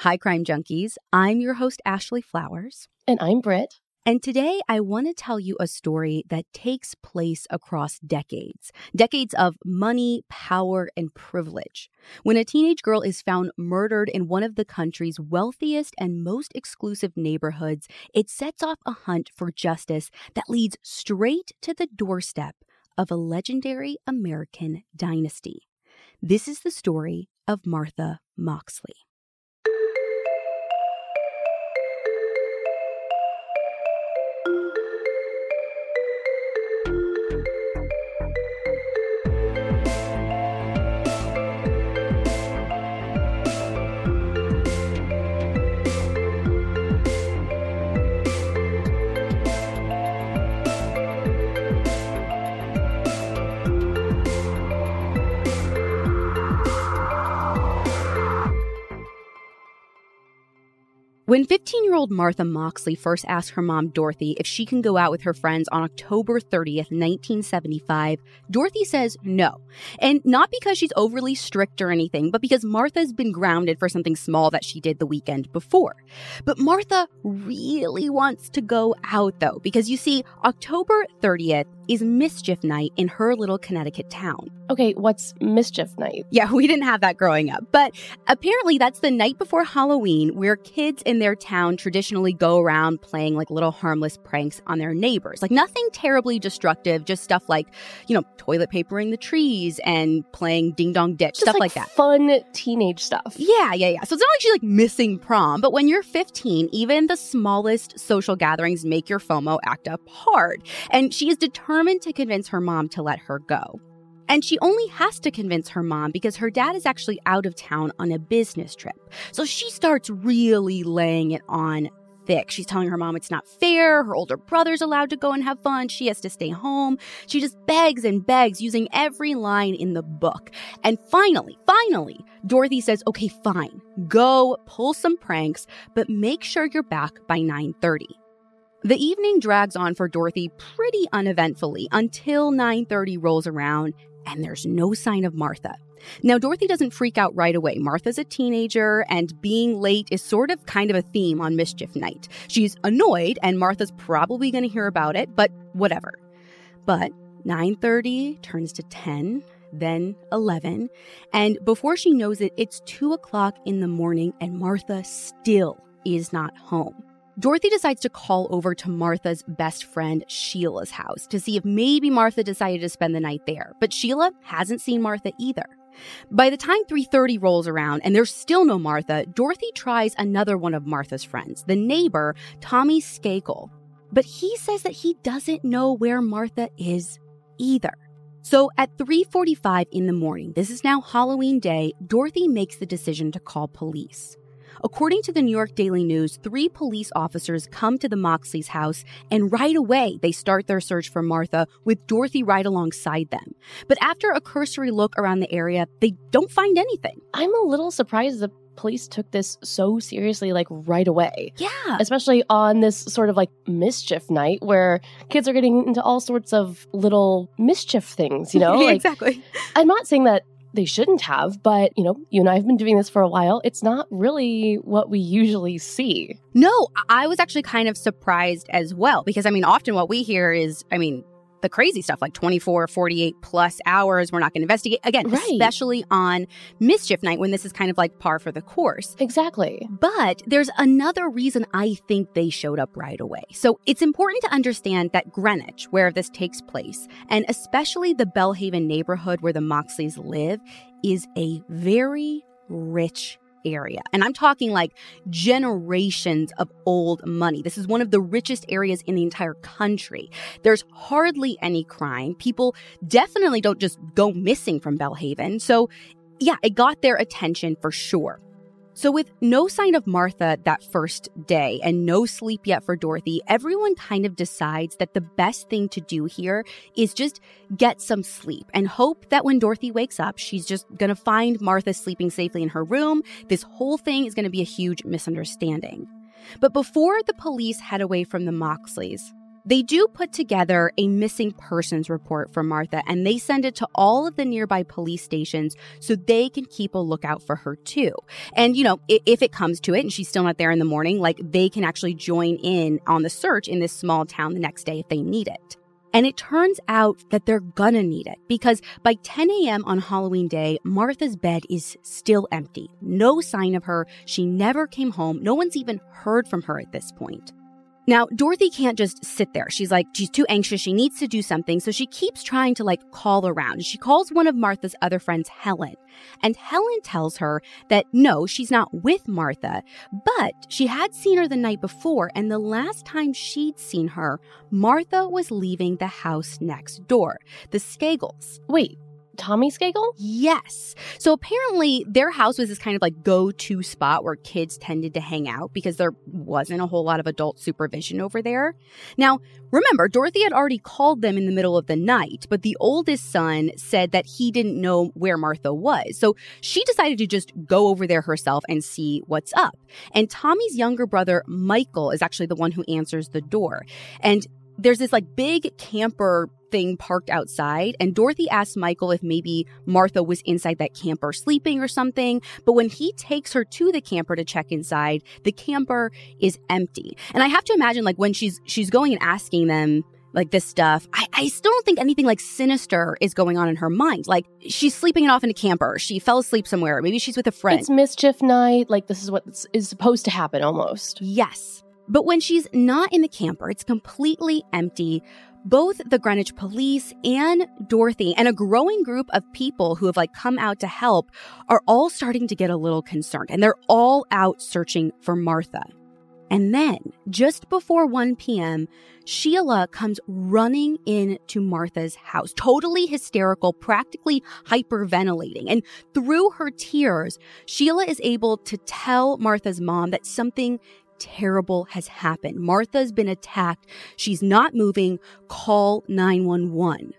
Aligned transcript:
Hi, 0.00 0.16
Crime 0.16 0.44
Junkies. 0.44 0.94
I'm 1.12 1.42
your 1.42 1.52
host, 1.52 1.82
Ashley 1.84 2.22
Flowers. 2.22 2.88
And 3.06 3.20
I'm 3.20 3.42
Britt. 3.42 3.80
And 4.06 4.22
today 4.22 4.62
I 4.66 4.80
want 4.80 5.06
to 5.08 5.12
tell 5.12 5.38
you 5.38 5.58
a 5.60 5.66
story 5.66 6.24
that 6.30 6.50
takes 6.54 6.94
place 6.94 7.46
across 7.50 7.98
decades 7.98 8.72
decades 8.96 9.34
of 9.34 9.58
money, 9.62 10.22
power, 10.30 10.88
and 10.96 11.12
privilege. 11.12 11.90
When 12.22 12.38
a 12.38 12.46
teenage 12.46 12.80
girl 12.80 13.02
is 13.02 13.20
found 13.20 13.50
murdered 13.58 14.08
in 14.08 14.26
one 14.26 14.42
of 14.42 14.54
the 14.54 14.64
country's 14.64 15.20
wealthiest 15.20 15.94
and 15.98 16.24
most 16.24 16.52
exclusive 16.54 17.12
neighborhoods, 17.14 17.86
it 18.14 18.30
sets 18.30 18.62
off 18.62 18.78
a 18.86 18.92
hunt 18.92 19.28
for 19.36 19.52
justice 19.52 20.10
that 20.32 20.48
leads 20.48 20.78
straight 20.80 21.52
to 21.60 21.74
the 21.74 21.88
doorstep 21.94 22.56
of 22.96 23.10
a 23.10 23.16
legendary 23.16 23.98
American 24.06 24.82
dynasty. 24.96 25.68
This 26.22 26.48
is 26.48 26.60
the 26.60 26.70
story 26.70 27.28
of 27.46 27.66
Martha 27.66 28.20
Moxley. 28.34 28.94
When 61.30 61.46
15 61.46 61.84
year 61.84 61.94
old 61.94 62.10
Martha 62.10 62.44
Moxley 62.44 62.96
first 62.96 63.24
asked 63.28 63.50
her 63.50 63.62
mom, 63.62 63.90
Dorothy, 63.90 64.34
if 64.40 64.48
she 64.48 64.66
can 64.66 64.82
go 64.82 64.96
out 64.96 65.12
with 65.12 65.22
her 65.22 65.32
friends 65.32 65.68
on 65.68 65.84
October 65.84 66.40
30th, 66.40 66.90
1975, 66.90 68.18
Dorothy 68.50 68.84
says 68.84 69.16
no. 69.22 69.60
And 70.00 70.20
not 70.24 70.50
because 70.50 70.76
she's 70.76 70.92
overly 70.96 71.36
strict 71.36 71.80
or 71.80 71.92
anything, 71.92 72.32
but 72.32 72.40
because 72.40 72.64
Martha's 72.64 73.12
been 73.12 73.30
grounded 73.30 73.78
for 73.78 73.88
something 73.88 74.16
small 74.16 74.50
that 74.50 74.64
she 74.64 74.80
did 74.80 74.98
the 74.98 75.06
weekend 75.06 75.52
before. 75.52 75.94
But 76.44 76.58
Martha 76.58 77.06
really 77.22 78.10
wants 78.10 78.48
to 78.48 78.60
go 78.60 78.96
out, 79.04 79.38
though, 79.38 79.60
because 79.62 79.88
you 79.88 79.96
see, 79.96 80.24
October 80.42 81.06
30th 81.20 81.66
is 81.90 82.02
Mischief 82.02 82.62
Night 82.62 82.92
in 82.96 83.08
her 83.08 83.34
little 83.34 83.58
Connecticut 83.58 84.08
town. 84.10 84.48
Okay, 84.70 84.92
what's 84.92 85.34
Mischief 85.40 85.98
Night? 85.98 86.24
Yeah, 86.30 86.52
we 86.52 86.68
didn't 86.68 86.84
have 86.84 87.00
that 87.00 87.16
growing 87.16 87.50
up. 87.50 87.64
But 87.72 87.92
apparently, 88.28 88.78
that's 88.78 89.00
the 89.00 89.10
night 89.10 89.38
before 89.38 89.64
Halloween 89.64 90.36
where 90.36 90.54
kids 90.54 91.02
in 91.04 91.18
their 91.18 91.34
town 91.34 91.76
traditionally 91.76 92.32
go 92.32 92.60
around 92.60 93.02
playing 93.02 93.34
like 93.34 93.50
little 93.50 93.72
harmless 93.72 94.16
pranks 94.16 94.62
on 94.68 94.78
their 94.78 94.94
neighbors. 94.94 95.42
Like 95.42 95.50
nothing 95.50 95.88
terribly 95.92 96.38
destructive, 96.38 97.04
just 97.04 97.24
stuff 97.24 97.48
like, 97.48 97.66
you 98.06 98.14
know, 98.14 98.22
toilet 98.36 98.70
papering 98.70 99.10
the 99.10 99.16
trees 99.16 99.80
and 99.84 100.24
playing 100.30 100.74
ding 100.74 100.92
dong 100.92 101.16
ditch, 101.16 101.34
Just 101.34 101.42
stuff 101.42 101.54
like, 101.54 101.74
like 101.74 101.88
that. 101.88 101.90
Fun 101.90 102.40
teenage 102.52 103.02
stuff. 103.02 103.34
Yeah, 103.36 103.74
yeah, 103.74 103.88
yeah. 103.88 104.04
So 104.04 104.14
it's 104.14 104.22
not 104.22 104.28
like 104.28 104.40
she's 104.40 104.52
like 104.52 104.62
missing 104.62 105.18
prom, 105.18 105.60
but 105.60 105.72
when 105.72 105.88
you're 105.88 106.04
15, 106.04 106.68
even 106.70 107.08
the 107.08 107.16
smallest 107.16 107.98
social 107.98 108.36
gatherings 108.36 108.84
make 108.84 109.08
your 109.08 109.18
FOMO 109.18 109.58
act 109.64 109.88
up 109.88 110.00
hard. 110.08 110.62
And 110.92 111.12
she 111.12 111.28
is 111.28 111.36
determined 111.36 111.79
to 112.00 112.12
convince 112.12 112.48
her 112.48 112.60
mom 112.60 112.88
to 112.90 113.02
let 113.02 113.18
her 113.20 113.38
go. 113.38 113.80
And 114.28 114.44
she 114.44 114.58
only 114.60 114.86
has 114.88 115.18
to 115.20 115.30
convince 115.30 115.68
her 115.70 115.82
mom 115.82 116.12
because 116.12 116.36
her 116.36 116.50
dad 116.50 116.76
is 116.76 116.86
actually 116.86 117.18
out 117.26 117.46
of 117.46 117.56
town 117.56 117.90
on 117.98 118.12
a 118.12 118.18
business 118.18 118.76
trip. 118.76 118.94
So 119.32 119.44
she 119.44 119.70
starts 119.70 120.08
really 120.08 120.84
laying 120.84 121.32
it 121.32 121.42
on 121.48 121.90
thick. 122.26 122.48
She's 122.50 122.66
telling 122.66 122.88
her 122.88 122.96
mom 122.96 123.16
it's 123.16 123.30
not 123.30 123.48
fair. 123.48 124.04
Her 124.04 124.14
older 124.14 124.36
brother's 124.36 124.82
allowed 124.82 125.10
to 125.10 125.16
go 125.16 125.32
and 125.32 125.42
have 125.42 125.58
fun. 125.58 125.88
She 125.88 126.06
has 126.06 126.20
to 126.20 126.30
stay 126.30 126.50
home. 126.50 126.96
She 127.26 127.40
just 127.40 127.56
begs 127.66 128.04
and 128.04 128.24
begs 128.24 128.60
using 128.60 128.86
every 128.92 129.34
line 129.34 129.74
in 129.74 129.94
the 129.94 130.02
book. 130.02 130.50
And 130.84 130.96
finally, 131.10 131.58
finally, 131.66 132.20
Dorothy 132.46 132.80
says, 132.80 133.02
"Okay, 133.08 133.28
fine. 133.42 133.82
Go 134.06 134.58
pull 134.66 134.94
some 134.94 135.16
pranks, 135.16 135.66
but 135.94 136.08
make 136.08 136.44
sure 136.44 136.68
you're 136.72 136.84
back 136.84 137.26
by 137.26 137.40
9:30." 137.40 138.19
The 138.82 138.96
evening 138.96 139.40
drags 139.40 139.76
on 139.76 139.94
for 139.94 140.08
Dorothy 140.08 140.50
pretty 140.56 141.06
uneventfully 141.12 141.86
until 141.92 142.50
9:30 142.50 143.18
rolls 143.18 143.46
around 143.46 143.92
and 144.24 144.42
there's 144.42 144.64
no 144.64 144.94
sign 144.94 145.24
of 145.24 145.34
Martha. 145.34 145.74
Now, 146.22 146.38
Dorothy 146.38 146.66
doesn't 146.66 146.94
freak 146.94 147.18
out 147.18 147.36
right 147.36 147.54
away. 147.54 147.76
Martha's 147.76 148.18
a 148.18 148.24
teenager, 148.24 149.04
and 149.10 149.38
being 149.42 149.78
late 149.80 150.08
is 150.10 150.22
sort 150.22 150.50
of 150.50 150.64
kind 150.64 150.90
of 150.90 150.96
a 150.96 151.02
theme 151.02 151.42
on 151.42 151.56
Mischief 151.56 151.94
Night. 151.94 152.26
She's 152.48 152.74
annoyed, 152.82 153.38
and 153.42 153.58
Martha's 153.58 153.92
probably 153.98 154.50
going 154.50 154.64
to 154.64 154.68
hear 154.68 154.86
about 154.86 155.14
it, 155.14 155.36
but 155.36 155.50
whatever. 155.74 156.14
But 156.86 157.12
9:30 157.44 158.40
turns 158.40 158.72
to 158.74 158.82
10, 158.84 159.42
then 159.74 160.16
11, 160.32 160.88
and 161.34 161.58
before 161.64 161.98
she 161.98 162.14
knows 162.14 162.40
it, 162.40 162.54
it's 162.56 162.80
2 162.86 163.12
o'clock 163.12 163.56
in 163.66 163.80
the 163.80 163.88
morning, 163.88 164.32
and 164.40 164.58
Martha 164.58 165.04
still 165.04 165.84
is 166.06 166.32
not 166.32 166.56
home. 166.56 167.09
Dorothy 167.38 167.68
decides 167.70 168.00
to 168.02 168.08
call 168.08 168.48
over 168.50 168.74
to 168.74 168.90
Martha's 168.90 169.42
best 169.46 169.84
friend 169.84 170.24
Sheila's 170.28 170.90
house 170.90 171.26
to 171.28 171.40
see 171.40 171.56
if 171.56 171.64
maybe 171.64 172.10
Martha 172.10 172.42
decided 172.42 172.80
to 172.82 172.88
spend 172.88 173.14
the 173.14 173.20
night 173.20 173.42
there, 173.46 173.72
but 173.80 173.92
Sheila 173.92 174.32
hasn't 174.42 174.80
seen 174.80 175.00
Martha 175.00 175.32
either. 175.38 175.64
By 176.30 176.50
the 176.50 176.56
time 176.56 176.84
3:30 176.86 177.38
rolls 177.38 177.66
around 177.66 178.02
and 178.02 178.14
there's 178.14 178.34
still 178.34 178.64
no 178.64 178.78
Martha, 178.78 179.26
Dorothy 179.26 179.70
tries 179.74 180.14
another 180.18 180.56
one 180.56 180.74
of 180.74 180.86
Martha's 180.86 181.24
friends, 181.24 181.64
the 181.66 181.76
neighbor, 181.76 182.34
Tommy 182.60 183.00
Skakel. 183.00 183.70
But 184.12 184.24
he 184.24 184.56
says 184.56 184.82
that 184.82 184.92
he 184.92 185.16
doesn't 185.22 185.64
know 185.64 185.92
where 185.92 186.20
Martha 186.20 186.68
is 186.76 187.18
either. 187.58 187.92
So 188.42 188.70
at 188.78 188.96
3:45 188.96 189.86
in 189.92 190.06
the 190.06 190.12
morning, 190.12 190.52
this 190.54 190.70
is 190.70 190.82
now 190.82 191.00
Halloween 191.00 191.60
day, 191.60 191.92
Dorothy 192.06 192.48
makes 192.48 192.76
the 192.76 192.86
decision 192.86 193.30
to 193.32 193.40
call 193.40 193.68
police. 193.68 194.36
According 194.82 195.22
to 195.22 195.32
the 195.32 195.42
New 195.42 195.50
York 195.50 195.74
Daily 195.74 196.04
News, 196.04 196.38
three 196.42 196.68
police 196.68 197.10
officers 197.14 197.68
come 197.70 197.98
to 197.98 198.08
the 198.08 198.16
Moxleys' 198.16 198.68
house, 198.68 199.04
and 199.30 199.52
right 199.52 199.76
away 199.76 200.18
they 200.22 200.32
start 200.32 200.66
their 200.66 200.80
search 200.80 201.10
for 201.10 201.22
Martha 201.22 201.66
with 201.84 202.06
Dorothy 202.06 202.42
right 202.42 202.64
alongside 202.64 203.30
them. 203.30 203.54
But 203.88 203.98
after 204.00 204.30
a 204.30 204.40
cursory 204.40 204.90
look 204.90 205.16
around 205.18 205.40
the 205.40 205.52
area, 205.52 205.86
they 206.00 206.14
don't 206.30 206.50
find 206.50 206.78
anything. 206.78 207.20
I'm 207.34 207.54
a 207.54 207.66
little 207.66 207.90
surprised 207.90 208.40
the 208.40 208.50
police 208.76 209.06
took 209.06 209.30
this 209.30 209.58
so 209.62 209.98
seriously, 209.98 210.54
like 210.54 210.66
right 210.70 211.06
away. 211.06 211.52
Yeah. 211.58 211.68
Especially 211.98 212.42
on 212.48 212.80
this 212.80 212.96
sort 212.96 213.28
of 213.28 213.36
like 213.36 213.50
mischief 213.66 214.30
night 214.30 214.62
where 214.62 215.00
kids 215.28 215.46
are 215.48 215.52
getting 215.52 215.86
into 215.88 216.02
all 216.02 216.20
sorts 216.20 216.54
of 216.54 216.86
little 216.94 217.50
mischief 217.58 218.04
things, 218.04 218.54
you 218.54 218.60
know? 218.60 218.80
Like, 218.90 218.96
exactly. 218.96 219.42
I'm 219.76 219.86
not 219.86 220.06
saying 220.06 220.24
that 220.24 220.44
they 220.74 220.84
shouldn't 220.84 221.22
have, 221.22 221.62
but 221.62 221.92
you 221.96 222.04
know, 222.04 222.16
you 222.30 222.40
and 222.40 222.48
I 222.48 222.54
have 222.56 222.66
been 222.66 222.76
doing 222.76 222.96
this 222.96 223.08
for 223.08 223.22
a 223.22 223.28
while. 223.28 223.60
It's 223.64 223.82
not 223.82 224.06
really 224.10 224.76
what 224.76 225.10
we 225.10 225.18
usually 225.18 225.78
see. 225.78 226.38
No, 226.54 226.88
I 227.08 227.26
was 227.26 227.38
actually 227.38 227.62
kind 227.62 227.88
of 227.88 227.96
surprised 227.96 228.68
as 228.70 228.94
well 228.94 229.22
because 229.22 229.46
I 229.46 229.50
mean, 229.50 229.64
often 229.64 229.94
what 229.94 230.08
we 230.08 230.22
hear 230.22 230.52
is, 230.52 230.84
I 230.92 230.98
mean, 230.98 231.24
the 231.62 231.68
crazy 231.68 232.02
stuff 232.02 232.20
like 232.22 232.32
24, 232.34 232.88
48 232.88 233.36
plus 233.42 233.78
hours. 233.86 234.32
We're 234.32 234.38
not 234.40 234.52
going 234.52 234.60
to 234.60 234.64
investigate. 234.64 235.00
Again, 235.04 235.28
Right. 235.28 235.42
especially 235.52 236.04
on 236.10 236.46
mischief 236.78 237.22
night 237.22 237.38
when 237.38 237.50
this 237.50 237.64
is 237.64 237.72
kind 237.72 237.90
of 237.90 237.98
like 237.98 238.18
par 238.18 238.38
for 238.38 238.52
the 238.52 238.62
course. 238.62 239.16
Exactly. 239.18 239.86
But 239.90 240.42
there's 240.46 240.70
another 240.78 241.28
reason 241.28 241.66
I 241.74 241.96
think 242.08 242.34
they 242.34 242.50
showed 242.50 242.78
up 242.78 242.96
right 242.96 243.20
away. 243.20 243.42
So 243.52 243.78
it's 243.86 244.02
important 244.02 244.42
to 244.44 244.52
understand 244.52 245.10
that 245.12 245.30
Greenwich, 245.30 245.86
where 245.90 246.10
this 246.10 246.28
takes 246.30 246.60
place, 246.60 247.06
and 247.28 247.44
especially 247.48 248.12
the 248.14 248.26
Belle 248.26 248.52
Haven 248.52 248.86
neighborhood 248.86 249.40
where 249.40 249.52
the 249.52 249.60
Moxleys 249.60 250.16
live, 250.18 250.60
is 251.04 251.26
a 251.36 251.62
very 251.68 252.44
rich 252.68 253.38
area. 253.64 254.00
And 254.12 254.24
I'm 254.24 254.32
talking 254.32 254.70
like 254.70 254.92
generations 255.28 256.52
of 256.58 256.70
old 256.86 257.26
money. 257.26 257.62
This 257.62 257.78
is 257.78 257.86
one 257.86 258.00
of 258.00 258.10
the 258.10 258.20
richest 258.20 258.64
areas 258.68 259.02
in 259.02 259.14
the 259.14 259.22
entire 259.22 259.54
country. 259.54 260.30
There's 260.62 260.84
hardly 260.92 261.58
any 261.62 261.84
crime. 261.84 262.34
People 262.36 262.74
definitely 263.06 263.60
don't 263.60 263.78
just 263.78 263.98
go 264.14 264.32
missing 264.32 264.80
from 264.80 264.96
Belle 264.96 265.14
Haven. 265.14 265.58
So, 265.60 265.88
yeah, 266.38 266.56
it 266.62 266.74
got 266.74 267.02
their 267.02 267.16
attention 267.16 267.76
for 267.80 267.90
sure. 267.90 268.40
So, 268.92 269.12
with 269.12 269.30
no 269.40 269.68
sign 269.68 269.94
of 269.94 270.06
Martha 270.06 270.58
that 270.64 270.82
first 270.82 271.28
day 271.46 271.80
and 271.82 272.04
no 272.04 272.26
sleep 272.26 272.62
yet 272.66 272.84
for 272.84 272.96
Dorothy, 272.96 273.40
everyone 273.46 273.94
kind 273.94 274.26
of 274.26 274.34
decides 274.34 274.96
that 274.96 275.14
the 275.14 275.20
best 275.20 275.70
thing 275.70 275.88
to 275.90 276.00
do 276.00 276.24
here 276.24 276.64
is 276.96 277.14
just 277.14 277.40
get 277.76 278.00
some 278.00 278.24
sleep 278.24 278.66
and 278.74 278.88
hope 278.88 279.30
that 279.30 279.44
when 279.44 279.60
Dorothy 279.60 279.92
wakes 279.92 280.18
up, 280.18 280.38
she's 280.38 280.66
just 280.66 280.86
gonna 280.96 281.14
find 281.14 281.60
Martha 281.60 281.94
sleeping 281.94 282.30
safely 282.30 282.62
in 282.62 282.68
her 282.70 282.82
room. 282.82 283.22
This 283.48 283.62
whole 283.62 283.96
thing 283.96 284.26
is 284.26 284.34
gonna 284.34 284.50
be 284.50 284.60
a 284.60 284.64
huge 284.64 285.04
misunderstanding. 285.04 286.08
But 286.58 286.72
before 286.72 287.22
the 287.22 287.34
police 287.34 287.78
head 287.78 288.00
away 288.00 288.24
from 288.24 288.44
the 288.44 288.52
Moxleys, 288.52 289.22
They 289.70 289.82
do 289.82 290.08
put 290.08 290.32
together 290.32 290.90
a 290.98 291.06
missing 291.06 291.52
persons 291.52 292.10
report 292.10 292.52
for 292.52 292.64
Martha 292.64 293.04
and 293.06 293.24
they 293.24 293.38
send 293.38 293.64
it 293.64 293.76
to 293.76 293.86
all 293.94 294.26
of 294.26 294.34
the 294.34 294.44
nearby 294.44 294.82
police 294.82 295.22
stations 295.22 295.76
so 296.00 296.16
they 296.16 296.48
can 296.48 296.64
keep 296.64 296.96
a 296.96 296.98
lookout 296.98 297.40
for 297.40 297.54
her 297.54 297.76
too. 297.76 298.12
And, 298.54 298.76
you 298.76 298.82
know, 298.82 298.98
if, 299.06 299.42
it 299.42 299.52
comes 299.52 299.78
to 299.82 299.94
it 299.94 300.00
and 300.00 300.12
she's 300.12 300.28
still 300.28 300.42
not 300.42 300.58
there 300.58 300.72
in 300.72 300.80
the 300.80 300.84
morning, 300.84 301.20
like 301.20 301.38
they 301.40 301.68
can 301.68 301.84
actually 301.84 302.14
join 302.14 302.56
in 302.56 302.98
on 303.06 303.22
the 303.22 303.30
search 303.30 303.68
in 303.68 303.78
this 303.78 303.92
small 303.92 304.26
town 304.26 304.54
the 304.54 304.60
next 304.60 304.82
day 304.82 304.98
if 304.98 305.08
they 305.08 305.22
need 305.22 305.46
it. 305.46 305.76
And 306.12 306.26
it 306.26 306.36
turns 306.36 306.80
out 306.88 307.22
that 307.30 307.46
they're 307.46 307.60
gonna 307.60 308.02
need 308.02 308.26
it 308.26 308.40
because 308.48 308.82
by 309.04 309.14
10 309.22 309.52
a.m. 309.52 309.84
on 309.84 310.00
Halloween 310.00 310.48
day, 310.48 310.78
Martha's 310.82 311.36
bed 311.36 311.62
is 311.70 311.96
still 312.02 312.48
empty. 312.50 312.90
No 313.00 313.40
sign 313.40 313.76
of 313.76 313.84
her. 313.84 314.08
She 314.24 314.46
never 314.46 314.88
came 314.88 315.12
home. 315.12 315.40
No 315.40 315.54
one's 315.54 315.76
even 315.76 316.00
heard 316.10 316.48
from 316.48 316.62
her 316.62 316.80
at 316.80 316.90
this 316.90 317.12
point. 317.12 317.52
Now, 318.10 318.26
Dorothy 318.34 318.70
can't 318.70 318.98
just 318.98 319.24
sit 319.24 319.54
there. 319.54 319.68
She's 319.70 319.92
like, 319.92 320.08
she's 320.14 320.30
too 320.30 320.44
anxious. 320.48 320.80
She 320.80 320.92
needs 320.92 321.20
to 321.20 321.28
do 321.28 321.42
something. 321.42 321.78
So 321.78 321.92
she 321.92 322.06
keeps 322.06 322.42
trying 322.42 322.74
to 322.74 322.82
like 322.82 323.12
call 323.12 323.46
around. 323.46 323.84
She 323.84 323.98
calls 323.98 324.32
one 324.32 324.48
of 324.48 324.56
Martha's 324.56 324.96
other 325.00 325.20
friends, 325.20 325.48
Helen. 325.48 325.94
And 326.42 326.56
Helen 326.56 327.02
tells 327.04 327.36
her 327.36 327.62
that 327.88 328.06
no, 328.12 328.46
she's 328.46 328.68
not 328.68 328.92
with 328.92 329.28
Martha, 329.28 329.84
but 330.26 330.54
she 330.68 330.88
had 330.88 331.14
seen 331.14 331.38
her 331.38 331.46
the 331.46 331.54
night 331.54 331.80
before. 331.80 332.32
And 332.34 332.50
the 332.50 332.58
last 332.58 333.06
time 333.06 333.32
she'd 333.32 333.78
seen 333.78 334.08
her, 334.08 334.40
Martha 334.72 335.28
was 335.28 335.52
leaving 335.52 335.94
the 335.94 336.08
house 336.08 336.58
next 336.60 337.06
door, 337.06 337.38
the 337.70 337.78
Skakels. 337.78 338.58
Wait, 338.68 338.98
Tommy 339.36 339.70
Skakel? 339.70 340.12
Yes. 340.16 340.94
So 341.18 341.32
apparently 341.32 342.04
their 342.08 342.30
house 342.30 342.58
was 342.58 342.68
this 342.68 342.78
kind 342.78 342.96
of 342.96 343.02
like 343.02 343.22
go 343.22 343.50
to 343.50 343.82
spot 343.82 344.24
where 344.24 344.36
kids 344.36 344.78
tended 344.78 345.14
to 345.14 345.20
hang 345.20 345.48
out 345.48 345.72
because 345.72 345.96
there 345.96 346.12
wasn't 346.26 346.80
a 346.80 346.86
whole 346.86 347.04
lot 347.04 347.20
of 347.20 347.26
adult 347.26 347.58
supervision 347.58 348.20
over 348.20 348.42
there. 348.42 348.74
Now, 349.16 349.40
remember, 349.70 350.08
Dorothy 350.08 350.42
had 350.42 350.52
already 350.52 350.78
called 350.78 351.22
them 351.22 351.36
in 351.36 351.46
the 351.46 351.52
middle 351.52 351.76
of 351.76 351.86
the 351.86 351.96
night, 351.96 352.46
but 352.48 352.62
the 352.62 352.76
oldest 352.80 353.30
son 353.30 353.70
said 353.76 354.12
that 354.12 354.26
he 354.26 354.50
didn't 354.50 354.80
know 354.80 355.06
where 355.14 355.36
Martha 355.36 355.72
was. 355.72 356.18
So 356.18 356.36
she 356.60 356.84
decided 356.84 357.18
to 357.18 357.26
just 357.26 357.52
go 357.66 357.88
over 357.88 358.06
there 358.06 358.22
herself 358.22 358.64
and 358.68 358.82
see 358.84 359.22
what's 359.26 359.52
up. 359.54 359.78
And 360.12 360.28
Tommy's 360.28 360.76
younger 360.76 361.06
brother, 361.06 361.42
Michael, 361.46 362.10
is 362.10 362.22
actually 362.22 362.46
the 362.46 362.56
one 362.56 362.72
who 362.72 362.84
answers 362.88 363.28
the 363.28 363.40
door. 363.40 363.86
And 364.20 364.46
there's 364.78 364.98
this 364.98 365.12
like 365.12 365.36
big 365.36 365.76
camper 365.76 366.48
thing 366.70 366.96
parked 366.96 367.30
outside 367.30 367.96
and 368.00 368.14
Dorothy 368.14 368.48
asks 368.50 368.76
Michael 368.76 369.10
if 369.10 369.22
maybe 369.22 369.66
Martha 369.86 370.22
was 370.22 370.40
inside 370.42 370.78
that 370.78 370.94
camper 370.94 371.32
sleeping 371.32 371.80
or 371.80 371.88
something. 371.88 372.40
But 372.64 372.72
when 372.72 372.88
he 372.88 373.12
takes 373.14 373.52
her 373.52 373.64
to 373.64 373.92
the 373.92 374.00
camper 374.00 374.36
to 374.36 374.44
check 374.44 374.70
inside, 374.70 375.22
the 375.44 375.52
camper 375.52 376.10
is 376.40 376.58
empty. 376.68 377.16
And 377.34 377.42
I 377.42 377.48
have 377.48 377.64
to 377.64 377.72
imagine 377.72 378.04
like 378.04 378.16
when 378.16 378.32
she's 378.32 378.60
she's 378.64 378.90
going 378.90 379.12
and 379.12 379.22
asking 379.22 379.66
them 379.66 380.04
like 380.32 380.50
this 380.50 380.64
stuff, 380.64 381.08
I, 381.12 381.26
I 381.32 381.48
still 381.48 381.72
don't 381.72 381.84
think 381.84 381.98
anything 381.98 382.24
like 382.24 382.40
sinister 382.40 383.16
is 383.20 383.34
going 383.34 383.58
on 383.58 383.68
in 383.68 383.76
her 383.76 383.90
mind. 383.90 384.26
Like 384.28 384.46
she's 384.60 384.94
sleeping 384.94 385.24
it 385.24 385.28
off 385.28 385.42
in 385.44 385.50
a 385.50 385.54
camper. 385.54 385.98
She 385.98 386.18
fell 386.18 386.38
asleep 386.38 386.66
somewhere. 386.68 387.02
Maybe 387.02 387.18
she's 387.18 387.36
with 387.36 387.46
a 387.46 387.52
friend. 387.52 387.80
It's 387.80 387.90
mischief 387.90 388.40
night. 388.42 388.88
Like 388.90 389.06
this 389.06 389.22
is 389.22 389.30
what 389.30 389.44
is 389.72 389.88
supposed 389.88 390.24
to 390.26 390.30
happen 390.30 390.62
almost. 390.62 391.20
Yes. 391.20 391.82
But 392.08 392.24
when 392.24 392.40
she's 392.40 392.66
not 392.72 393.12
in 393.12 393.22
the 393.22 393.28
camper, 393.28 393.70
it's 393.70 393.84
completely 393.84 394.64
empty. 394.72 395.22
Both 395.64 396.00
the 396.06 396.18
Greenwich 396.18 396.56
police 396.56 397.12
and 397.22 397.66
Dorothy 397.86 398.34
and 398.34 398.48
a 398.48 398.52
growing 398.52 399.02
group 399.02 399.28
of 399.34 399.44
people 399.52 399.94
who 399.94 400.06
have 400.06 400.16
like 400.16 400.32
come 400.32 400.58
out 400.58 400.80
to 400.80 400.86
help 400.86 401.30
are 401.68 401.82
all 401.86 402.08
starting 402.08 402.48
to 402.48 402.56
get 402.56 402.70
a 402.70 402.76
little 402.76 403.02
concerned 403.02 403.50
and 403.50 403.62
they're 403.62 403.74
all 403.86 404.26
out 404.30 404.62
searching 404.62 405.12
for 405.20 405.36
Martha. 405.36 405.82
And 406.50 406.74
then, 406.74 406.98
just 407.28 407.68
before 407.68 408.06
1 408.06 408.34
p.m., 408.34 408.88
Sheila 409.24 409.86
comes 409.86 410.18
running 410.26 410.98
into 411.06 411.60
Martha's 411.60 412.16
house, 412.16 412.52
totally 412.56 413.06
hysterical, 413.06 413.72
practically 413.72 414.42
hyperventilating. 414.64 415.66
And 415.68 415.84
through 416.12 416.50
her 416.50 416.70
tears, 416.70 417.38
Sheila 417.66 418.04
is 418.04 418.20
able 418.24 418.56
to 418.56 418.76
tell 418.78 419.38
Martha's 419.38 419.80
mom 419.80 420.10
that 420.10 420.26
something 420.26 420.80
terrible 421.20 421.84
has 421.90 422.08
happened. 422.08 422.58
Martha's 422.58 423.12
been 423.12 423.28
attacked. 423.28 423.86
She's 424.16 424.42
not 424.42 424.74
moving. 424.74 425.18
Call 425.48 426.02
911. 426.08 427.12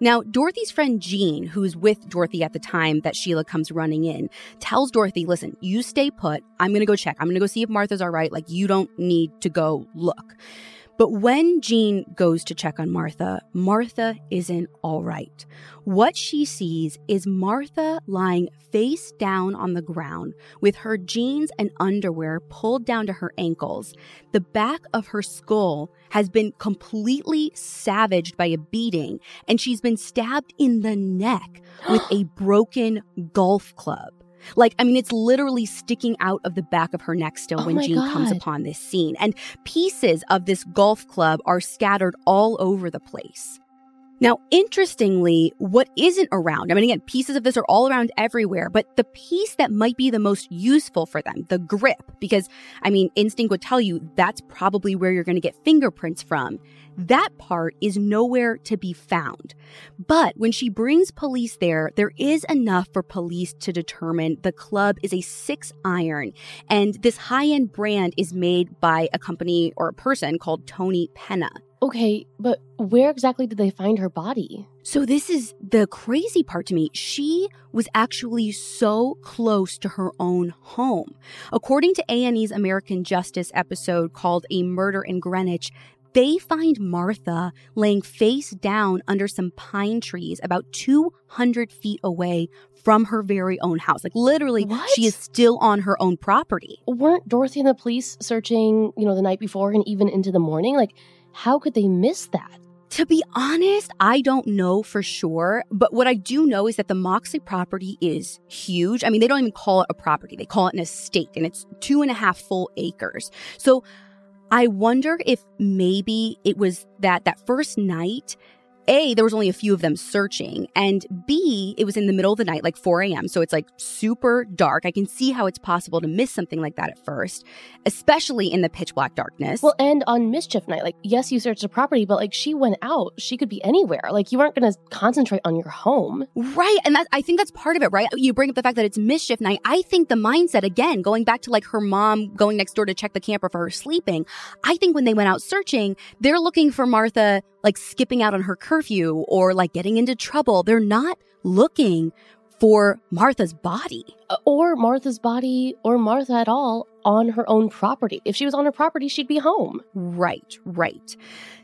Now, 0.00 0.22
Dorothy's 0.22 0.70
friend 0.70 1.02
Jean, 1.02 1.44
who's 1.44 1.76
with 1.76 2.08
Dorothy 2.08 2.44
at 2.44 2.52
the 2.52 2.60
time 2.60 3.00
that 3.00 3.16
Sheila 3.16 3.44
comes 3.44 3.72
running 3.72 4.04
in, 4.04 4.30
tells 4.60 4.92
Dorothy, 4.92 5.26
listen, 5.26 5.56
you 5.60 5.82
stay 5.82 6.10
put. 6.10 6.44
I'm 6.60 6.70
going 6.70 6.80
to 6.80 6.86
go 6.86 6.94
check. 6.94 7.16
I'm 7.18 7.26
going 7.26 7.34
to 7.34 7.40
go 7.40 7.46
see 7.46 7.62
if 7.62 7.68
Martha's 7.68 8.00
all 8.00 8.10
right. 8.10 8.30
Like, 8.30 8.48
you 8.48 8.68
don't 8.68 8.96
need 8.96 9.32
to 9.40 9.48
go 9.48 9.88
look. 9.96 10.36
But 10.98 11.12
when 11.12 11.60
Jean 11.60 12.04
goes 12.16 12.42
to 12.42 12.56
check 12.56 12.80
on 12.80 12.90
Martha, 12.90 13.40
Martha 13.52 14.16
isn't 14.32 14.68
all 14.82 15.04
right. 15.04 15.46
What 15.84 16.16
she 16.16 16.44
sees 16.44 16.98
is 17.06 17.24
Martha 17.24 18.00
lying 18.08 18.48
face 18.72 19.12
down 19.12 19.54
on 19.54 19.74
the 19.74 19.80
ground 19.80 20.34
with 20.60 20.74
her 20.78 20.98
jeans 20.98 21.52
and 21.56 21.70
underwear 21.78 22.40
pulled 22.40 22.84
down 22.84 23.06
to 23.06 23.12
her 23.12 23.32
ankles. 23.38 23.94
The 24.32 24.40
back 24.40 24.80
of 24.92 25.06
her 25.08 25.22
skull 25.22 25.92
has 26.10 26.28
been 26.28 26.50
completely 26.58 27.52
savaged 27.54 28.36
by 28.36 28.46
a 28.46 28.58
beating, 28.58 29.20
and 29.46 29.60
she's 29.60 29.80
been 29.80 29.96
stabbed 29.96 30.52
in 30.58 30.80
the 30.80 30.96
neck 30.96 31.62
with 31.88 32.02
a 32.10 32.24
broken 32.24 33.02
golf 33.32 33.72
club. 33.76 34.17
Like, 34.56 34.74
I 34.78 34.84
mean, 34.84 34.96
it's 34.96 35.12
literally 35.12 35.66
sticking 35.66 36.16
out 36.20 36.40
of 36.44 36.54
the 36.54 36.62
back 36.62 36.94
of 36.94 37.00
her 37.02 37.14
neck 37.14 37.38
still 37.38 37.60
Oh 37.60 37.66
when 37.66 37.82
Jean 37.82 38.10
comes 38.10 38.30
upon 38.30 38.62
this 38.62 38.78
scene. 38.78 39.16
And 39.18 39.34
pieces 39.64 40.24
of 40.30 40.46
this 40.46 40.64
golf 40.64 41.06
club 41.06 41.40
are 41.46 41.60
scattered 41.60 42.14
all 42.24 42.56
over 42.60 42.90
the 42.90 43.00
place. 43.00 43.60
Now, 44.20 44.40
interestingly, 44.50 45.52
what 45.58 45.88
isn't 45.96 46.28
around, 46.32 46.72
I 46.72 46.74
mean, 46.74 46.84
again, 46.84 47.00
pieces 47.00 47.36
of 47.36 47.44
this 47.44 47.56
are 47.56 47.64
all 47.68 47.88
around 47.88 48.10
everywhere, 48.16 48.68
but 48.68 48.96
the 48.96 49.04
piece 49.04 49.54
that 49.56 49.70
might 49.70 49.96
be 49.96 50.10
the 50.10 50.18
most 50.18 50.50
useful 50.50 51.06
for 51.06 51.22
them, 51.22 51.46
the 51.48 51.58
grip, 51.58 52.02
because, 52.18 52.48
I 52.82 52.90
mean, 52.90 53.10
instinct 53.14 53.52
would 53.52 53.62
tell 53.62 53.80
you 53.80 54.10
that's 54.16 54.40
probably 54.48 54.96
where 54.96 55.12
you're 55.12 55.22
going 55.22 55.36
to 55.36 55.40
get 55.40 55.54
fingerprints 55.64 56.20
from. 56.20 56.58
That 56.98 57.38
part 57.38 57.76
is 57.80 57.96
nowhere 57.96 58.56
to 58.56 58.76
be 58.76 58.92
found. 58.92 59.54
But 60.04 60.36
when 60.36 60.50
she 60.50 60.68
brings 60.68 61.12
police 61.12 61.56
there, 61.56 61.92
there 61.94 62.10
is 62.18 62.42
enough 62.48 62.88
for 62.92 63.04
police 63.04 63.54
to 63.60 63.72
determine 63.72 64.38
the 64.42 64.50
club 64.50 64.96
is 65.00 65.14
a 65.14 65.20
six 65.20 65.72
iron. 65.84 66.32
And 66.68 66.94
this 67.02 67.16
high 67.16 67.46
end 67.46 67.72
brand 67.72 68.14
is 68.16 68.32
made 68.34 68.80
by 68.80 69.08
a 69.12 69.18
company 69.18 69.72
or 69.76 69.88
a 69.88 69.94
person 69.94 70.40
called 70.40 70.66
Tony 70.66 71.08
Penna. 71.14 71.50
Okay, 71.80 72.26
but 72.40 72.58
where 72.76 73.08
exactly 73.08 73.46
did 73.46 73.58
they 73.58 73.70
find 73.70 74.00
her 74.00 74.10
body? 74.10 74.66
So 74.82 75.06
this 75.06 75.30
is 75.30 75.54
the 75.60 75.86
crazy 75.86 76.42
part 76.42 76.66
to 76.66 76.74
me. 76.74 76.90
She 76.92 77.48
was 77.70 77.86
actually 77.94 78.50
so 78.50 79.16
close 79.22 79.78
to 79.78 79.88
her 79.90 80.10
own 80.18 80.54
home. 80.60 81.14
According 81.52 81.94
to 81.94 82.04
A&E's 82.08 82.50
American 82.50 83.04
Justice 83.04 83.52
episode 83.54 84.12
called 84.12 84.44
A 84.50 84.64
Murder 84.64 85.02
in 85.02 85.20
Greenwich, 85.20 85.70
they 86.14 86.38
find 86.38 86.78
Martha 86.80 87.52
laying 87.74 88.02
face 88.02 88.50
down 88.50 89.02
under 89.06 89.28
some 89.28 89.50
pine 89.56 90.00
trees 90.00 90.40
about 90.42 90.64
200 90.72 91.70
feet 91.70 92.00
away 92.02 92.48
from 92.84 93.06
her 93.06 93.22
very 93.22 93.60
own 93.60 93.78
house. 93.78 94.02
Like 94.04 94.14
literally, 94.14 94.64
What? 94.64 94.88
she 94.90 95.06
is 95.06 95.14
still 95.14 95.58
on 95.58 95.80
her 95.80 96.00
own 96.00 96.16
property. 96.16 96.78
Weren't 96.86 97.28
Dorothy 97.28 97.60
and 97.60 97.68
the 97.68 97.74
police 97.74 98.16
searching, 98.20 98.92
you 98.96 99.04
know, 99.04 99.14
the 99.14 99.22
night 99.22 99.38
before 99.40 99.72
and 99.72 99.86
even 99.86 100.08
into 100.08 100.32
the 100.32 100.38
morning? 100.38 100.76
Like, 100.76 100.92
how 101.32 101.58
could 101.58 101.74
they 101.74 101.88
miss 101.88 102.26
that? 102.28 102.58
To 102.90 103.04
be 103.04 103.22
honest, 103.34 103.90
I 104.00 104.22
don't 104.22 104.46
know 104.46 104.82
for 104.82 105.02
sure, 105.02 105.62
but 105.70 105.92
what 105.92 106.06
I 106.06 106.14
do 106.14 106.46
know 106.46 106.66
is 106.66 106.76
that 106.76 106.88
the 106.88 106.94
Moxley 106.94 107.38
property 107.38 107.98
is 108.00 108.40
huge. 108.48 109.04
I 109.04 109.10
mean, 109.10 109.20
they 109.20 109.28
don't 109.28 109.40
even 109.40 109.52
call 109.52 109.82
it 109.82 109.86
a 109.90 109.94
property, 109.94 110.36
they 110.36 110.46
call 110.46 110.68
it 110.68 110.74
an 110.74 110.80
estate, 110.80 111.28
and 111.36 111.44
it's 111.44 111.66
two 111.80 112.00
and 112.00 112.10
a 112.10 112.14
half 112.14 112.38
full 112.38 112.70
acres. 112.78 113.30
So 113.58 113.84
I 114.50 114.66
wonder 114.66 115.18
if 115.26 115.44
maybe 115.58 116.38
it 116.44 116.56
was 116.56 116.86
that 117.00 117.24
that 117.24 117.44
first 117.46 117.78
night. 117.78 118.36
A, 118.88 119.14
there 119.14 119.24
was 119.24 119.34
only 119.34 119.48
a 119.48 119.52
few 119.52 119.74
of 119.74 119.80
them 119.80 119.96
searching, 119.96 120.66
and 120.74 121.06
B, 121.26 121.74
it 121.78 121.84
was 121.84 121.96
in 121.96 122.06
the 122.06 122.12
middle 122.12 122.32
of 122.32 122.38
the 122.38 122.44
night, 122.44 122.64
like 122.64 122.76
4 122.76 123.02
a.m. 123.02 123.28
So 123.28 123.40
it's 123.40 123.52
like 123.52 123.68
super 123.76 124.44
dark. 124.44 124.84
I 124.86 124.90
can 124.90 125.06
see 125.06 125.30
how 125.30 125.46
it's 125.46 125.58
possible 125.58 126.00
to 126.00 126.08
miss 126.08 126.30
something 126.30 126.60
like 126.60 126.76
that 126.76 126.90
at 126.90 127.04
first, 127.04 127.44
especially 127.86 128.52
in 128.52 128.62
the 128.62 128.68
pitch 128.68 128.94
black 128.94 129.14
darkness. 129.14 129.62
Well, 129.62 129.74
and 129.78 130.02
on 130.06 130.30
mischief 130.30 130.66
night, 130.66 130.82
like, 130.82 130.96
yes, 131.02 131.30
you 131.30 131.38
searched 131.38 131.62
the 131.62 131.68
property, 131.68 132.04
but 132.04 132.16
like, 132.16 132.34
she 132.34 132.54
went 132.54 132.76
out. 132.82 133.12
She 133.18 133.36
could 133.36 133.48
be 133.48 133.62
anywhere. 133.62 134.02
Like, 134.10 134.32
you 134.32 134.40
aren't 134.40 134.54
going 134.54 134.72
to 134.72 134.78
concentrate 134.90 135.42
on 135.44 135.54
your 135.54 135.68
home. 135.68 136.26
Right. 136.34 136.78
And 136.84 136.94
that, 136.94 137.06
I 137.12 137.20
think 137.20 137.38
that's 137.38 137.50
part 137.50 137.76
of 137.76 137.82
it, 137.82 137.92
right? 137.92 138.08
You 138.14 138.32
bring 138.32 138.48
up 138.48 138.56
the 138.56 138.62
fact 138.62 138.76
that 138.76 138.84
it's 138.84 138.98
mischief 138.98 139.40
night. 139.40 139.60
I 139.64 139.82
think 139.82 140.08
the 140.08 140.14
mindset, 140.14 140.62
again, 140.62 141.02
going 141.02 141.24
back 141.24 141.42
to 141.42 141.50
like 141.50 141.64
her 141.66 141.80
mom 141.80 142.34
going 142.34 142.56
next 142.56 142.74
door 142.74 142.86
to 142.86 142.94
check 142.94 143.12
the 143.12 143.20
camper 143.20 143.48
for 143.48 143.58
her 143.60 143.70
sleeping, 143.70 144.24
I 144.64 144.76
think 144.76 144.94
when 144.94 145.04
they 145.04 145.14
went 145.14 145.28
out 145.28 145.42
searching, 145.42 145.96
they're 146.20 146.40
looking 146.40 146.70
for 146.70 146.86
Martha 146.86 147.42
like 147.62 147.76
skipping 147.76 148.22
out 148.22 148.34
on 148.34 148.42
her 148.42 148.56
curfew 148.56 149.24
or 149.28 149.54
like 149.54 149.72
getting 149.72 149.96
into 149.96 150.14
trouble. 150.14 150.62
They're 150.62 150.80
not 150.80 151.18
looking 151.42 152.12
for 152.60 153.00
Martha's 153.10 153.54
body. 153.54 154.04
Uh, 154.30 154.36
or 154.44 154.76
Martha's 154.76 155.18
body, 155.18 155.74
or 155.84 155.96
Martha 155.96 156.34
at 156.34 156.48
all, 156.48 156.86
on 157.04 157.30
her 157.30 157.48
own 157.48 157.68
property. 157.68 158.20
If 158.24 158.36
she 158.36 158.44
was 158.44 158.54
on 158.54 158.64
her 158.64 158.72
property, 158.72 159.08
she'd 159.08 159.28
be 159.28 159.38
home. 159.38 159.80
Right, 159.94 160.58
right. 160.64 161.16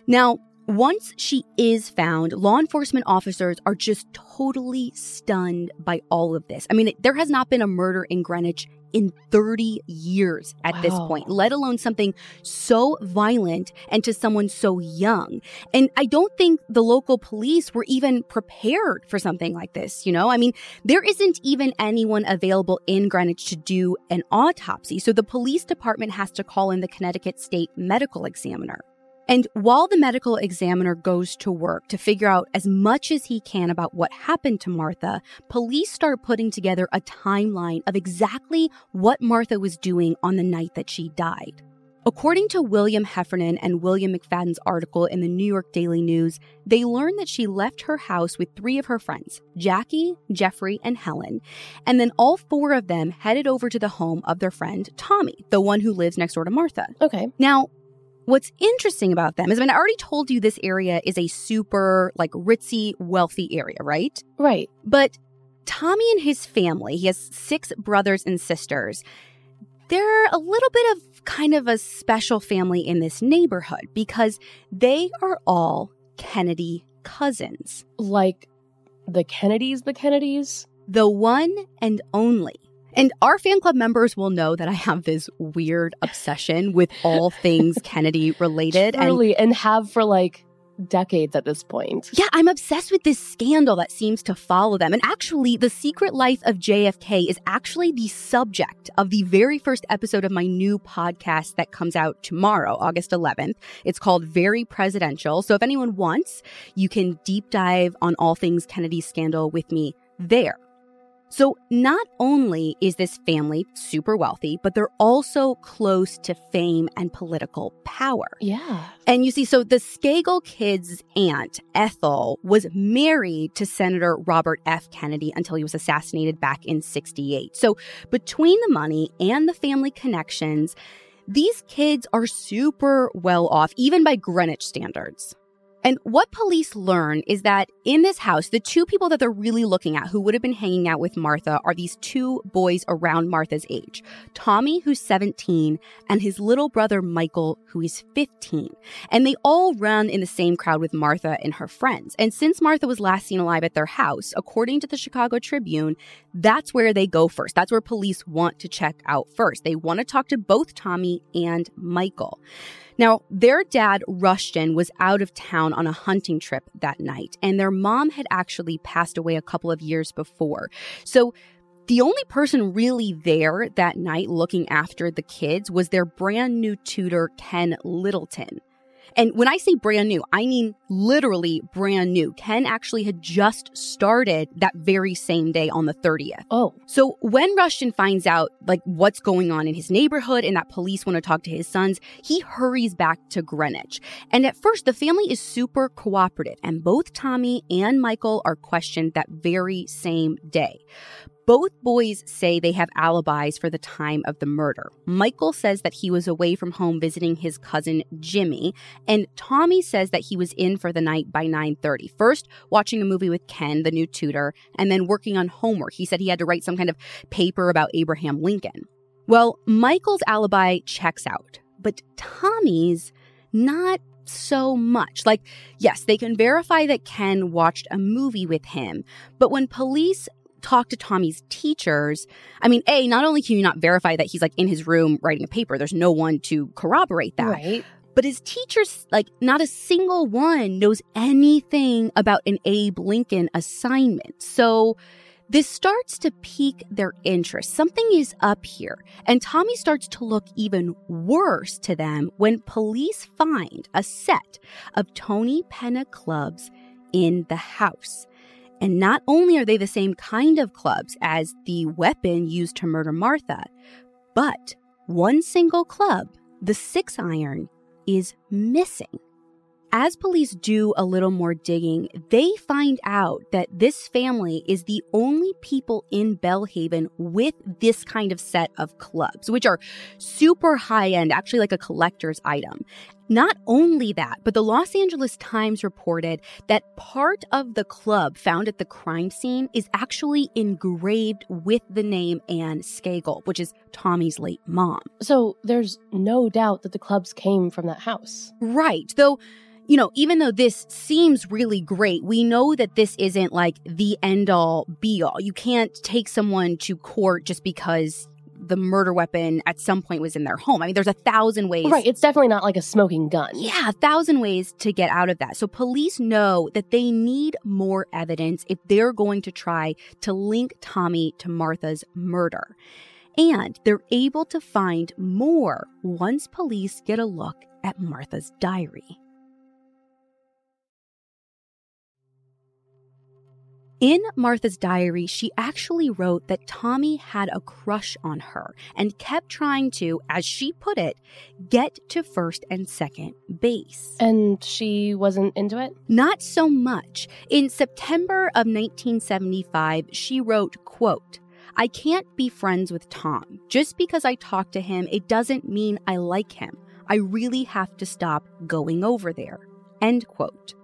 Now, 0.06 0.38
once 0.66 1.12
she 1.16 1.44
is 1.58 1.90
found, 1.90 2.32
law 2.32 2.58
enforcement 2.58 3.04
officers 3.06 3.58
are 3.66 3.74
just 3.74 4.06
totally 4.14 4.92
stunned 4.94 5.72
by 5.78 6.00
all 6.10 6.34
of 6.34 6.46
this. 6.48 6.66
I 6.70 6.74
mean, 6.74 6.92
there 7.00 7.14
has 7.14 7.28
not 7.28 7.50
been 7.50 7.60
a 7.60 7.66
murder 7.66 8.04
in 8.04 8.22
Greenwich 8.22 8.66
in 8.94 9.12
30 9.30 9.80
years 9.86 10.54
at 10.64 10.74
wow. 10.74 10.80
this 10.80 10.94
point, 10.94 11.28
let 11.28 11.52
alone 11.52 11.76
something 11.76 12.14
so 12.42 12.96
violent 13.02 13.72
and 13.88 14.02
to 14.04 14.14
someone 14.14 14.48
so 14.48 14.78
young. 14.78 15.42
And 15.74 15.90
I 15.96 16.06
don't 16.06 16.34
think 16.38 16.60
the 16.68 16.82
local 16.82 17.18
police 17.18 17.74
were 17.74 17.84
even 17.88 18.22
prepared 18.22 19.04
for 19.08 19.18
something 19.18 19.52
like 19.52 19.74
this, 19.74 20.06
you 20.06 20.12
know? 20.12 20.30
I 20.30 20.38
mean, 20.38 20.52
there 20.84 21.02
isn't 21.02 21.40
even 21.42 21.74
anyone 21.78 22.24
available 22.26 22.80
in 22.86 23.08
Greenwich 23.08 23.46
to 23.46 23.56
do 23.56 23.96
an 24.08 24.22
autopsy. 24.30 24.98
So 25.00 25.12
the 25.12 25.24
police 25.24 25.64
department 25.64 26.12
has 26.12 26.30
to 26.32 26.44
call 26.44 26.70
in 26.70 26.80
the 26.80 26.88
Connecticut 26.88 27.40
State 27.40 27.70
Medical 27.76 28.24
Examiner. 28.24 28.80
And 29.28 29.46
while 29.54 29.88
the 29.88 29.98
medical 29.98 30.36
examiner 30.36 30.94
goes 30.94 31.34
to 31.36 31.50
work 31.50 31.88
to 31.88 31.98
figure 31.98 32.28
out 32.28 32.48
as 32.52 32.66
much 32.66 33.10
as 33.10 33.24
he 33.24 33.40
can 33.40 33.70
about 33.70 33.94
what 33.94 34.12
happened 34.12 34.60
to 34.62 34.70
Martha, 34.70 35.22
police 35.48 35.90
start 35.90 36.22
putting 36.22 36.50
together 36.50 36.88
a 36.92 37.00
timeline 37.00 37.82
of 37.86 37.96
exactly 37.96 38.70
what 38.92 39.22
Martha 39.22 39.58
was 39.58 39.76
doing 39.76 40.14
on 40.22 40.36
the 40.36 40.42
night 40.42 40.74
that 40.74 40.90
she 40.90 41.08
died. 41.10 41.62
According 42.06 42.48
to 42.48 42.60
William 42.60 43.04
Heffernan 43.04 43.56
and 43.58 43.80
William 43.80 44.12
McFadden's 44.12 44.58
article 44.66 45.06
in 45.06 45.22
the 45.22 45.28
New 45.28 45.46
York 45.46 45.72
Daily 45.72 46.02
News, 46.02 46.38
they 46.66 46.84
learned 46.84 47.18
that 47.18 47.30
she 47.30 47.46
left 47.46 47.82
her 47.82 47.96
house 47.96 48.36
with 48.36 48.54
three 48.54 48.76
of 48.76 48.86
her 48.86 48.98
friends, 48.98 49.40
Jackie, 49.56 50.14
Jeffrey, 50.30 50.78
and 50.84 50.98
Helen, 50.98 51.40
and 51.86 51.98
then 51.98 52.12
all 52.18 52.36
four 52.36 52.74
of 52.74 52.88
them 52.88 53.10
headed 53.10 53.46
over 53.46 53.70
to 53.70 53.78
the 53.78 53.88
home 53.88 54.20
of 54.24 54.38
their 54.38 54.50
friend 54.50 54.90
Tommy, 54.98 55.46
the 55.48 55.62
one 55.62 55.80
who 55.80 55.94
lives 55.94 56.18
next 56.18 56.34
door 56.34 56.44
to 56.44 56.50
Martha. 56.50 56.88
Okay. 57.00 57.28
Now, 57.38 57.68
What's 58.26 58.52
interesting 58.58 59.12
about 59.12 59.36
them 59.36 59.50
is, 59.50 59.58
I 59.58 59.60
mean, 59.60 59.70
I 59.70 59.74
already 59.74 59.96
told 59.96 60.30
you 60.30 60.40
this 60.40 60.58
area 60.62 61.00
is 61.04 61.18
a 61.18 61.26
super, 61.26 62.12
like, 62.16 62.30
ritzy, 62.30 62.94
wealthy 62.98 63.58
area, 63.58 63.76
right? 63.80 64.22
Right. 64.38 64.70
But 64.84 65.18
Tommy 65.66 66.10
and 66.12 66.20
his 66.20 66.46
family, 66.46 66.96
he 66.96 67.06
has 67.06 67.18
six 67.18 67.72
brothers 67.76 68.24
and 68.24 68.40
sisters. 68.40 69.02
They're 69.88 70.26
a 70.26 70.38
little 70.38 70.70
bit 70.70 70.96
of 70.96 71.24
kind 71.24 71.54
of 71.54 71.68
a 71.68 71.78
special 71.78 72.40
family 72.40 72.80
in 72.80 73.00
this 73.00 73.20
neighborhood 73.20 73.88
because 73.94 74.38
they 74.72 75.10
are 75.20 75.38
all 75.46 75.90
Kennedy 76.16 76.84
cousins. 77.02 77.84
Like 77.98 78.48
the 79.06 79.24
Kennedys, 79.24 79.82
the 79.82 79.92
Kennedys? 79.92 80.66
The 80.88 81.08
one 81.08 81.54
and 81.80 82.00
only 82.12 82.56
and 82.94 83.12
our 83.22 83.38
fan 83.38 83.60
club 83.60 83.74
members 83.74 84.16
will 84.16 84.30
know 84.30 84.56
that 84.56 84.68
I 84.68 84.72
have 84.72 85.04
this 85.04 85.28
weird 85.38 85.94
obsession 86.02 86.72
with 86.72 86.90
all 87.02 87.30
things 87.30 87.78
Kennedy 87.82 88.32
related. 88.32 88.94
Truly, 88.94 89.36
and, 89.36 89.50
and 89.50 89.56
have 89.56 89.90
for 89.90 90.04
like 90.04 90.44
decades 90.88 91.36
at 91.36 91.44
this 91.44 91.62
point. 91.62 92.10
Yeah, 92.12 92.26
I'm 92.32 92.48
obsessed 92.48 92.90
with 92.90 93.02
this 93.02 93.18
scandal 93.18 93.76
that 93.76 93.92
seems 93.92 94.22
to 94.24 94.34
follow 94.34 94.78
them. 94.78 94.92
And 94.92 95.02
actually, 95.04 95.56
The 95.56 95.70
Secret 95.70 96.14
Life 96.14 96.40
of 96.44 96.56
JFK 96.56 97.28
is 97.28 97.38
actually 97.46 97.92
the 97.92 98.08
subject 98.08 98.90
of 98.98 99.10
the 99.10 99.22
very 99.22 99.58
first 99.58 99.86
episode 99.88 100.24
of 100.24 100.32
my 100.32 100.46
new 100.46 100.78
podcast 100.78 101.56
that 101.56 101.70
comes 101.70 101.96
out 101.96 102.22
tomorrow, 102.22 102.76
August 102.80 103.10
11th. 103.10 103.54
It's 103.84 103.98
called 103.98 104.24
Very 104.24 104.64
Presidential. 104.64 105.42
So 105.42 105.54
if 105.54 105.62
anyone 105.62 105.96
wants, 105.96 106.42
you 106.74 106.88
can 106.88 107.18
deep 107.24 107.50
dive 107.50 107.96
on 108.02 108.14
all 108.18 108.34
things 108.34 108.66
Kennedy 108.66 109.00
scandal 109.00 109.50
with 109.50 109.70
me 109.70 109.94
there. 110.18 110.58
So, 111.30 111.56
not 111.70 112.06
only 112.20 112.76
is 112.80 112.94
this 112.96 113.18
family 113.26 113.66
super 113.74 114.16
wealthy, 114.16 114.58
but 114.62 114.74
they're 114.74 114.92
also 115.00 115.56
close 115.56 116.16
to 116.18 116.34
fame 116.52 116.88
and 116.96 117.12
political 117.12 117.72
power. 117.84 118.28
Yeah. 118.40 118.84
And 119.06 119.24
you 119.24 119.32
see, 119.32 119.44
so 119.44 119.64
the 119.64 119.76
Skakel 119.76 120.44
kids' 120.44 121.02
aunt, 121.16 121.58
Ethel, 121.74 122.38
was 122.44 122.66
married 122.72 123.54
to 123.56 123.66
Senator 123.66 124.16
Robert 124.16 124.60
F. 124.64 124.88
Kennedy 124.90 125.32
until 125.34 125.56
he 125.56 125.64
was 125.64 125.74
assassinated 125.74 126.38
back 126.38 126.64
in 126.64 126.82
68. 126.82 127.56
So, 127.56 127.76
between 128.10 128.58
the 128.66 128.72
money 128.72 129.10
and 129.18 129.48
the 129.48 129.54
family 129.54 129.90
connections, 129.90 130.76
these 131.26 131.62
kids 131.66 132.06
are 132.12 132.26
super 132.26 133.10
well 133.14 133.48
off, 133.48 133.72
even 133.76 134.04
by 134.04 134.16
Greenwich 134.16 134.64
standards. 134.64 135.34
And 135.84 135.98
what 136.04 136.30
police 136.30 136.74
learn 136.74 137.20
is 137.26 137.42
that 137.42 137.68
in 137.84 138.00
this 138.00 138.16
house, 138.16 138.48
the 138.48 138.58
two 138.58 138.86
people 138.86 139.10
that 139.10 139.20
they're 139.20 139.30
really 139.30 139.66
looking 139.66 139.98
at 139.98 140.08
who 140.08 140.18
would 140.22 140.32
have 140.32 140.42
been 140.42 140.54
hanging 140.54 140.88
out 140.88 140.98
with 140.98 141.14
Martha 141.14 141.60
are 141.62 141.74
these 141.74 141.96
two 141.96 142.40
boys 142.46 142.86
around 142.88 143.28
Martha's 143.28 143.66
age 143.68 144.02
Tommy, 144.32 144.80
who's 144.80 144.98
17, 145.00 145.78
and 146.08 146.22
his 146.22 146.40
little 146.40 146.70
brother 146.70 147.02
Michael, 147.02 147.58
who 147.66 147.82
is 147.82 148.02
15. 148.14 148.74
And 149.10 149.26
they 149.26 149.34
all 149.44 149.74
run 149.74 150.08
in 150.08 150.20
the 150.20 150.26
same 150.26 150.56
crowd 150.56 150.80
with 150.80 150.94
Martha 150.94 151.36
and 151.44 151.52
her 151.54 151.68
friends. 151.68 152.16
And 152.18 152.32
since 152.32 152.62
Martha 152.62 152.86
was 152.86 152.98
last 152.98 153.26
seen 153.26 153.40
alive 153.40 153.62
at 153.62 153.74
their 153.74 153.84
house, 153.84 154.32
according 154.38 154.80
to 154.80 154.86
the 154.86 154.96
Chicago 154.96 155.38
Tribune, 155.38 155.96
that's 156.32 156.72
where 156.72 156.94
they 156.94 157.06
go 157.06 157.28
first. 157.28 157.54
That's 157.54 157.70
where 157.70 157.82
police 157.82 158.26
want 158.26 158.58
to 158.60 158.68
check 158.68 159.02
out 159.04 159.28
first. 159.36 159.64
They 159.64 159.76
want 159.76 159.98
to 159.98 160.04
talk 160.04 160.28
to 160.28 160.38
both 160.38 160.74
Tommy 160.74 161.22
and 161.34 161.68
Michael. 161.76 162.40
Now, 162.96 163.22
their 163.30 163.64
dad, 163.64 164.04
Rushton, 164.06 164.74
was 164.74 164.90
out 165.00 165.20
of 165.20 165.34
town 165.34 165.72
on 165.72 165.86
a 165.86 165.92
hunting 165.92 166.38
trip 166.38 166.70
that 166.80 167.00
night, 167.00 167.36
and 167.42 167.58
their 167.58 167.70
mom 167.70 168.10
had 168.10 168.26
actually 168.30 168.78
passed 168.78 169.18
away 169.18 169.36
a 169.36 169.42
couple 169.42 169.70
of 169.70 169.80
years 169.80 170.12
before. 170.12 170.70
So, 171.04 171.34
the 171.86 172.00
only 172.00 172.22
person 172.28 172.72
really 172.72 173.12
there 173.12 173.68
that 173.74 173.96
night 173.96 174.30
looking 174.30 174.66
after 174.70 175.10
the 175.10 175.22
kids 175.22 175.70
was 175.70 175.90
their 175.90 176.06
brand 176.06 176.58
new 176.58 176.76
tutor, 176.76 177.30
Ken 177.36 177.76
Littleton. 177.84 178.60
And 179.16 179.36
when 179.36 179.48
I 179.48 179.56
say 179.56 179.74
brand 179.74 180.08
new, 180.08 180.22
I 180.32 180.46
mean 180.46 180.74
literally 180.88 181.62
brand 181.72 182.12
new. 182.12 182.32
Ken 182.32 182.66
actually 182.66 183.04
had 183.04 183.22
just 183.22 183.76
started 183.76 184.48
that 184.56 184.74
very 184.74 185.14
same 185.14 185.52
day 185.52 185.68
on 185.68 185.86
the 185.86 185.94
30th. 185.94 186.44
Oh. 186.50 186.74
So 186.86 187.16
when 187.20 187.54
Rushton 187.56 187.92
finds 187.92 188.26
out 188.26 188.50
like 188.66 188.80
what's 188.84 189.20
going 189.20 189.50
on 189.50 189.66
in 189.66 189.74
his 189.74 189.90
neighborhood 189.90 190.44
and 190.44 190.56
that 190.56 190.68
police 190.68 191.06
want 191.06 191.16
to 191.16 191.20
talk 191.20 191.42
to 191.44 191.50
his 191.50 191.66
sons, 191.68 192.00
he 192.22 192.40
hurries 192.40 192.94
back 192.94 193.18
to 193.30 193.42
Greenwich. 193.42 194.00
And 194.30 194.46
at 194.46 194.56
first 194.56 194.84
the 194.84 194.92
family 194.92 195.30
is 195.30 195.40
super 195.40 195.88
cooperative 195.88 196.58
and 196.62 196.82
both 196.82 197.12
Tommy 197.12 197.62
and 197.70 198.00
Michael 198.00 198.42
are 198.44 198.56
questioned 198.56 199.14
that 199.14 199.26
very 199.28 199.86
same 199.86 200.36
day. 200.48 200.80
Both 201.46 201.72
boys 201.82 202.22
say 202.26 202.58
they 202.58 202.72
have 202.72 202.88
alibis 202.96 203.58
for 203.58 203.68
the 203.68 203.78
time 203.78 204.22
of 204.26 204.38
the 204.38 204.46
murder. 204.46 204.90
Michael 205.04 205.52
says 205.52 205.82
that 205.82 205.92
he 205.94 206.10
was 206.10 206.26
away 206.26 206.54
from 206.54 206.72
home 206.72 206.98
visiting 207.00 207.36
his 207.36 207.58
cousin 207.58 208.02
Jimmy, 208.18 208.74
and 209.06 209.26
Tommy 209.36 209.82
says 209.82 210.10
that 210.10 210.22
he 210.22 210.36
was 210.36 210.54
in 210.54 210.78
for 210.78 210.92
the 210.92 211.02
night 211.02 211.30
by 211.30 211.46
9:30. 211.46 212.08
First, 212.16 212.48
watching 212.70 213.02
a 213.02 213.06
movie 213.06 213.28
with 213.28 213.46
Ken, 213.46 213.82
the 213.82 213.90
new 213.90 214.06
tutor, 214.06 214.54
and 214.78 214.90
then 214.90 215.06
working 215.06 215.36
on 215.36 215.48
homework. 215.48 215.92
He 215.92 216.06
said 216.06 216.20
he 216.20 216.28
had 216.28 216.38
to 216.38 216.46
write 216.46 216.64
some 216.64 216.76
kind 216.76 216.88
of 216.88 216.96
paper 217.28 217.68
about 217.68 217.90
Abraham 217.92 218.40
Lincoln. 218.40 218.84
Well, 219.26 219.58
Michael's 219.66 220.22
alibi 220.26 220.78
checks 220.86 221.26
out, 221.26 221.60
but 221.78 222.00
Tommy's 222.16 223.12
not 223.52 224.00
so 224.24 224.76
much. 224.76 225.26
Like, 225.26 225.42
yes, 225.78 226.04
they 226.04 226.16
can 226.16 226.36
verify 226.36 226.86
that 226.86 227.04
Ken 227.04 227.52
watched 227.52 227.86
a 227.90 227.98
movie 227.98 228.46
with 228.46 228.64
him, 228.64 229.04
but 229.38 229.50
when 229.50 229.66
police 229.66 230.28
talk 230.64 230.88
to 230.88 230.96
Tommy's 230.96 231.42
teachers, 231.50 232.26
I 232.62 232.68
mean, 232.68 232.82
A, 232.88 233.06
not 233.06 233.24
only 233.24 233.42
can 233.42 233.56
you 233.56 233.62
not 233.62 233.78
verify 233.78 234.16
that 234.16 234.26
he's 234.26 234.42
like 234.42 234.54
in 234.56 234.66
his 234.66 234.86
room 234.86 235.18
writing 235.22 235.44
a 235.44 235.48
paper, 235.48 235.78
there's 235.78 235.92
no 235.92 236.10
one 236.10 236.40
to 236.40 236.68
corroborate 236.74 237.36
that. 237.36 237.50
Right. 237.50 237.84
But 238.14 238.24
his 238.24 238.40
teachers, 238.40 239.06
like, 239.10 239.26
not 239.40 239.60
a 239.60 239.66
single 239.66 240.26
one 240.26 240.78
knows 240.78 241.02
anything 241.16 242.12
about 242.14 242.42
an 242.46 242.58
Abe 242.64 243.00
Lincoln 243.00 243.50
assignment. 243.54 244.40
So 244.40 244.96
this 245.50 245.68
starts 245.68 246.18
to 246.20 246.30
pique 246.30 246.84
their 246.90 247.12
interest. 247.24 247.74
Something 247.74 248.08
is 248.14 248.34
up 248.40 248.64
here. 248.64 248.98
And 249.26 249.42
Tommy 249.42 249.76
starts 249.76 250.06
to 250.08 250.24
look 250.24 250.46
even 250.54 250.94
worse 251.08 251.76
to 251.80 251.96
them 251.96 252.30
when 252.36 252.60
police 252.60 253.28
find 253.36 253.88
a 253.94 254.02
set 254.02 254.60
of 254.94 255.12
Tony 255.14 255.64
Penna 255.68 256.04
clubs 256.04 256.70
in 257.12 257.46
the 257.48 257.56
house. 257.56 258.26
And 258.80 258.98
not 258.98 259.22
only 259.26 259.56
are 259.56 259.64
they 259.64 259.76
the 259.76 259.86
same 259.86 260.14
kind 260.14 260.58
of 260.58 260.72
clubs 260.72 261.16
as 261.22 261.54
the 261.64 261.86
weapon 261.86 262.48
used 262.48 262.76
to 262.76 262.86
murder 262.86 263.12
Martha, 263.12 263.64
but 264.34 264.74
one 265.06 265.42
single 265.42 265.84
club, 265.84 266.28
the 266.60 266.74
six 266.74 267.18
iron, 267.18 267.68
is 268.06 268.34
missing. 268.50 269.18
As 269.96 270.16
police 270.16 270.56
do 270.56 270.92
a 270.96 271.04
little 271.04 271.30
more 271.30 271.54
digging, 271.54 272.08
they 272.30 272.50
find 272.66 272.98
out 273.04 273.44
that 273.52 273.68
this 273.70 274.08
family 274.08 274.64
is 274.66 274.82
the 274.82 275.00
only 275.12 275.52
people 275.60 276.04
in 276.10 276.34
Belle 276.34 276.64
Haven 276.64 277.08
with 277.16 277.54
this 277.78 278.02
kind 278.02 278.32
of 278.32 278.40
set 278.40 278.72
of 278.76 278.98
clubs, 278.98 279.48
which 279.48 279.66
are 279.66 279.78
super 280.18 280.76
high 280.76 281.10
end, 281.10 281.30
actually 281.30 281.60
like 281.60 281.70
a 281.70 281.78
collector's 281.78 282.40
item. 282.44 282.84
Not 283.28 283.56
only 283.66 284.12
that, 284.12 284.40
but 284.44 284.54
the 284.54 284.62
Los 284.62 284.94
Angeles 284.94 285.36
Times 285.38 285.82
reported 285.82 286.40
that 286.68 286.96
part 286.96 287.44
of 287.52 287.74
the 287.74 287.84
club 287.84 288.36
found 288.36 288.68
at 288.68 288.78
the 288.78 288.84
crime 288.84 289.30
scene 289.30 289.68
is 289.72 289.88
actually 289.94 290.50
engraved 290.54 291.44
with 291.48 291.82
the 291.88 292.02
name 292.02 292.40
Anne 292.48 292.80
Skakel, 292.80 293.46
which 293.46 293.60
is 293.60 293.72
Tommy's 293.92 294.38
late 294.38 294.60
mom. 294.66 295.00
So 295.22 295.56
there's 295.62 295.98
no 296.12 296.50
doubt 296.50 296.82
that 296.82 296.92
the 296.92 296.98
clubs 296.98 297.32
came 297.32 297.70
from 297.70 297.86
that 297.86 298.00
house. 298.00 298.52
Right. 298.60 299.12
Though 299.16 299.38
you 299.86 299.98
know, 299.98 300.10
even 300.14 300.38
though 300.38 300.50
this 300.50 300.86
seems 300.88 301.50
really 301.50 301.80
great, 301.80 302.24
we 302.24 302.42
know 302.42 302.74
that 302.74 302.96
this 302.96 303.14
isn't 303.18 303.52
like 303.52 303.76
the 303.84 304.16
end 304.22 304.48
all 304.48 304.86
be 305.00 305.22
all. 305.22 305.38
You 305.40 305.52
can't 305.52 305.92
take 306.02 306.28
someone 306.28 306.78
to 306.78 306.96
court 306.96 307.44
just 307.44 307.62
because 307.62 308.26
the 308.68 308.76
murder 308.76 309.12
weapon 309.12 309.62
at 309.66 309.80
some 309.80 310.02
point 310.02 310.20
was 310.20 310.36
in 310.36 310.44
their 310.44 310.56
home. 310.56 310.82
I 310.82 310.86
mean, 310.86 310.94
there's 310.94 311.06
a 311.06 311.12
thousand 311.12 311.68
ways. 311.68 311.86
Right. 311.86 312.06
It's 312.06 312.20
definitely 312.20 312.48
not 312.48 312.62
like 312.62 312.76
a 312.76 312.82
smoking 312.82 313.28
gun. 313.28 313.50
Yeah, 313.54 313.88
a 313.88 313.92
thousand 313.92 314.40
ways 314.40 314.72
to 314.78 314.92
get 314.92 315.10
out 315.10 315.28
of 315.28 315.38
that. 315.38 315.56
So 315.56 315.66
police 315.66 316.18
know 316.18 316.70
that 316.74 316.90
they 316.90 317.10
need 317.10 317.56
more 317.64 318.06
evidence 318.12 318.64
if 318.68 318.78
they're 318.88 319.12
going 319.12 319.42
to 319.42 319.52
try 319.52 319.94
to 320.22 320.32
link 320.32 320.74
Tommy 320.80 321.34
to 321.38 321.48
Martha's 321.48 322.04
murder. 322.14 322.76
And 323.36 323.78
they're 323.84 324.02
able 324.10 324.44
to 324.46 324.60
find 324.60 325.12
more 325.16 325.88
once 326.02 326.46
police 326.46 327.02
get 327.04 327.18
a 327.18 327.24
look 327.24 327.56
at 327.82 328.00
Martha's 328.00 328.52
diary. 328.60 329.18
In 334.04 334.20
Martha's 334.36 334.76
diary, 334.76 335.24
she 335.24 335.50
actually 335.56 336.10
wrote 336.10 336.46
that 336.48 336.66
Tommy 336.66 337.16
had 337.16 337.48
a 337.50 337.60
crush 337.60 338.18
on 338.22 338.38
her 338.38 338.74
and 338.94 339.16
kept 339.16 339.48
trying 339.48 339.90
to, 339.92 340.20
as 340.28 340.44
she 340.44 340.74
put 340.74 340.98
it, 340.98 341.16
get 341.70 341.98
to 342.10 342.22
first 342.22 342.66
and 342.70 342.86
second 342.86 343.32
base. 343.60 344.14
And 344.20 344.62
she 344.62 345.14
wasn't 345.14 345.56
into 345.56 345.82
it? 345.82 345.96
Not 346.06 346.42
so 346.42 346.68
much. 346.68 347.28
In 347.48 347.70
September 347.70 348.48
of 348.48 348.66
1975, 348.66 350.08
she 350.12 350.38
wrote, 350.38 350.76
quote, 350.84 351.40
I 351.74 351.86
can't 351.86 352.26
be 352.36 352.50
friends 352.50 352.92
with 352.92 353.08
Tom. 353.08 353.58
Just 353.70 353.96
because 353.96 354.26
I 354.26 354.34
talk 354.34 354.70
to 354.72 354.82
him, 354.82 355.08
it 355.10 355.28
doesn't 355.28 355.66
mean 355.66 355.98
I 356.06 356.16
like 356.16 356.52
him. 356.52 356.76
I 357.08 357.14
really 357.14 357.64
have 357.64 357.96
to 357.96 358.04
stop 358.04 358.46
going 358.66 359.02
over 359.02 359.32
there. 359.32 359.60
End 360.02 360.28
quote. 360.28 360.74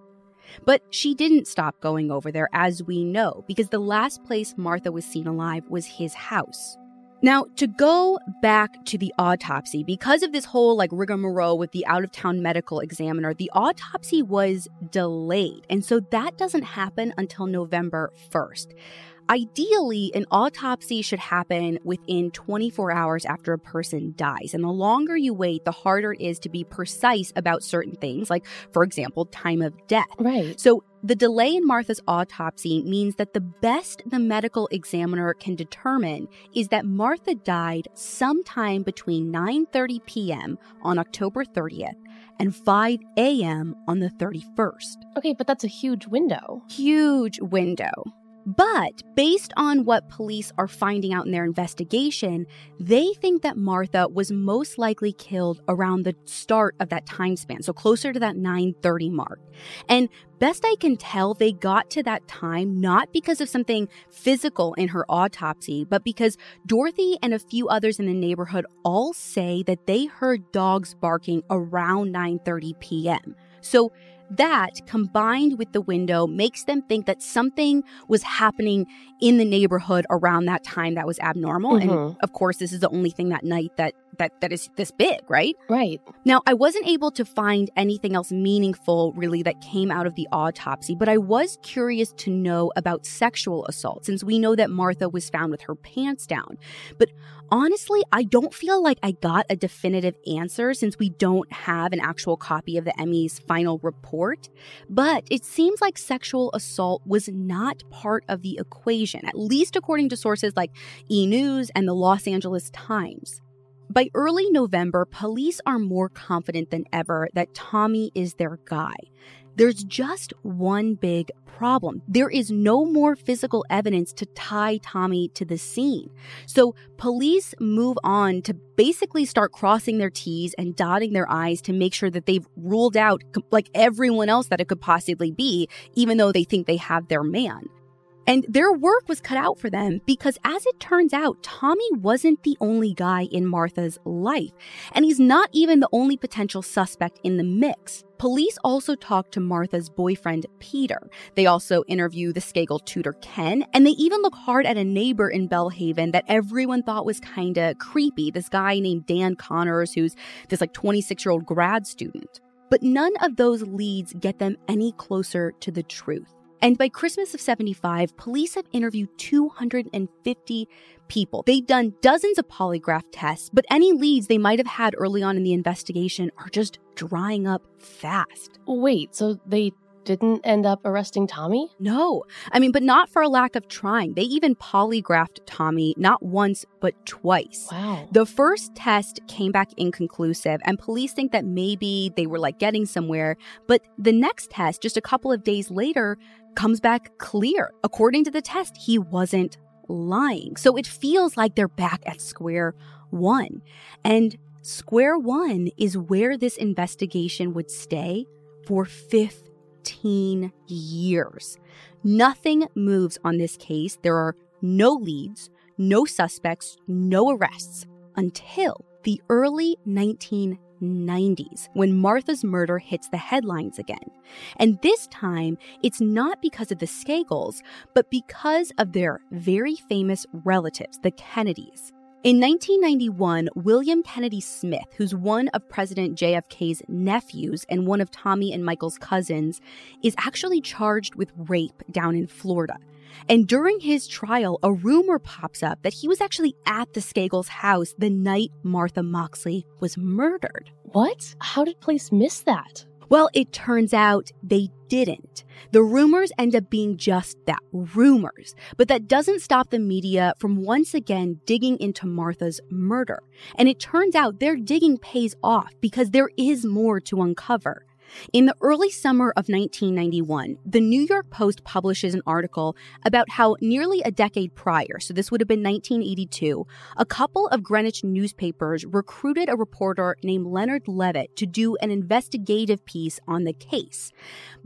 But 0.65 0.83
she 0.91 1.15
didn't 1.15 1.47
stop 1.47 1.81
going 1.81 2.11
over 2.11 2.31
there, 2.31 2.49
as 2.53 2.83
we 2.83 3.05
know, 3.05 3.45
because 3.47 3.69
the 3.69 3.79
last 3.79 4.25
place 4.25 4.55
Martha 4.57 4.93
was 4.93 5.05
seen 5.05 5.27
alive 5.27 5.65
was 5.69 5.87
his 5.87 6.15
house. 6.15 6.77
Now, 7.23 7.45
to 7.57 7.67
go 7.67 8.19
back 8.41 8.83
to 8.87 8.97
the 8.97 9.13
autopsy, 9.19 9.85
because 9.85 10.23
of 10.23 10.33
this 10.33 10.47
whole 10.47 10.75
like 10.75 10.89
rigmarole 10.91 11.59
with 11.59 11.73
the 11.73 11.85
out 11.87 12.03
of 12.03 12.13
town 12.13 12.41
medical 12.41 12.81
examiner, 12.81 13.35
the 13.35 13.51
autopsy 13.53 14.23
was 14.23 14.69
delayed. 14.91 15.67
And 15.69 15.85
so 15.85 16.01
that 16.01 16.39
doesn't 16.39 16.63
happen 16.63 17.13
until 17.19 17.47
November 17.47 18.11
1st. 18.33 18.69
Ideally, 19.31 20.11
an 20.17 20.27
autopsy 20.33 21.03
should 21.03 21.21
happen 21.21 21.79
within 21.85 22.33
24 22.33 22.91
hours 22.91 23.25
after 23.25 23.53
a 23.53 23.59
person 23.59 24.13
dies. 24.17 24.55
And 24.55 24.65
the 24.65 24.73
longer 24.73 25.17
you 25.17 25.33
wait, 25.33 25.65
the 25.65 25.71
harder 25.71 26.13
it 26.13 26.21
is 26.21 26.41
to 26.41 26.49
be 26.49 26.65
precise 26.65 27.33
about 27.37 27.63
certain 27.63 27.95
things, 27.95 28.29
like, 28.29 28.45
for 28.73 28.83
example, 28.83 29.27
time 29.27 29.63
of 29.63 29.73
death. 29.87 30.09
Right. 30.19 30.59
So 30.59 30.83
the 31.05 31.15
delay 31.15 31.55
in 31.55 31.65
Martha's 31.65 32.01
autopsy 32.09 32.83
means 32.83 33.15
that 33.17 33.33
the 33.33 33.41
best 33.41 34.03
the 34.05 34.19
medical 34.19 34.69
examiner 34.73 35.33
can 35.35 35.55
determine 35.55 36.27
is 36.53 36.69
that 36.69 36.85
Martha 36.85 37.37
died 37.37 37.87
sometime 37.95 38.83
between 38.83 39.33
9:30 39.33 40.05
p.m. 40.07 40.59
on 40.83 40.99
October 40.99 41.45
30th 41.45 41.95
and 42.41 42.55
5 42.55 42.99
a.m. 43.17 43.77
on 43.87 44.01
the 44.01 44.11
31st. 44.11 44.97
Okay, 45.17 45.35
but 45.35 45.47
that's 45.47 45.65
a 45.65 45.69
huge 45.69 46.07
window. 46.07 46.63
Huge 46.69 47.41
window. 47.41 47.93
But 48.47 49.03
based 49.15 49.53
on 49.57 49.85
what 49.85 50.09
police 50.09 50.51
are 50.57 50.67
finding 50.67 51.13
out 51.13 51.27
in 51.27 51.33
their 51.33 51.45
investigation, 51.45 52.47
they 52.79 53.13
think 53.21 53.43
that 53.43 53.57
Martha 53.57 54.09
was 54.09 54.33
most 54.33 54.79
likely 54.79 55.13
killed 55.13 55.61
around 55.69 56.05
the 56.05 56.17
start 56.25 56.75
of 56.81 56.89
that 56.89 57.07
time 57.07 57.37
span, 57.37 57.63
so 57.63 57.73
closer 57.73 58.13
to 58.13 58.21
that 58.21 58.37
9:30 58.37 59.11
mark. 59.11 59.41
And 59.89 60.09
best 60.39 60.65
I 60.65 60.75
can 60.81 60.97
tell, 60.97 61.35
they 61.35 61.53
got 61.53 61.91
to 61.91 62.03
that 62.05 62.27
time 62.29 62.81
not 62.81 63.13
because 63.13 63.41
of 63.41 63.49
something 63.49 63.89
physical 64.11 64.75
in 64.75 64.89
her 64.89 65.05
autopsy, 65.09 65.85
but 65.85 66.03
because 66.03 66.39
Dorothy 66.67 67.19
and 67.23 67.35
a 67.35 67.39
few 67.39 67.69
others 67.69 67.99
in 67.99 68.07
the 68.07 68.15
neighborhood 68.15 68.65
all 68.85 69.13
say 69.13 69.63
that 69.65 69.87
they 69.87 70.07
heard 70.07 70.51
dogs 70.51 70.95
barking 70.95 71.43
around 71.51 72.13
9:30 72.13 72.81
p.m. 72.81 73.37
So 73.61 73.93
that, 74.31 74.87
combined 74.87 75.59
with 75.59 75.73
the 75.73 75.81
window, 75.81 76.27
makes 76.27 76.65
them 76.65 76.83
think 76.83 77.07
that 77.07 77.23
something 77.23 77.83
was 78.09 78.23
happening 78.23 78.87
in 79.21 79.39
the 79.39 79.45
neighborhood 79.45 80.07
around 80.11 80.47
that 80.47 80.65
time 80.65 80.95
that 80.95 81.07
was 81.07 81.19
abnormal. 81.21 81.73
Mhm. 81.73 81.83
And 81.83 82.17
of 82.23 82.33
course, 82.33 82.59
this 82.59 82.73
is 82.73 82.81
the 82.81 82.89
only 82.91 83.11
thing 83.11 83.29
that 83.31 83.45
night 83.45 83.73
that 83.77 83.95
that 84.19 84.33
that 84.41 84.53
is 84.53 84.69
this 84.77 84.91
big, 84.91 85.19
right? 85.29 85.57
Right. 85.69 86.01
Now, 86.25 86.43
I 86.47 86.53
wasn't 86.53 86.87
able 86.87 87.11
to 87.13 87.25
find 87.25 87.71
anything 87.77 88.15
else 88.15 88.31
meaningful 88.31 89.13
really 89.13 89.43
that 89.43 89.61
came 89.63 89.91
out 89.91 90.07
of 90.07 90.15
the 90.15 90.29
autopsy, 90.31 90.95
but 90.95 91.09
I 91.09 91.17
was 91.17 91.59
curious 91.63 92.13
to 92.19 92.31
know 92.31 92.71
about 92.77 93.07
sexual 93.07 93.65
assault 93.67 94.05
since 94.05 94.23
we 94.23 94.39
know 94.39 94.55
that 94.57 94.69
Martha 94.71 95.09
was 95.09 95.31
found 95.31 95.51
with 95.51 95.63
her 95.63 95.75
pants 95.75 96.27
down. 96.27 96.59
But 96.99 97.09
honestly, 97.51 98.03
I 98.13 98.25
don't 98.25 98.55
feel 98.55 98.83
like 98.83 98.99
I 99.03 99.13
got 99.13 99.47
a 99.49 99.57
definitive 99.57 100.15
answer 100.27 100.75
since 100.75 100.99
we 100.99 101.11
don't 101.11 101.53
have 101.53 101.93
an 101.93 102.01
actual 102.01 102.37
copy 102.37 102.77
of 102.77 102.85
the 102.85 102.95
ME's 102.99 103.39
final 103.39 103.79
report. 103.83 104.49
But 104.89 105.27
it 105.31 105.45
seems 105.45 105.81
like 105.81 105.99
sexual 105.99 106.51
assault 106.53 107.03
was 107.07 107.29
not 107.29 107.83
part 107.91 108.25
of 108.29 108.43
the 108.43 108.59
equation, 108.59 109.25
at 109.27 109.39
least 109.39 109.77
according 109.77 110.09
to 110.11 110.17
sources 110.17 110.53
like 110.57 110.71
E! 111.09 111.27
News 111.27 111.71
and 111.75 111.87
the 111.87 111.95
Los 111.95 112.27
Angeles 112.27 112.71
Times. 112.71 113.41
By 113.93 114.09
early 114.15 114.49
November, 114.51 115.05
police 115.05 115.61
are 115.67 115.81
more 115.81 116.09
confident 116.09 116.71
than 116.71 116.85
ever 116.93 117.29
that 117.35 117.55
Tommy 117.55 118.13
is 118.15 118.35
their 118.35 118.61
guy. 118.65 118.95
There's 119.61 119.85
just 119.85 120.33
one 120.41 120.95
big 120.95 121.31
problem. 121.45 122.01
There 122.09 122.31
is 122.31 122.51
no 122.51 122.87
more 122.87 123.15
physical 123.15 123.63
evidence 123.69 124.11
to 124.15 124.25
tie 124.25 124.79
Tommy 124.79 125.29
to 125.35 125.45
the 125.45 125.59
scene. 125.59 126.09
So 126.47 126.75
police 126.97 127.55
move 127.61 127.99
on 128.03 128.41
to 128.43 128.55
basically 128.55 129.27
start 129.27 129.53
crossing 129.53 129.99
their 129.99 130.09
T's 130.09 130.55
and 130.55 130.75
dotting 130.75 131.13
their 131.13 131.31
I's 131.31 131.61
to 131.61 131.75
make 131.75 131.93
sure 131.93 132.09
that 132.09 132.25
they've 132.25 132.47
ruled 132.57 132.97
out 132.97 133.23
like 133.51 133.69
everyone 133.75 134.31
else 134.31 134.47
that 134.47 134.63
it 134.63 134.69
could 134.69 134.81
possibly 134.81 135.31
be, 135.31 135.69
even 135.95 136.17
though 136.17 136.33
they 136.33 136.45
think 136.45 136.67
they 136.67 136.79
have 136.79 137.09
their 137.09 137.23
man. 137.23 137.69
And 138.31 138.47
their 138.49 138.73
work 138.73 139.09
was 139.09 139.21
cut 139.21 139.39
out 139.39 139.59
for 139.59 139.69
them 139.69 140.01
because, 140.07 140.39
as 140.45 140.65
it 140.65 140.79
turns 140.79 141.13
out, 141.13 141.43
Tommy 141.43 141.89
wasn't 141.95 142.45
the 142.45 142.57
only 142.61 142.95
guy 142.95 143.23
in 143.23 143.45
Martha's 143.45 143.99
life. 144.05 144.53
And 144.93 145.05
he's 145.05 145.19
not 145.19 145.51
even 145.53 145.81
the 145.81 145.89
only 145.91 146.17
potential 146.17 146.63
suspect 146.63 147.19
in 147.25 147.39
the 147.39 147.43
mix. 147.43 148.05
Police 148.19 148.57
also 148.63 148.95
talk 148.95 149.33
to 149.33 149.41
Martha's 149.41 149.91
boyfriend, 149.91 150.47
Peter. 150.61 151.11
They 151.35 151.47
also 151.47 151.83
interview 151.89 152.33
the 152.33 152.39
Skakel 152.39 152.85
tutor, 152.85 153.15
Ken, 153.15 153.65
and 153.75 153.85
they 153.85 153.97
even 153.99 154.23
look 154.23 154.37
hard 154.37 154.65
at 154.65 154.77
a 154.77 154.85
neighbor 154.85 155.29
in 155.29 155.49
Belle 155.49 155.71
Haven 155.71 156.13
that 156.13 156.27
everyone 156.29 156.85
thought 156.85 157.05
was 157.05 157.19
kind 157.19 157.59
of 157.59 157.79
creepy. 157.79 158.31
This 158.31 158.49
guy 158.49 158.79
named 158.79 159.07
Dan 159.07 159.35
Connors, 159.35 159.93
who's 159.93 160.15
this 160.51 160.61
like 160.61 160.73
26 160.73 161.25
year 161.25 161.33
old 161.33 161.47
grad 161.47 161.85
student. 161.85 162.41
But 162.71 162.85
none 162.85 163.17
of 163.23 163.35
those 163.35 163.63
leads 163.63 164.13
get 164.13 164.39
them 164.39 164.57
any 164.69 164.93
closer 164.93 165.51
to 165.59 165.73
the 165.73 165.83
truth. 165.83 166.33
And 166.63 166.77
by 166.77 166.89
Christmas 166.89 167.35
of 167.35 167.41
75, 167.41 168.17
police 168.17 168.55
have 168.55 168.67
interviewed 168.73 169.09
250 169.19 170.69
people. 171.09 171.43
They've 171.47 171.67
done 171.67 171.95
dozens 172.03 172.39
of 172.39 172.49
polygraph 172.49 173.05
tests, 173.13 173.51
but 173.53 173.65
any 173.71 173.93
leads 173.93 174.27
they 174.27 174.39
might 174.39 174.59
have 174.59 174.67
had 174.67 174.95
early 174.99 175.23
on 175.23 175.37
in 175.37 175.43
the 175.43 175.53
investigation 175.53 176.31
are 176.39 176.49
just 176.49 176.79
drying 176.95 177.47
up 177.47 177.63
fast. 177.79 178.59
Wait, 178.67 179.15
so 179.15 179.41
they 179.47 179.73
didn't 180.05 180.41
end 180.45 180.67
up 180.67 180.81
arresting 180.85 181.27
Tommy? 181.27 181.69
No, 181.79 182.25
I 182.53 182.59
mean, 182.59 182.73
but 182.73 182.83
not 182.83 183.09
for 183.09 183.23
a 183.23 183.29
lack 183.29 183.57
of 183.57 183.69
trying. 183.69 184.15
They 184.15 184.23
even 184.23 184.55
polygraphed 184.55 185.41
Tommy 185.47 185.95
not 185.97 186.23
once, 186.23 186.65
but 186.81 186.95
twice. 187.07 187.69
Wow. 187.71 188.09
The 188.11 188.27
first 188.27 188.75
test 188.75 189.21
came 189.29 189.53
back 189.53 189.71
inconclusive, 189.77 190.61
and 190.65 190.79
police 190.79 191.13
think 191.13 191.33
that 191.33 191.45
maybe 191.45 192.13
they 192.17 192.27
were 192.27 192.39
like 192.39 192.59
getting 192.59 192.87
somewhere. 192.87 193.37
But 193.67 193.83
the 193.99 194.13
next 194.13 194.51
test, 194.51 194.83
just 194.83 194.97
a 194.97 195.03
couple 195.03 195.33
of 195.33 195.45
days 195.45 195.71
later, 195.71 196.19
comes 196.55 196.81
back 196.81 197.19
clear. 197.19 197.73
According 197.85 198.25
to 198.25 198.31
the 198.31 198.43
test, 198.43 198.77
he 198.77 198.99
wasn't 198.99 199.57
lying. 199.89 200.57
So 200.57 200.77
it 200.77 200.87
feels 200.87 201.37
like 201.37 201.55
they're 201.55 201.69
back 201.69 202.03
at 202.07 202.21
square 202.21 202.75
one. 203.11 203.63
And 204.05 204.37
square 204.63 205.19
one 205.19 205.69
is 205.77 205.97
where 205.97 206.37
this 206.37 206.57
investigation 206.57 207.55
would 207.55 207.71
stay 207.71 208.27
for 208.67 208.85
15 208.85 210.53
years. 210.69 211.59
Nothing 212.05 212.67
moves 212.75 213.19
on 213.25 213.39
this 213.39 213.57
case. 213.57 213.99
There 214.03 214.17
are 214.17 214.37
no 214.63 214.93
leads, 214.93 215.51
no 215.79 216.05
suspects, 216.05 216.77
no 216.87 217.31
arrests 217.31 217.87
until 218.17 218.85
the 219.05 219.21
early 219.29 219.77
1990s. 219.89 220.59
90s 220.83 221.69
when 221.75 221.97
Martha's 221.97 222.45
murder 222.45 222.79
hits 222.79 223.09
the 223.09 223.17
headlines 223.17 223.79
again. 223.79 224.11
And 224.57 224.81
this 224.83 225.07
time, 225.09 225.59
it's 225.83 226.01
not 226.01 226.43
because 226.43 226.73
of 226.73 226.79
the 226.79 226.87
Skakels, 226.87 227.63
but 227.95 228.11
because 228.11 228.73
of 228.79 228.93
their 228.93 229.21
very 229.31 229.77
famous 229.77 230.27
relatives, 230.33 230.99
the 231.03 231.11
Kennedys. 231.11 231.93
In 232.23 232.39
1991, 232.39 233.49
William 233.55 234.03
Kennedy 234.03 234.43
Smith, 234.43 234.85
who's 234.99 235.15
one 235.15 235.49
of 235.49 235.67
President 235.71 236.19
JFK's 236.19 236.83
nephews 236.87 237.65
and 237.71 237.87
one 237.87 238.03
of 238.03 238.11
Tommy 238.11 238.53
and 238.53 238.63
Michael's 238.63 238.99
cousins, 238.99 239.63
is 240.03 240.15
actually 240.19 240.61
charged 240.61 241.15
with 241.15 241.33
rape 241.35 241.83
down 241.91 242.15
in 242.15 242.27
Florida. 242.27 242.77
And 243.29 243.47
during 243.47 243.81
his 243.81 244.09
trial, 244.09 244.59
a 244.63 244.73
rumor 244.73 245.19
pops 245.19 245.63
up 245.63 245.83
that 245.83 245.95
he 245.95 246.09
was 246.09 246.21
actually 246.21 246.55
at 246.67 246.93
the 246.93 247.01
Skakels' 247.01 247.49
house 247.49 247.95
the 247.99 248.11
night 248.11 248.51
Martha 248.63 249.03
Moxley 249.03 249.67
was 249.81 249.97
murdered. 249.97 250.71
What? 250.93 251.35
How 251.41 251.65
did 251.65 251.81
police 251.81 252.11
miss 252.11 252.41
that? 252.41 252.87
Well, 253.11 253.29
it 253.35 253.53
turns 253.53 253.93
out 253.93 254.31
they 254.41 254.69
didn't. 254.89 255.43
The 255.73 255.83
rumors 255.83 256.31
end 256.39 256.55
up 256.55 256.71
being 256.71 256.97
just 256.97 257.39
that 257.47 257.59
rumors. 257.73 258.55
But 258.77 258.87
that 258.87 259.09
doesn't 259.09 259.43
stop 259.43 259.71
the 259.71 259.81
media 259.81 260.35
from 260.39 260.63
once 260.63 260.95
again 260.95 261.41
digging 261.45 261.77
into 261.81 262.07
Martha's 262.07 262.61
murder. 262.71 263.21
And 263.57 263.69
it 263.69 263.81
turns 263.81 264.15
out 264.15 264.39
their 264.39 264.57
digging 264.57 264.97
pays 264.97 265.35
off 265.43 265.73
because 265.81 266.11
there 266.11 266.31
is 266.37 266.65
more 266.65 267.01
to 267.01 267.23
uncover. 267.23 267.85
In 268.33 268.47
the 268.47 268.57
early 268.61 268.91
summer 268.91 269.31
of 269.31 269.49
1991, 269.49 270.59
the 270.65 270.81
New 270.81 271.03
York 271.03 271.31
Post 271.31 271.65
publishes 271.65 272.15
an 272.15 272.23
article 272.27 272.77
about 273.05 273.31
how 273.31 273.57
nearly 273.61 274.01
a 274.03 274.11
decade 274.11 274.55
prior, 274.55 274.99
so 275.01 275.15
this 275.15 275.31
would 275.31 275.41
have 275.41 275.49
been 275.49 275.63
1982, 275.63 276.67
a 276.97 277.05
couple 277.05 277.49
of 277.49 277.63
Greenwich 277.63 278.05
newspapers 278.05 278.85
recruited 278.85 279.49
a 279.49 279.57
reporter 279.57 280.17
named 280.23 280.47
Leonard 280.47 280.89
Levitt 280.89 281.35
to 281.37 281.47
do 281.47 281.77
an 281.77 281.91
investigative 281.91 282.85
piece 282.85 283.21
on 283.27 283.45
the 283.45 283.53
case. 283.53 284.13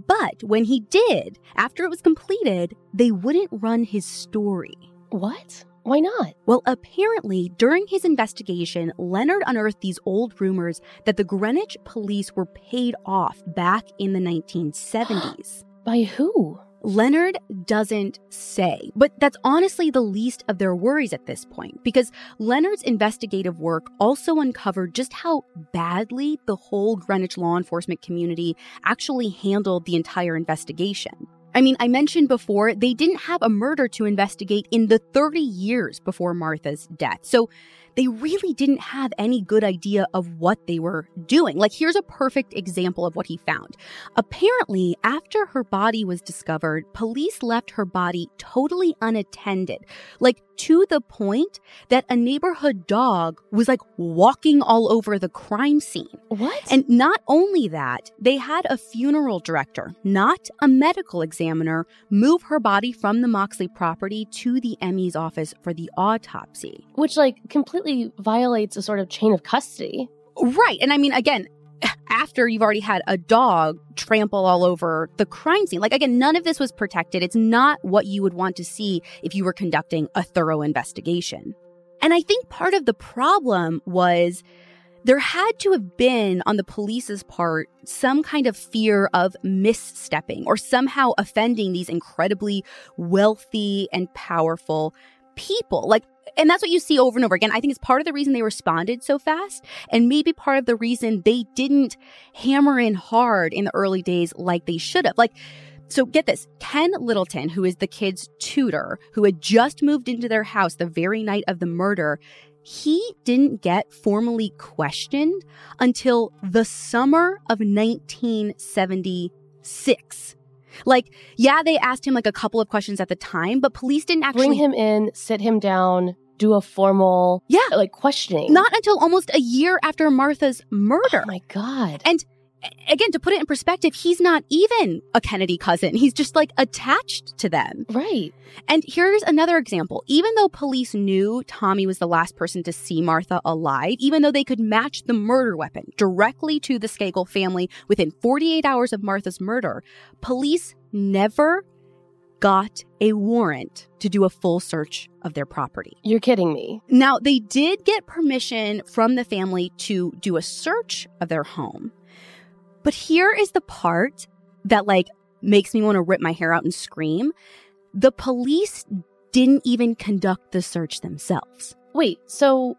But 0.07 0.43
when 0.43 0.65
he 0.65 0.81
did, 0.81 1.39
after 1.57 1.85
it 1.85 1.91
was 1.91 2.03
completed, 2.03 2.75
they 2.93 3.11
wouldn't 3.11 3.49
run 3.53 3.85
his 3.85 4.05
story. 4.05 4.75
What? 5.11 5.65
Why 5.85 6.01
not? 6.01 6.33
Well, 6.47 6.63
apparently, 6.65 7.53
during 7.59 7.87
his 7.87 8.07
investigation, 8.07 8.91
Leonard 8.97 9.43
unearthed 9.47 9.83
these 9.83 9.99
old 10.07 10.41
rumors 10.41 10.81
that 11.05 11.19
the 11.19 11.25
Greenwich 11.25 11.77
police 11.85 12.35
were 12.35 12.47
paid 12.47 12.95
off 13.05 13.43
back 13.49 13.85
in 13.99 14.15
the 14.15 14.19
1970s. 14.19 15.65
By 15.85 16.05
who? 16.05 16.59
Leonard 16.83 17.39
doesn't 17.67 18.19
say, 18.31 18.91
but 18.97 19.13
that's 19.19 19.37
honestly 19.45 19.91
the 19.91 20.03
least 20.03 20.45
of 20.49 20.59
their 20.59 20.75
worries 20.75 21.13
at 21.13 21.27
this 21.27 21.45
point 21.47 21.83
because 21.83 22.13
Leonard's 22.39 22.83
investigative 22.83 23.59
work 23.59 23.87
also 23.99 24.39
uncovered 24.41 24.95
just 24.95 25.13
how 25.13 25.45
badly 25.73 26.39
the 26.47 26.57
whole 26.57 26.97
Greenwich 26.97 27.39
law 27.39 27.57
enforcement 27.57 28.03
community 28.03 28.55
actually 28.85 29.31
handled 29.31 29.85
the 29.85 29.97
entire 29.97 30.37
investigation. 30.37 31.27
I 31.55 31.61
mean, 31.61 31.77
I 31.79 31.89
mentioned 31.89 32.29
before, 32.29 32.75
they 32.75 32.95
didn't 32.95 33.21
have 33.23 33.41
a 33.43 33.49
murder 33.49 33.87
to 33.89 34.05
investigate 34.05 34.67
in 34.71 34.89
the 34.89 34.99
30 34.99 35.39
years 35.39 36.01
before 36.01 36.35
Martha's 36.35 36.89
death. 36.89 37.21
So 37.23 37.49
they 37.97 38.09
really 38.09 38.53
didn't 38.55 38.81
have 38.81 39.13
any 39.19 39.41
good 39.41 39.65
idea 39.65 40.07
of 40.15 40.39
what 40.39 40.67
they 40.67 40.79
were 40.79 41.09
doing. 41.27 41.57
Like, 41.57 41.73
here's 41.73 41.97
a 41.97 42.03
perfect 42.03 42.55
example 42.55 43.07
of 43.07 43.17
what 43.17 43.27
he 43.27 43.37
found. 43.37 43.77
Apparently, 44.17 44.97
after 45.05 45.47
her 45.47 45.65
body 45.65 46.05
was 46.05 46.21
discovered, 46.21 46.93
police 46.93 47.43
left 47.43 47.73
her 47.73 47.85
body 47.85 48.29
totally 48.39 48.95
unattended. 49.01 49.85
Like, 50.21 50.43
to 50.57 50.87
the 50.89 51.01
point 51.01 51.61
that 51.89 52.05
a 52.09 52.17
neighborhood 52.17 52.87
dog 52.87 53.41
was 53.51 53.69
like 53.69 53.81
walking 53.97 54.63
all 54.63 54.91
over 54.93 55.19
the 55.19 55.29
crime 55.29 55.81
scene. 55.81 56.07
What? 56.29 56.73
And 56.73 56.89
not 56.89 57.21
only 57.29 57.69
that, 57.69 58.11
they 58.21 58.37
had 58.37 58.67
a 58.69 58.79
funeral 58.79 59.41
director, 59.41 59.95
not 60.05 60.49
a 60.61 60.69
medical 60.69 61.23
examiner, 61.23 61.87
move 62.11 62.43
her 62.43 62.61
body 62.61 62.93
from 62.93 63.21
the 63.21 63.29
Moxley 63.29 63.69
property 63.69 64.27
to 64.27 64.61
the 64.61 64.77
ME's 64.81 65.17
office 65.17 65.55
for 65.63 65.75
the 65.75 65.91
autopsy. 65.97 66.87
Which, 66.95 67.17
like, 67.17 67.37
completely 67.85 68.13
violates 68.19 68.77
a 68.77 68.83
sort 68.83 69.01
of 69.01 69.09
chain 69.09 69.33
of 69.33 69.43
custody. 69.43 70.09
Right. 70.41 70.79
And 70.81 70.93
I 70.93 70.99
mean, 70.99 71.13
again, 71.13 71.49
after 72.09 72.49
you've 72.49 72.63
already 72.63 72.81
had 72.81 73.03
a 73.07 73.17
dog 73.17 73.79
trample 73.97 74.47
all 74.47 74.65
over 74.65 75.11
the 75.17 75.27
crime 75.27 75.67
scene. 75.67 75.81
Like, 75.81 75.93
again, 75.93 76.19
none 76.19 76.37
of 76.37 76.45
this 76.45 76.59
was 76.59 76.73
protected. 76.73 77.23
It's 77.23 77.37
not 77.37 77.79
what 77.83 78.07
you 78.07 78.23
would 78.23 78.35
want 78.35 78.57
to 78.57 78.65
see 78.65 79.03
if 79.23 79.35
you 79.35 79.45
were 79.45 79.53
conducting 79.53 80.09
a 80.15 80.23
thorough 80.23 80.63
investigation. 80.63 81.55
And 82.01 82.15
I 82.15 82.21
think 82.21 82.49
part 82.49 82.75
of 82.75 82.87
the 82.87 82.95
problem 82.95 83.83
was 83.85 84.43
there 85.05 85.19
had 85.19 85.53
to 85.59 85.73
have 85.73 85.97
been 85.97 86.43
on 86.47 86.57
the 86.57 86.65
police's 86.65 87.23
part 87.25 87.69
some 87.85 88.23
kind 88.23 88.47
of 88.47 88.57
fear 88.57 89.11
of 89.13 89.37
misstepping 89.45 90.45
or 90.47 90.57
somehow 90.57 91.11
offending 91.19 91.73
these 91.73 91.91
incredibly 91.91 92.65
wealthy 92.97 93.89
and 93.93 94.13
powerful 94.15 94.95
people. 95.37 95.87
Like, 95.89 96.05
and 96.37 96.51
that's 96.51 96.63
what 96.63 96.71
you 96.71 96.81
see 96.81 96.99
over 96.99 97.19
and 97.19 97.25
over 97.25 97.35
again. 97.35 97.51
I 97.53 97.61
think 97.61 97.71
it's 97.71 97.79
part 97.79 98.01
of 98.01 98.07
the 98.07 98.13
reason 98.13 98.33
they 98.33 98.43
responded 98.43 99.03
so 99.03 99.19
fast 99.19 99.65
and 99.91 100.09
maybe 100.09 100.33
part 100.33 100.59
of 100.59 100.67
the 100.67 100.77
reason 100.77 101.23
they 101.25 101.45
didn't 101.55 101.97
hammer 102.35 102.79
in 102.79 102.95
hard 102.95 103.53
in 103.53 103.65
the 103.65 103.75
early 103.75 104.03
days 104.03 104.33
like 104.37 104.67
they 104.67 104.79
should 104.79 105.07
have. 105.07 105.19
Like, 105.19 105.33
so 105.89 106.05
get 106.05 106.27
this 106.27 106.47
Ken 106.61 106.93
Littleton, 106.99 107.49
who 107.51 107.65
is 107.65 107.77
the 107.77 107.87
kid's 107.87 108.29
tutor, 108.39 108.99
who 109.13 109.25
had 109.25 109.41
just 109.41 109.83
moved 109.83 110.09
into 110.09 110.29
their 110.29 110.43
house 110.43 110.75
the 110.77 110.87
very 110.87 111.23
night 111.23 111.45
of 111.47 111.61
the 111.61 111.67
murder, 111.67 112.19
he 112.63 113.15
didn't 113.25 113.61
get 113.61 113.93
formally 113.93 114.55
questioned 114.57 115.45
until 115.79 116.33
the 116.43 116.65
summer 116.65 117.43
of 117.51 117.61
1976. 117.61 120.37
Like, 120.87 121.13
yeah, 121.37 121.63
they 121.65 121.79
asked 121.79 122.07
him 122.07 122.15
like 122.15 122.27
a 122.27 122.33
couple 122.33 122.61
of 122.61 122.69
questions 122.69 123.01
at 123.01 123.09
the 123.09 123.17
time, 123.17 123.61
but 123.61 123.75
police 123.75 124.05
didn't 124.05 124.25
actually 124.25 124.49
Bring 124.49 124.59
him 124.59 124.73
in, 124.75 125.11
sit 125.15 125.41
him 125.41 125.59
down, 125.61 126.17
do 126.39 126.55
a 126.55 126.61
formal, 126.61 127.43
Yeah. 127.49 127.61
like 127.73 127.93
questioning. 127.93 128.53
not 128.53 128.73
until 128.73 128.99
almost 128.99 129.31
a 129.35 129.39
year 129.41 129.79
after 129.83 130.11
Martha's 130.11 130.63
murder. 130.71 131.23
Oh 131.23 131.27
my 131.27 131.41
god. 131.49 132.03
And 132.05 132.25
again, 132.89 133.11
to 133.13 133.21
put 133.21 133.33
it 133.33 133.41
in 133.41 133.47
perspective, 133.47 133.95
he's 133.95 134.21
not 134.21 134.45
even 134.49 135.03
a 135.15 135.21
Kennedy 135.21 135.59
cousin. 135.59 135.95
He's 135.95 136.13
just 136.13 136.35
like 136.35 136.51
attached 136.59 137.37
to 137.39 137.49
them. 137.49 137.87
right. 137.91 138.33
And 138.69 138.85
here's 138.87 139.23
another 139.25 139.57
example. 139.57 140.05
Even 140.07 140.33
though 140.37 140.49
police 140.49 140.95
knew 140.95 141.43
Tommy 141.47 141.87
was 141.87 141.99
the 141.99 142.07
last 142.07 142.37
person 142.37 142.63
to 142.63 142.73
see 142.73 143.03
Martha 143.03 143.41
alive, 143.45 143.97
even 143.99 144.23
though 144.23 144.31
they 144.31 144.45
could 144.45 144.61
match 144.61 145.03
the 145.05 145.13
murder 145.13 145.57
weapon 145.57 145.91
directly 145.97 146.61
to 146.61 146.79
the 146.79 146.87
Skakel 146.87 147.29
family 147.29 147.69
within 147.89 148.13
48 148.23 148.65
hours 148.65 148.93
of 148.93 149.03
Martha's 149.03 149.41
murder, 149.41 149.83
police 150.21 150.75
never 150.93 151.65
got 152.45 152.85
a 153.01 153.15
warrant 153.15 153.89
to 154.01 154.09
do 154.11 154.25
a 154.25 154.31
full 154.31 154.61
search 154.61 155.09
of 155.23 155.33
their 155.33 155.47
property. 155.47 155.97
You're 156.03 156.21
kidding 156.21 156.53
me. 156.53 156.83
Now, 156.89 157.19
they 157.19 157.39
did 157.39 157.85
get 157.85 158.07
permission 158.07 158.83
from 158.87 159.15
the 159.15 159.25
family 159.25 159.73
to 159.79 160.13
do 160.21 160.37
a 160.37 160.43
search 160.43 161.09
of 161.23 161.31
their 161.31 161.43
home. 161.43 161.91
But 162.85 162.95
here 162.95 163.33
is 163.33 163.51
the 163.51 163.61
part 163.63 164.27
that 164.65 164.87
like 164.87 165.09
makes 165.43 165.75
me 165.75 165.83
want 165.83 165.97
to 165.97 166.03
rip 166.03 166.21
my 166.21 166.33
hair 166.33 166.53
out 166.53 166.63
and 166.65 166.73
scream. 166.73 167.33
The 167.93 168.13
police 168.13 168.85
didn't 169.33 169.63
even 169.65 169.95
conduct 169.97 170.53
the 170.53 170.63
search 170.63 171.01
themselves. 171.01 171.75
Wait, 171.93 172.19
so 172.27 172.77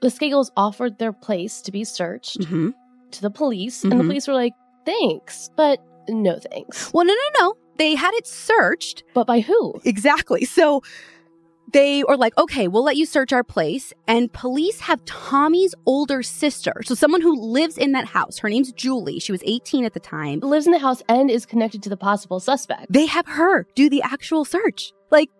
the 0.00 0.08
Skakels 0.08 0.50
offered 0.56 0.98
their 0.98 1.12
place 1.12 1.60
to 1.62 1.72
be 1.72 1.84
searched 1.84 2.40
Mhm. 2.40 2.72
to 3.12 3.22
the 3.22 3.30
police, 3.30 3.82
and 3.82 3.92
the 3.92 3.96
Mhm. 3.96 4.06
police 4.08 4.28
were 4.28 4.34
like, 4.34 4.54
thanks, 4.84 5.50
but 5.56 5.78
no 6.08 6.38
thanks. 6.38 6.92
Well, 6.94 7.04
no, 7.04 7.12
no, 7.14 7.40
no. 7.46 7.54
They 7.78 7.94
had 7.94 8.14
it 8.14 8.26
searched. 8.26 9.04
But 9.14 9.26
by 9.26 9.40
who? 9.40 9.74
Exactly. 9.84 10.44
So 10.44 10.82
they 11.72 12.02
are 12.04 12.16
like, 12.16 12.36
okay, 12.38 12.68
we'll 12.68 12.84
let 12.84 12.96
you 12.96 13.06
search 13.06 13.32
our 13.32 13.44
place. 13.44 13.92
And 14.06 14.32
police 14.32 14.80
have 14.80 15.04
Tommy's 15.04 15.74
older 15.84 16.22
sister. 16.22 16.82
So 16.84 16.94
someone 16.94 17.20
who 17.20 17.34
lives 17.34 17.76
in 17.76 17.92
that 17.92 18.06
house. 18.06 18.38
Her 18.38 18.48
name's 18.48 18.72
Julie. 18.72 19.18
She 19.18 19.32
was 19.32 19.42
18 19.44 19.84
at 19.84 19.94
the 19.94 20.00
time. 20.00 20.40
Lives 20.40 20.66
in 20.66 20.72
the 20.72 20.78
house 20.78 21.02
and 21.08 21.30
is 21.30 21.46
connected 21.46 21.82
to 21.82 21.88
the 21.88 21.96
possible 21.96 22.40
suspect. 22.40 22.86
they 22.90 23.06
have 23.06 23.26
her 23.26 23.66
do 23.74 23.90
the 23.90 24.02
actual 24.02 24.44
search. 24.44 24.92
Like, 25.10 25.30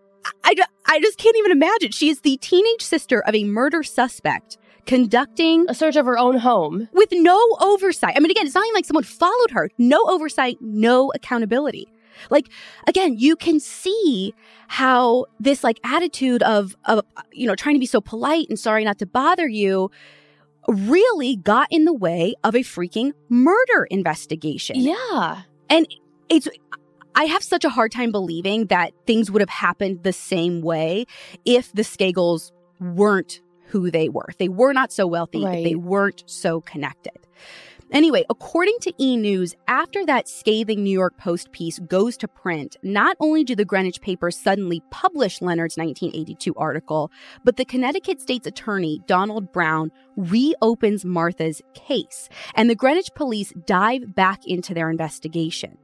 I, 0.42 0.54
I, 0.86 1.00
just 1.00 1.18
can't 1.18 1.36
even 1.36 1.52
imagine. 1.52 1.92
She 1.92 2.08
is 2.08 2.20
the 2.20 2.36
teenage 2.38 2.82
sister 2.82 3.20
of 3.20 3.34
a 3.34 3.44
murder 3.44 3.84
suspect 3.84 4.58
conducting 4.86 5.66
A 5.68 5.74
search 5.74 5.96
of 5.96 6.06
her 6.06 6.16
own 6.18 6.38
home. 6.38 6.88
with 6.92 7.08
no 7.12 7.38
oversight. 7.60 8.14
I 8.16 8.20
mean, 8.20 8.30
again, 8.30 8.46
it's 8.46 8.54
not 8.54 8.64
even 8.64 8.74
like 8.74 8.84
someone 8.84 9.04
followed 9.04 9.50
her. 9.50 9.68
No 9.78 10.00
oversight, 10.08 10.58
no 10.60 11.12
accountability. 11.14 11.88
Like, 12.30 12.48
again, 12.86 13.14
you 13.18 13.36
can 13.36 13.60
see 13.60 14.34
how 14.68 15.26
this 15.40 15.62
like 15.62 15.78
attitude 15.84 16.42
of, 16.42 16.76
of, 16.84 17.00
you 17.32 17.46
know, 17.46 17.54
trying 17.54 17.74
to 17.74 17.80
be 17.80 17.86
so 17.86 18.00
polite 18.00 18.46
and 18.48 18.58
sorry 18.58 18.84
not 18.84 18.98
to 18.98 19.06
bother 19.06 19.48
you 19.48 19.90
really 20.68 21.36
got 21.36 21.68
in 21.70 21.84
the 21.84 21.92
way 21.92 22.34
of 22.42 22.54
a 22.54 22.60
freaking 22.60 23.12
murder 23.28 23.86
investigation. 23.90 24.76
Yeah. 24.76 25.42
And 25.70 25.86
it's 26.28 26.48
I 27.14 27.24
have 27.24 27.42
such 27.42 27.64
a 27.64 27.70
hard 27.70 27.92
time 27.92 28.12
believing 28.12 28.66
that 28.66 28.92
things 29.06 29.30
would 29.30 29.40
have 29.40 29.48
happened 29.48 30.02
the 30.02 30.12
same 30.12 30.60
way 30.60 31.06
if 31.46 31.72
the 31.72 31.82
Skakels 31.82 32.52
weren't 32.78 33.40
who 33.68 33.90
they 33.90 34.08
were. 34.08 34.28
They 34.38 34.48
were 34.48 34.72
not 34.74 34.92
so 34.92 35.06
wealthy, 35.06 35.42
Right. 35.44 35.64
they 35.64 35.74
weren't 35.74 36.22
so 36.26 36.60
connected. 36.60 37.14
Anyway, 37.92 38.24
according 38.28 38.76
to 38.80 38.92
E! 38.98 39.16
News, 39.16 39.54
after 39.68 40.04
that 40.04 40.28
scathing 40.28 40.82
New 40.82 40.90
York 40.90 41.16
Post 41.18 41.52
piece 41.52 41.78
goes 41.78 42.16
to 42.16 42.26
print, 42.26 42.76
not 42.82 43.16
only 43.20 43.44
do 43.44 43.54
the 43.54 43.64
Greenwich 43.64 44.00
papers 44.00 44.36
suddenly 44.36 44.82
publish 44.90 45.40
Leonard's 45.40 45.76
1982 45.76 46.52
article, 46.56 47.12
but 47.44 47.56
the 47.56 47.64
Connecticut 47.64 48.20
State's 48.20 48.46
Attorney, 48.46 49.00
Donald 49.06 49.52
Browne, 49.52 49.92
reopens 50.16 51.04
Martha's 51.04 51.62
case, 51.74 52.28
and 52.56 52.68
the 52.68 52.74
Greenwich 52.74 53.14
police 53.14 53.52
dive 53.66 54.14
back 54.16 54.44
into 54.46 54.74
their 54.74 54.90
investigation. 54.90 55.78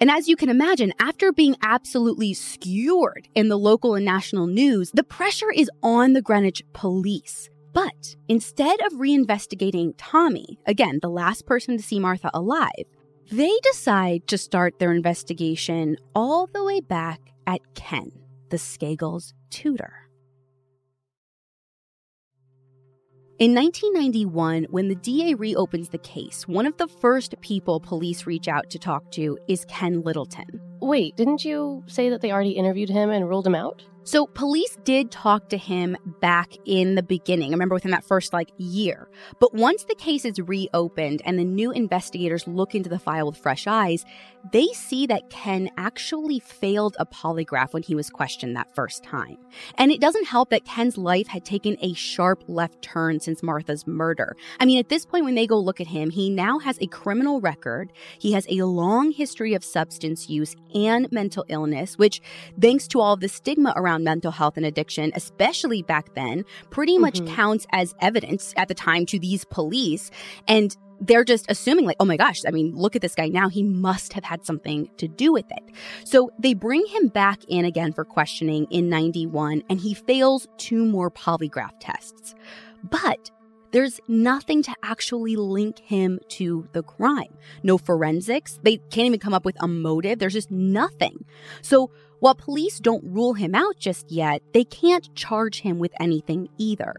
And 0.00 0.12
as 0.12 0.28
you 0.28 0.36
can 0.36 0.48
imagine, 0.48 0.92
after 1.00 1.32
being 1.32 1.56
absolutely 1.60 2.34
skewered 2.34 3.28
in 3.34 3.48
the 3.48 3.58
local 3.58 3.96
and 3.96 4.04
national 4.04 4.46
news, 4.46 4.92
the 4.92 5.02
pressure 5.02 5.50
is 5.50 5.68
on 5.82 6.12
the 6.12 6.22
Greenwich 6.22 6.62
police. 6.72 7.50
But 7.78 8.16
instead 8.28 8.80
of 8.80 8.94
reinvestigating 8.94 9.94
Tommy, 9.96 10.58
again, 10.66 10.98
the 11.00 11.08
last 11.08 11.46
person 11.46 11.76
to 11.76 11.82
see 11.82 12.00
Martha 12.00 12.28
alive, 12.34 12.72
they 13.30 13.52
decide 13.62 14.26
to 14.26 14.36
start 14.36 14.80
their 14.80 14.92
investigation 14.92 15.96
all 16.12 16.48
the 16.48 16.64
way 16.64 16.80
back 16.80 17.20
at 17.46 17.60
Ken, 17.76 18.10
the 18.50 18.56
Skakels' 18.56 19.32
tutor. 19.50 19.92
In 23.38 23.54
1991, 23.54 24.66
when 24.70 24.88
the 24.88 24.96
DA 24.96 25.34
reopens 25.34 25.90
the 25.90 25.98
case, 25.98 26.48
one 26.48 26.66
of 26.66 26.76
the 26.78 26.88
first 26.88 27.40
people 27.42 27.78
police 27.78 28.26
reach 28.26 28.48
out 28.48 28.68
to 28.70 28.80
talk 28.80 29.08
to 29.12 29.38
is 29.46 29.64
Ken 29.66 30.02
Littleton. 30.02 30.60
Wait, 30.80 31.14
didn't 31.14 31.44
you 31.44 31.84
say 31.86 32.10
that 32.10 32.22
they 32.22 32.32
already 32.32 32.50
interviewed 32.50 32.88
him 32.88 33.10
and 33.10 33.28
ruled 33.28 33.46
him 33.46 33.54
out? 33.54 33.84
So 34.08 34.26
police 34.26 34.78
did 34.84 35.10
talk 35.10 35.50
to 35.50 35.58
him 35.58 35.94
back 36.22 36.54
in 36.64 36.94
the 36.94 37.02
beginning. 37.02 37.50
I 37.50 37.52
remember 37.52 37.74
within 37.74 37.90
that 37.90 38.04
first 38.04 38.32
like 38.32 38.48
year. 38.56 39.06
But 39.38 39.52
once 39.52 39.84
the 39.84 39.94
case 39.94 40.24
is 40.24 40.40
reopened 40.40 41.20
and 41.26 41.38
the 41.38 41.44
new 41.44 41.72
investigators 41.72 42.48
look 42.48 42.74
into 42.74 42.88
the 42.88 42.98
file 42.98 43.26
with 43.26 43.36
fresh 43.36 43.66
eyes, 43.66 44.06
they 44.50 44.68
see 44.68 45.06
that 45.08 45.28
Ken 45.28 45.68
actually 45.76 46.38
failed 46.38 46.96
a 46.98 47.04
polygraph 47.04 47.74
when 47.74 47.82
he 47.82 47.94
was 47.94 48.08
questioned 48.08 48.56
that 48.56 48.74
first 48.74 49.04
time. 49.04 49.36
And 49.74 49.90
it 49.92 50.00
doesn't 50.00 50.26
help 50.26 50.48
that 50.50 50.64
Ken's 50.64 50.96
life 50.96 51.26
had 51.26 51.44
taken 51.44 51.76
a 51.82 51.92
sharp 51.92 52.44
left 52.48 52.80
turn 52.80 53.20
since 53.20 53.42
Martha's 53.42 53.86
murder. 53.86 54.36
I 54.58 54.64
mean, 54.64 54.78
at 54.78 54.88
this 54.88 55.04
point, 55.04 55.26
when 55.26 55.34
they 55.34 55.46
go 55.46 55.58
look 55.58 55.82
at 55.82 55.86
him, 55.86 56.08
he 56.08 56.30
now 56.30 56.60
has 56.60 56.78
a 56.80 56.86
criminal 56.86 57.42
record. 57.42 57.92
He 58.18 58.32
has 58.32 58.46
a 58.48 58.62
long 58.62 59.10
history 59.10 59.52
of 59.52 59.62
substance 59.62 60.30
use 60.30 60.56
and 60.74 61.12
mental 61.12 61.44
illness, 61.48 61.98
which, 61.98 62.22
thanks 62.58 62.88
to 62.88 63.00
all 63.00 63.16
the 63.16 63.28
stigma 63.28 63.74
around 63.76 63.97
mental 63.98 64.30
health 64.30 64.56
and 64.56 64.66
addiction, 64.66 65.12
especially 65.14 65.82
back 65.82 66.14
then, 66.14 66.44
pretty 66.70 66.98
much 66.98 67.20
Mhm. 67.20 67.28
counts 67.34 67.66
as 67.72 67.94
evidence 68.00 68.54
at 68.56 68.68
the 68.68 68.74
time 68.74 69.06
to 69.06 69.18
these 69.18 69.44
police. 69.44 70.10
And 70.46 70.76
they're 71.00 71.24
just 71.24 71.46
assuming, 71.48 71.84
like, 71.84 71.96
oh 72.00 72.04
my 72.04 72.16
gosh, 72.16 72.40
I 72.46 72.50
mean, 72.50 72.74
look 72.74 72.96
at 72.96 73.02
this 73.02 73.14
guy 73.14 73.28
now. 73.28 73.48
He 73.48 73.62
must 73.62 74.14
have 74.14 74.24
had 74.24 74.44
something 74.44 74.88
to 74.96 75.06
do 75.06 75.32
with 75.32 75.44
it. 75.50 75.62
So 76.04 76.32
they 76.40 76.54
bring 76.54 76.84
him 76.86 77.08
back 77.08 77.44
in 77.46 77.64
again 77.64 77.92
for 77.92 78.04
questioning 78.04 78.66
in 78.70 78.88
91, 78.88 79.62
and 79.70 79.80
he 79.80 79.94
fails 79.94 80.48
two 80.56 80.84
more 80.84 81.10
polygraph 81.10 81.70
tests. 81.80 82.34
But 82.82 83.30
there's 83.70 84.00
nothing 84.08 84.62
to 84.62 84.74
actually 84.82 85.36
link 85.36 85.78
him 85.80 86.18
to 86.30 86.66
the 86.72 86.82
crime. 86.82 87.36
No 87.62 87.78
forensics. 87.78 88.58
They 88.62 88.78
can't 88.90 89.06
even 89.06 89.20
come 89.20 89.34
up 89.34 89.44
with 89.44 89.56
a 89.62 89.68
motive. 89.68 90.18
There's 90.18 90.32
just 90.32 90.50
nothing. 90.50 91.24
So 91.60 91.90
while 92.20 92.34
police 92.34 92.78
don't 92.78 93.04
rule 93.04 93.34
him 93.34 93.54
out 93.54 93.78
just 93.78 94.10
yet, 94.10 94.42
they 94.52 94.64
can't 94.64 95.14
charge 95.14 95.60
him 95.60 95.78
with 95.78 95.92
anything 96.00 96.48
either. 96.58 96.94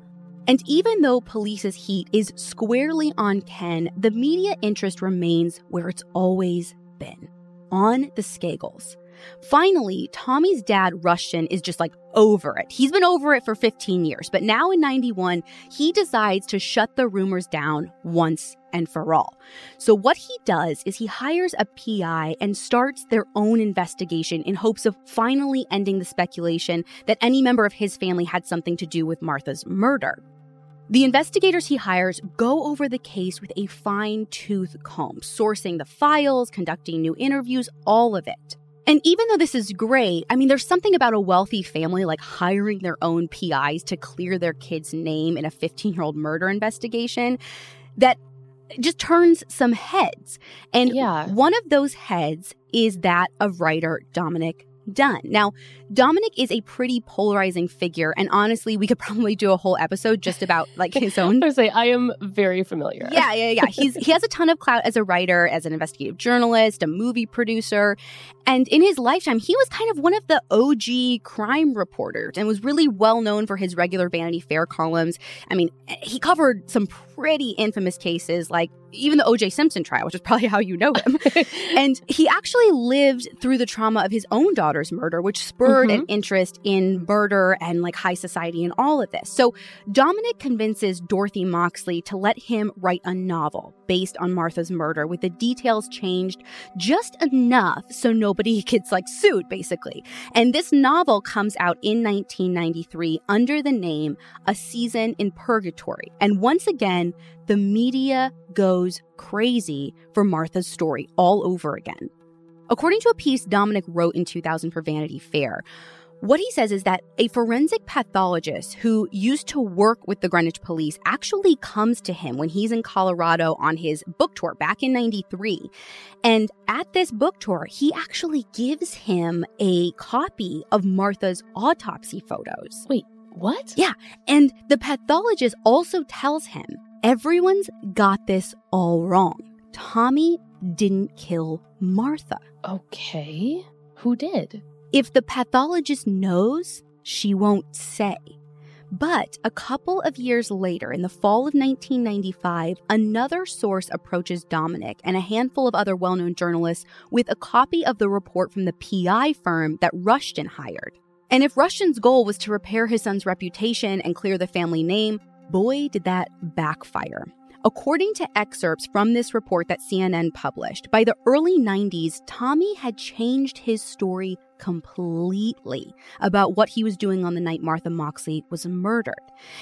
And 0.47 0.62
even 0.65 1.01
though 1.01 1.21
police's 1.21 1.75
heat 1.75 2.10
is 2.12 2.34
squarely 2.36 3.13
on 3.17 3.41
Ken, 3.41 3.89
the 3.97 4.12
media 4.12 4.55
interest 4.62 5.01
remains 5.01 5.62
where 5.69 5.89
it's 5.89 6.03
always 6.13 6.73
been 6.97 7.29
on 7.71 8.12
the 8.15 8.23
Skakels. 8.23 8.95
Finally, 9.43 10.10
Tommy's 10.12 10.63
dad, 10.63 11.03
Rushton, 11.03 11.45
is 11.47 11.62
just 11.62 11.79
like 11.79 11.93
over 12.13 12.58
it. 12.58 12.71
He's 12.71 12.91
been 12.91 13.03
over 13.03 13.36
it 13.36 13.43
for 13.43 13.53
15 13.53 14.05
years, 14.05 14.29
but 14.32 14.43
now 14.43 14.71
in 14.71 14.79
91, 14.79 15.43
he 15.71 15.91
decides 15.91 16.47
to 16.47 16.58
shut 16.58 16.95
the 16.95 17.08
rumors 17.08 17.45
down 17.47 17.91
once 18.03 18.55
and 18.73 18.89
for 18.89 19.13
all. 19.13 19.38
So, 19.77 19.95
what 19.95 20.17
he 20.17 20.38
does 20.45 20.84
is 20.86 20.95
he 20.95 21.05
hires 21.05 21.55
a 21.58 21.65
PI 21.65 22.36
and 22.41 22.55
starts 22.55 23.05
their 23.05 23.25
own 23.36 23.60
investigation 23.60 24.43
in 24.43 24.55
hopes 24.55 24.86
of 24.86 24.97
finally 25.05 25.65
ending 25.71 25.99
the 25.99 26.05
speculation 26.05 26.84
that 27.08 27.17
any 27.21 27.41
member 27.41 27.65
of 27.65 27.73
his 27.73 27.97
family 27.97 28.25
had 28.25 28.45
something 28.45 28.77
to 28.77 28.86
do 28.86 29.05
with 29.05 29.21
Martha's 29.21 29.65
murder. 29.65 30.23
The 30.91 31.03
investigators 31.03 31.67
he 31.67 31.75
hires 31.75 32.19
go 32.36 32.63
over 32.63 32.89
the 32.89 32.97
case 32.97 33.41
with 33.41 33.51
a 33.55 33.67
fine 33.67 34.25
tooth 34.32 34.75
comb, 34.82 35.19
sourcing 35.21 35.77
the 35.77 35.86
files, 35.86 36.49
conducting 36.49 37.01
new 37.01 37.15
interviews, 37.19 37.69
all 37.86 38.15
of 38.15 38.27
it. 38.27 38.58
And 38.89 38.99
even 39.03 39.27
though 39.27 39.38
this 39.38 39.53
is 39.53 39.71
great, 39.71 40.25
I 40.32 40.36
mean, 40.36 40.47
there's 40.47 40.65
something 40.65 40.95
about 40.95 41.13
a 41.13 41.19
wealthy 41.19 41.62
family 41.62 42.05
like 42.05 42.19
hiring 42.19 42.79
their 42.79 42.97
own 43.03 43.27
PIs 43.27 43.84
to 43.84 43.97
clear 43.97 44.39
their 44.39 44.53
kid's 44.53 44.91
name 44.91 45.38
in 45.38 45.45
a 45.45 45.51
15 45.51 45.93
year 45.93 46.01
old 46.01 46.15
murder 46.15 46.49
investigation 46.49 47.38
that 47.97 48.17
just 48.79 48.99
turns 48.99 49.43
some 49.47 49.73
heads. 49.73 50.39
And 50.73 50.93
Yeah. 50.93 51.27
one 51.27 51.53
of 51.55 51.69
those 51.69 51.93
heads 51.95 52.53
is 52.73 52.97
that 52.99 53.27
of 53.39 53.62
writer 53.62 54.01
Dominick 54.13 54.65
Dunne. 54.93 55.21
Now, 55.23 55.54
Dominick 55.91 56.38
is 56.38 56.52
a 56.52 56.62
pretty 56.62 57.02
polarizing 57.02 57.67
figure, 57.67 58.13
and 58.17 58.30
honestly, 58.32 58.78
we 58.78 58.88
could 58.88 58.99
probably 59.10 59.36
do 59.36 59.52
a 59.52 59.58
whole 59.58 59.78
episode 59.78 60.21
just 60.21 60.43
about 60.43 60.69
like 60.75 60.93
his 60.93 61.17
own 61.17 61.43
I 61.49 61.49
say 61.49 61.69
I 61.69 61.86
am 61.86 62.12
very 62.21 62.63
familiar. 62.63 63.10
yeah, 63.12 63.34
yeah, 63.34 63.49
yeah. 63.52 63.65
He's 63.67 63.95
he 63.95 64.12
has 64.12 64.23
a 64.23 64.28
ton 64.28 64.49
of 64.49 64.60
clout 64.60 64.82
as 64.86 64.95
a 64.95 65.04
writer, 65.04 65.47
as 65.47 65.65
an 65.65 65.73
investigative 65.73 66.17
journalist, 66.17 66.84
a 66.84 66.88
movie 66.88 67.25
producer, 67.25 67.97
and 68.45 68.67
in 68.67 68.82
his 68.82 68.97
lifetime, 68.97 69.39
he 69.39 69.56
was 69.56 69.69
kind 69.69 69.91
of 69.91 69.99
one 69.99 70.13
of 70.13 70.25
the 70.28 70.41
OG 70.52 71.23
crime 71.23 71.73
reporters 71.73 72.38
and 72.38 72.47
was 72.47 72.63
really 72.63 72.88
well 72.88 73.21
known 73.21 73.47
for 73.47 73.58
his 73.58 73.75
regular 73.75 74.10
Vanity 74.10 74.39
Fair 74.39 74.65
columns. 74.65 75.19
I 75.49 75.56
mean, 75.56 75.69
he 75.88 76.19
covered 76.19 76.69
some 76.69 76.88
pretty 76.88 77.52
infamous 77.52 77.97
cases 77.97 78.49
like 78.49 78.71
even 78.91 79.17
the 79.17 79.25
O.J. 79.25 79.49
Simpson 79.49 79.84
trial, 79.84 80.06
which 80.06 80.15
is 80.15 80.21
probably 80.21 80.47
how 80.47 80.60
you 80.60 80.78
know 80.78 80.93
him. 80.93 81.17
and 81.78 82.02
he 82.08 82.28
actually 82.28 82.71
lived 82.71 83.28
through 83.41 83.58
the 83.58 83.65
trauma 83.65 84.04
of 84.04 84.12
his 84.12 84.25
own 84.32 84.54
daughter's 84.54 84.91
murder, 84.91 85.21
which 85.21 85.43
spurred 85.43 85.91
an 85.91 86.02
mm-hmm. 86.02 86.06
interest 86.08 86.60
in 86.63 87.06
murder 87.08 87.58
and 87.62 87.82
like 87.82 87.95
high 87.95 88.13
society 88.13 88.63
and 88.63 88.73
all 88.78 89.02
of 89.02 89.10
this. 89.12 89.30
So 89.30 89.54
Dominick 89.91 90.39
convinces 90.39 90.99
Dorothy 90.99 91.45
Moxley 91.45 92.02
to 92.04 92.17
let 92.17 92.39
him 92.39 92.71
write 92.78 93.02
a 93.06 93.13
novel 93.13 93.73
based 93.88 94.17
on 94.17 94.34
Martha's 94.34 94.71
murder 94.71 95.08
with 95.08 95.21
the 95.21 95.30
details 95.30 95.88
changed 95.89 96.43
just 96.78 97.21
enough 97.21 97.84
so 97.91 98.12
nobody 98.13 98.62
gets 98.69 98.91
like 98.91 99.06
sued, 99.08 99.49
basically. 99.49 100.04
And 100.34 100.54
this 100.54 100.71
novel 100.71 101.21
comes 101.21 101.56
out 101.60 101.78
in 101.82 102.04
1993 102.04 103.21
under 103.28 103.62
the 103.62 103.71
name 103.71 104.17
A 104.47 104.56
Season 104.56 105.15
in 105.17 105.32
Purgatory. 105.32 106.12
And 106.21 106.39
once 106.39 106.67
again, 106.67 107.13
the 107.49 107.57
media 107.57 108.31
goes 108.53 109.01
crazy 109.17 109.91
for 110.13 110.23
Martha's 110.23 110.67
story 110.67 111.09
all 111.15 111.43
over 111.45 111.75
again. 111.75 112.12
According 112.69 112.99
to 112.99 113.09
a 113.09 113.15
piece 113.15 113.43
Dominick 113.43 113.85
wrote 113.88 114.13
in 114.13 114.23
2000 114.23 114.69
for 114.69 114.83
Vanity 114.83 115.17
Fair, 115.17 115.63
what 116.19 116.39
he 116.39 116.51
says 116.51 116.71
is 116.71 116.83
that 116.83 117.01
a 117.17 117.27
forensic 117.29 117.88
pathologist 117.88 118.75
who 118.75 119.07
used 119.12 119.47
to 119.47 119.59
work 119.59 120.07
with 120.07 120.21
the 120.21 120.29
Greenwich 120.29 120.62
police 120.62 120.99
actually 121.07 121.55
comes 121.55 122.01
to 122.01 122.13
him 122.13 122.38
when 122.38 122.49
he's 122.49 122.71
in 122.71 122.83
Colorado 122.83 123.55
on 123.57 123.77
his 123.77 124.03
book 124.19 124.35
tour 124.35 124.53
back 124.53 124.83
in 124.83 124.93
93. 124.93 125.71
And 126.23 126.51
at 126.67 126.93
this 126.93 127.12
book 127.12 127.39
tour, 127.39 127.65
he 127.67 127.91
actually 127.93 128.45
gives 128.53 128.93
him 128.93 129.43
a 129.57 129.91
copy 129.93 130.63
of 130.71 130.85
Martha's 130.85 131.41
autopsy 131.55 132.19
photos. 132.19 132.85
Wait, 132.88 133.05
what? 133.31 133.73
Yeah. 133.75 133.93
And 134.27 134.53
the 134.67 134.77
pathologist 134.77 135.55
also 135.65 136.03
tells 136.03 136.45
him 136.45 136.65
everyone's 137.03 137.69
got 137.93 138.27
this 138.27 138.53
all 138.71 139.03
wrong. 139.03 139.39
Tommy 139.73 140.38
didn't 140.75 141.15
kill 141.15 141.62
Martha. 141.79 142.39
Okay. 142.65 143.65
Who 143.97 144.15
did? 144.15 144.62
If 144.91 145.13
the 145.13 145.21
pathologist 145.21 146.07
knows, 146.07 146.83
she 147.03 147.33
won't 147.33 147.75
say. 147.75 148.17
But 148.91 149.38
a 149.43 149.51
couple 149.51 150.01
of 150.01 150.17
years 150.17 150.49
later, 150.49 150.91
in 150.91 151.03
the 151.03 151.09
fall 151.09 151.41
of 151.41 151.53
1995, 151.53 152.77
another 152.89 153.45
source 153.45 153.88
approaches 153.91 154.43
Dominick 154.43 154.99
and 155.03 155.15
a 155.15 155.21
handful 155.21 155.67
of 155.67 155.75
other 155.75 155.95
well 155.95 156.15
known 156.15 156.33
journalists 156.33 156.85
with 157.12 157.29
a 157.29 157.35
copy 157.35 157.85
of 157.85 157.99
the 157.99 158.09
report 158.09 158.51
from 158.51 158.65
the 158.65 158.73
PI 158.73 159.33
firm 159.33 159.77
that 159.81 159.91
Rushton 159.93 160.47
hired. 160.47 160.97
And 161.29 161.43
if 161.43 161.55
Rushton's 161.55 161.99
goal 161.99 162.25
was 162.25 162.39
to 162.39 162.51
repair 162.51 162.88
his 162.88 163.03
son's 163.03 163.27
reputation 163.27 164.01
and 164.01 164.15
clear 164.15 164.39
the 164.39 164.47
family 164.47 164.81
name, 164.81 165.19
boy, 165.51 165.88
did 165.89 166.03
that 166.05 166.29
backfire. 166.41 167.25
According 167.65 168.13
to 168.15 168.38
excerpts 168.38 168.88
from 168.88 169.13
this 169.13 169.33
report 169.33 169.67
that 169.67 169.81
CNN 169.81 170.33
published, 170.33 170.89
by 170.91 171.03
the 171.03 171.15
early 171.25 171.59
90s, 171.59 172.21
Tommy 172.25 172.73
had 172.75 172.97
changed 172.97 173.57
his 173.57 173.81
story 173.81 174.38
completely 174.59 175.93
about 176.21 176.55
what 176.55 176.69
he 176.69 176.83
was 176.83 176.95
doing 176.95 177.25
on 177.25 177.33
the 177.33 177.41
night 177.41 177.62
Martha 177.62 177.89
Moxley 177.89 178.45
was 178.49 178.65
murdered. 178.65 179.15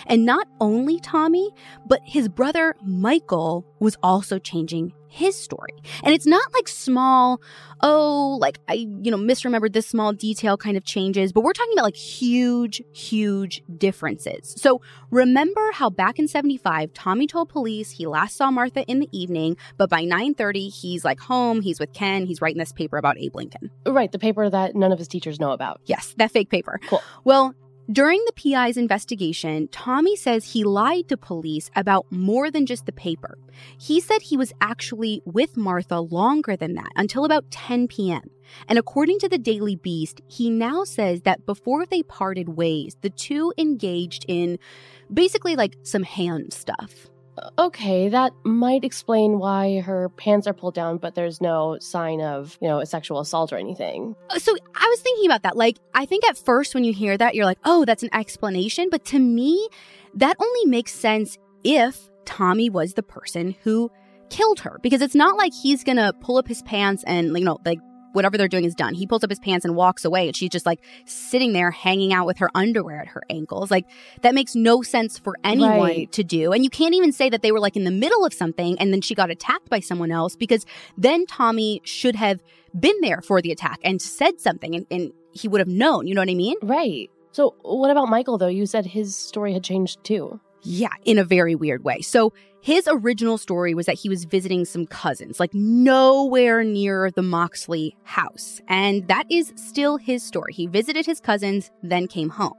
And 0.06 0.26
not 0.26 0.48
only 0.60 1.00
Tommy, 1.00 1.52
but 1.88 2.02
his 2.04 2.28
brother 2.28 2.76
Michael 2.84 3.66
was 3.80 3.98
also 4.04 4.38
changing 4.38 4.94
his 5.08 5.36
story. 5.36 5.74
And 6.04 6.14
it's 6.14 6.26
not 6.26 6.44
like 6.54 6.68
small, 6.68 7.42
oh, 7.82 8.38
like 8.40 8.60
I, 8.68 8.74
you 8.74 9.12
know, 9.12 9.18
misremembered 9.18 9.74
this 9.74 9.88
small 9.88 10.14
detail 10.14 10.58
kind 10.58 10.78
of 10.78 10.84
changes, 10.84 11.32
but 11.32 11.42
we're 11.42 11.54
talking 11.54 11.74
about 11.74 11.86
like 11.86 11.96
huge, 11.96 12.82
huge 12.94 13.64
differences. 13.78 14.54
So 14.58 14.82
remember 15.12 15.72
how 15.74 15.90
back 15.90 16.20
in 16.20 16.28
75, 16.28 16.94
Tommy 16.94 17.28
told 17.28 17.50
police 17.50 17.92
he 17.92 18.08
last 18.08 18.38
saw 18.38 18.52
Martha 18.52 18.84
in 18.84 19.00
the 19.00 19.10
evening, 19.12 19.58
but 19.78 19.90
by 19.90 20.04
9:30 20.04 20.74
he's 20.74 21.04
like 21.06 21.20
home, 21.20 21.62
he's 21.62 21.80
with 21.80 21.94
Ken, 21.94 22.26
he's 22.26 22.42
writing 22.42 22.60
this 22.60 22.72
paper 22.72 22.98
about 22.98 23.18
Abe 23.18 23.36
Lincoln. 23.36 23.72
Right, 23.86 24.12
the 24.12 24.20
paper 24.20 24.50
that 24.50 24.76
none 24.76 24.92
of 24.92 25.00
his 25.00 25.08
teachers 25.08 25.40
know 25.40 25.52
about. 25.52 25.82
Yes, 25.86 26.14
that 26.18 26.32
fake 26.32 26.50
paper. 26.50 26.80
Cool. 26.88 27.02
Well, 27.24 27.56
during 27.92 28.24
the 28.26 28.34
PI's 28.34 28.78
investigation, 28.78 29.68
Tommy 29.70 30.16
says 30.16 30.44
he 30.44 30.64
lied 30.64 31.08
to 31.08 31.18
police 31.18 31.70
about 31.76 32.06
more 32.12 32.52
than 32.52 32.66
just 32.66 32.86
the 32.86 32.92
paper. 32.92 33.38
He 33.78 34.02
said 34.02 34.22
he 34.22 34.38
was 34.38 34.54
actually 34.60 35.22
with 35.26 35.56
Martha 35.56 36.00
longer 36.02 36.58
than 36.58 36.74
that, 36.76 36.90
until 36.96 37.24
about 37.24 37.50
10 37.52 37.88
p.m. 37.88 38.30
And 38.68 38.78
according 38.78 39.20
to 39.20 39.30
the 39.30 39.38
Daily 39.38 39.76
Beast, 39.76 40.22
he 40.28 40.50
now 40.50 40.84
says 40.84 41.22
that 41.22 41.46
before 41.46 41.86
they 41.86 42.04
parted 42.04 42.50
ways, 42.50 42.98
the 43.02 43.10
two 43.10 43.54
engaged 43.58 44.26
in 44.28 44.60
basically 45.14 45.56
like 45.56 45.76
some 45.84 46.04
hand 46.04 46.54
stuff. 46.54 47.08
Okay, 47.60 48.10
that 48.10 48.34
might 48.44 48.84
explain 48.84 49.40
why 49.40 49.80
her 49.80 50.10
pants 50.10 50.48
are 50.48 50.54
pulled 50.54 50.74
down, 50.74 50.98
but 50.98 51.16
there's 51.16 51.42
no 51.42 51.78
sign 51.80 52.22
of, 52.22 52.58
you 52.62 52.68
know, 52.68 52.80
a 52.80 52.86
sexual 52.86 53.20
assault 53.20 53.52
or 53.54 53.58
anything. 53.58 54.16
Uh, 54.30 54.40
So 54.40 54.56
I 54.76 54.88
was 54.90 55.02
thinking 55.02 55.26
about 55.26 55.44
that. 55.44 55.58
Like, 55.58 55.78
I 55.94 56.06
think 56.06 56.26
at 56.26 56.38
first 56.38 56.74
when 56.74 56.84
you 56.84 56.94
hear 56.94 57.18
that, 57.18 57.36
you're 57.36 57.46
like, 57.46 57.60
oh, 57.66 57.86
that's 57.86 58.04
an 58.04 58.10
explanation. 58.14 58.90
But 58.90 59.06
to 59.06 59.20
me, 59.20 59.68
that 60.16 60.36
only 60.40 60.66
makes 60.66 60.94
sense 60.94 61.38
if 61.64 62.10
Tommy 62.26 62.70
was 62.70 62.94
the 62.94 63.04
person 63.04 63.56
who 63.64 63.92
killed 64.30 64.60
her. 64.62 64.80
Because 64.82 65.02
it's 65.02 65.16
not 65.16 65.38
like 65.38 65.54
he's 65.54 65.84
to 65.98 66.14
pull 66.22 66.38
up 66.38 66.48
his 66.48 66.62
pants 66.64 67.04
and, 67.06 67.38
you 67.38 67.46
know, 67.46 67.60
like, 67.66 67.80
whatever 68.18 68.38
they're 68.38 68.50
doing 68.50 68.66
is 68.66 68.76
done. 68.76 68.94
He 68.94 69.08
pulls 69.08 69.24
up 69.24 69.30
his 69.30 69.40
pants 69.40 69.64
and 69.64 69.76
walks 69.76 70.04
away, 70.04 70.28
and 70.28 70.36
she's 70.36 70.50
just 70.50 70.66
like 70.66 70.82
sitting 71.06 71.54
there 71.54 71.72
hanging 71.72 72.12
out 72.12 72.26
with 72.26 72.40
her 72.40 72.50
underwear 72.54 73.00
at 73.00 73.08
her 73.08 73.24
ankles. 73.30 73.72
Like, 73.72 73.86
that 74.24 74.36
makes 74.36 74.56
no 74.56 74.82
sense 74.82 75.18
for 75.18 75.36
anyone 75.46 75.80
Right. 75.80 76.12
to 76.12 76.24
do. 76.24 76.52
And 76.52 76.66
you 76.66 76.70
can't 76.70 76.94
even 76.94 77.14
say 77.14 77.30
that 77.30 77.42
they 77.42 77.54
were 77.54 77.62
like 77.62 77.78
in 77.78 77.86
the 77.86 77.92
middle 77.92 78.26
of 78.26 78.34
something 78.34 78.78
and 78.80 78.92
then 78.92 79.00
she 79.02 79.16
got 79.16 79.30
attacked 79.30 79.70
by 79.70 79.80
someone 79.80 80.12
else 80.12 80.36
because 80.36 80.66
then 80.98 81.26
Tommy 81.28 81.82
should 81.86 82.16
have 82.18 82.42
been 82.78 83.00
there 83.02 83.22
for 83.22 83.42
the 83.42 83.52
attack 83.52 83.80
and 83.84 84.02
said 84.02 84.40
something 84.42 84.76
and, 84.76 84.86
and 84.92 85.14
he 85.32 85.48
would 85.48 85.60
have 85.60 85.68
known. 85.70 86.08
You 86.08 86.16
know 86.16 86.22
what 86.22 86.30
I 86.30 86.36
mean? 86.36 86.58
Right. 86.62 87.10
So, 87.32 87.56
what 87.62 87.92
about 87.92 88.10
Michael, 88.10 88.38
though? 88.40 88.48
You 88.48 88.66
said 88.66 88.86
his 88.88 89.16
story 89.16 89.54
had 89.54 89.64
changed 89.64 90.04
too. 90.04 90.40
Yeah, 90.64 90.90
in 91.06 91.18
a 91.18 91.24
very 91.24 91.56
weird 91.56 91.84
way. 91.84 92.02
So 92.02 92.34
his 92.62 92.88
original 92.92 93.38
story 93.38 93.74
was 93.74 93.86
that 93.86 93.96
he 93.98 94.10
was 94.10 94.26
visiting 94.26 94.66
some 94.66 94.86
cousins, 94.88 95.40
like 95.40 95.54
nowhere 95.54 96.64
near 96.64 97.12
the 97.12 97.22
Moxley 97.22 97.96
house. 98.04 98.62
And 98.68 99.08
that 99.08 99.26
is 99.32 99.54
still 99.56 99.98
his 99.98 100.24
story. 100.24 100.54
He 100.54 100.68
visited 100.68 101.06
his 101.06 101.20
cousins, 101.20 101.72
then 101.84 102.08
came 102.08 102.30
home. 102.30 102.56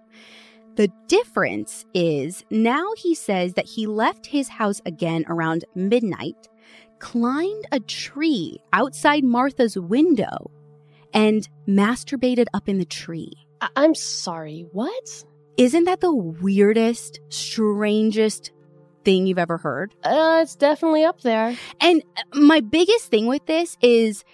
The 0.76 0.88
difference 1.08 1.84
is 1.92 2.44
now 2.50 2.92
he 2.96 3.14
says 3.14 3.54
that 3.54 3.66
he 3.66 3.86
left 3.86 4.26
his 4.26 4.48
house 4.48 4.80
again 4.86 5.24
around 5.28 5.64
midnight, 5.74 6.48
climbed 7.00 7.66
a 7.72 7.80
tree 7.80 8.58
outside 8.72 9.24
Martha's 9.24 9.76
window, 9.76 10.50
and 11.12 11.48
masturbated 11.66 12.46
up 12.54 12.68
in 12.68 12.78
the 12.78 12.84
tree. 12.84 13.32
I- 13.60 13.70
I'm 13.74 13.94
sorry, 13.94 14.66
what? 14.72 15.24
Isn't 15.58 15.84
that 15.84 16.00
the 16.00 16.14
weirdest, 16.14 17.18
strangest 17.30 18.52
thing 19.04 19.26
you've 19.26 19.40
ever 19.40 19.58
heard? 19.58 19.92
Uh, 20.04 20.38
it's 20.42 20.54
definitely 20.54 21.02
up 21.02 21.20
there. 21.22 21.56
And 21.80 22.02
my 22.32 22.60
biggest 22.60 23.10
thing 23.10 23.26
with 23.26 23.44
this 23.46 23.76
is 23.82 24.24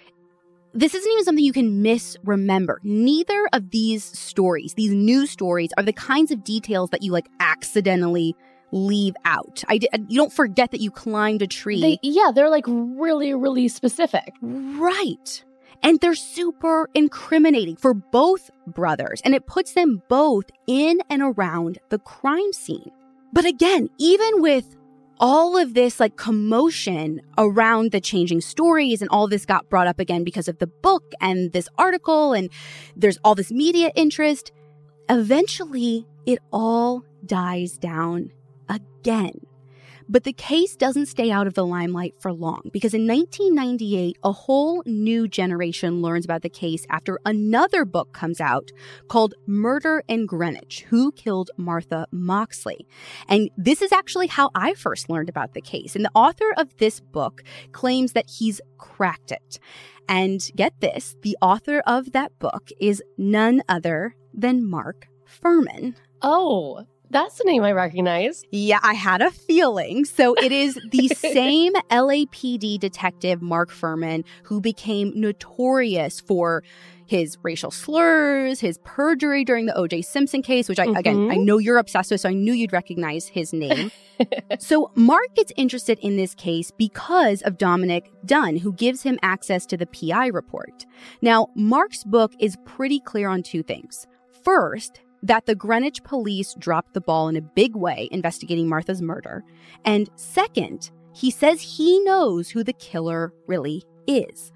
this 0.75 0.93
isn't 0.93 1.11
even 1.11 1.25
something 1.25 1.43
you 1.43 1.51
can 1.51 1.81
misremember. 1.81 2.79
Neither 2.83 3.49
of 3.53 3.71
these 3.71 4.03
stories, 4.03 4.75
these 4.75 4.93
news 4.93 5.31
stories, 5.31 5.71
are 5.77 5.83
the 5.83 5.93
kinds 5.93 6.29
of 6.29 6.43
details 6.43 6.91
that 6.91 7.01
you 7.01 7.11
like 7.11 7.27
accidentally 7.39 8.35
leave 8.71 9.15
out. 9.25 9.63
I 9.67 9.79
you 10.07 10.17
don't 10.17 10.33
forget 10.33 10.69
that 10.71 10.81
you 10.81 10.91
climbed 10.91 11.41
a 11.41 11.47
tree. 11.47 11.81
They, 11.81 11.97
yeah, 12.03 12.31
they're 12.35 12.51
like 12.51 12.65
really, 12.67 13.33
really 13.33 13.67
specific. 13.67 14.33
Right. 14.41 15.43
And 15.83 15.99
they're 15.99 16.15
super 16.15 16.89
incriminating 16.93 17.75
for 17.75 17.93
both 17.93 18.49
brothers, 18.67 19.21
and 19.23 19.35
it 19.35 19.45
puts 19.47 19.73
them 19.73 20.01
both 20.09 20.45
in 20.67 20.99
and 21.09 21.21
around 21.21 21.79
the 21.89 21.99
crime 21.99 22.53
scene. 22.53 22.91
But 23.33 23.45
again, 23.45 23.89
even 23.97 24.41
with 24.41 24.75
all 25.19 25.57
of 25.57 25.73
this 25.73 25.99
like 25.99 26.17
commotion 26.17 27.21
around 27.37 27.91
the 27.91 28.01
changing 28.01 28.41
stories 28.41 29.01
and 29.01 29.09
all 29.09 29.27
this 29.27 29.45
got 29.45 29.69
brought 29.69 29.87
up 29.87 29.99
again 29.99 30.23
because 30.23 30.47
of 30.47 30.57
the 30.59 30.67
book 30.67 31.03
and 31.21 31.53
this 31.53 31.69
article 31.77 32.33
and 32.33 32.49
there's 32.95 33.17
all 33.23 33.35
this 33.35 33.51
media 33.51 33.91
interest, 33.95 34.51
eventually 35.09 36.05
it 36.25 36.39
all 36.51 37.03
dies 37.25 37.77
down 37.77 38.31
again. 38.69 39.39
But 40.07 40.23
the 40.23 40.33
case 40.33 40.75
doesn't 40.75 41.07
stay 41.07 41.31
out 41.31 41.47
of 41.47 41.55
the 41.55 41.65
limelight 41.65 42.13
for 42.19 42.31
long 42.31 42.61
because 42.71 42.93
in 42.93 43.07
1998, 43.07 44.17
a 44.23 44.31
whole 44.31 44.83
new 44.85 45.27
generation 45.27 46.01
learns 46.01 46.25
about 46.25 46.43
the 46.43 46.49
case 46.49 46.85
after 46.89 47.19
another 47.25 47.85
book 47.85 48.13
comes 48.13 48.39
out 48.39 48.71
called 49.07 49.33
Murder 49.47 50.03
in 50.07 50.25
Greenwich 50.25 50.85
Who 50.89 51.11
Killed 51.11 51.49
Martha 51.57 52.07
Moxley? 52.11 52.85
And 53.27 53.49
this 53.57 53.81
is 53.81 53.91
actually 53.91 54.27
how 54.27 54.51
I 54.53 54.73
first 54.73 55.09
learned 55.09 55.29
about 55.29 55.53
the 55.53 55.61
case. 55.61 55.95
And 55.95 56.05
the 56.05 56.11
author 56.13 56.53
of 56.57 56.77
this 56.77 56.99
book 56.99 57.43
claims 57.71 58.13
that 58.13 58.29
he's 58.29 58.61
cracked 58.77 59.31
it. 59.31 59.59
And 60.07 60.39
get 60.55 60.79
this 60.81 61.15
the 61.23 61.37
author 61.41 61.81
of 61.87 62.11
that 62.11 62.37
book 62.37 62.69
is 62.79 63.01
none 63.17 63.63
other 63.67 64.15
than 64.33 64.69
Mark 64.69 65.07
Fuhrman. 65.27 65.95
Oh, 66.21 66.85
that's 67.09 67.37
the 67.37 67.43
name 67.45 67.63
I 67.63 67.71
recognize. 67.71 68.43
Yeah, 68.51 68.79
I 68.83 68.93
had 68.93 69.21
a 69.21 69.31
feeling. 69.31 70.05
So 70.05 70.33
it 70.35 70.51
is 70.51 70.79
the 70.91 71.07
same 71.15 71.73
LAPD 71.91 72.79
detective, 72.79 73.41
Mark 73.41 73.71
Fuhrman, 73.71 74.23
who 74.43 74.59
became 74.61 75.11
notorious 75.15 76.19
for 76.19 76.63
his 77.07 77.37
racial 77.43 77.69
slurs, 77.69 78.59
his 78.59 78.79
perjury 78.83 79.45
during 79.45 79.67
the 79.67 79.73
OJ 79.73 80.03
Simpson 80.03 80.41
case, 80.41 80.67
which 80.67 80.79
I, 80.79 80.85
again, 80.85 81.15
Mhm. 81.27 81.31
I 81.33 81.35
know 81.35 81.59
you're 81.59 81.77
obsessed 81.77 82.09
with, 82.09 82.21
so 82.21 82.29
I 82.29 82.33
knew 82.33 82.51
you'd 82.53 82.73
recognize 82.73 83.27
his 83.27 83.53
name. 83.53 83.91
so 84.59 84.89
Mark 84.95 85.35
gets 85.35 85.51
interested 85.55 85.99
in 85.99 86.17
this 86.17 86.33
case 86.33 86.71
because 86.71 87.43
of 87.43 87.59
Dominick 87.59 88.11
Dunne, 88.25 88.57
who 88.57 88.73
gives 88.73 89.03
him 89.03 89.19
access 89.21 89.67
to 89.67 89.77
the 89.77 89.85
PI 89.85 90.27
report. 90.27 90.87
Now, 91.21 91.49
Mark's 91.55 92.03
book 92.03 92.33
is 92.39 92.57
pretty 92.65 92.99
clear 92.99 93.29
on 93.29 93.43
two 93.43 93.61
things. 93.61 94.07
First, 94.43 95.01
that 95.25 95.47
the 95.47 95.55
Greenwich 95.55 96.03
police 96.03 96.55
dropped 96.59 96.93
the 96.93 97.01
ball 97.01 97.27
in 97.27 97.35
a 97.35 97.41
big 97.41 97.75
way 97.75 98.07
investigating 98.11 98.69
Martha's 98.69 99.01
murder. 99.01 99.43
And 99.83 100.07
second, 100.15 100.91
he 101.13 101.31
says 101.31 101.61
he 101.61 101.99
knows 102.01 102.49
who 102.49 102.63
the 102.63 102.73
killer 102.73 103.33
really 103.47 103.83
is. 104.05 104.51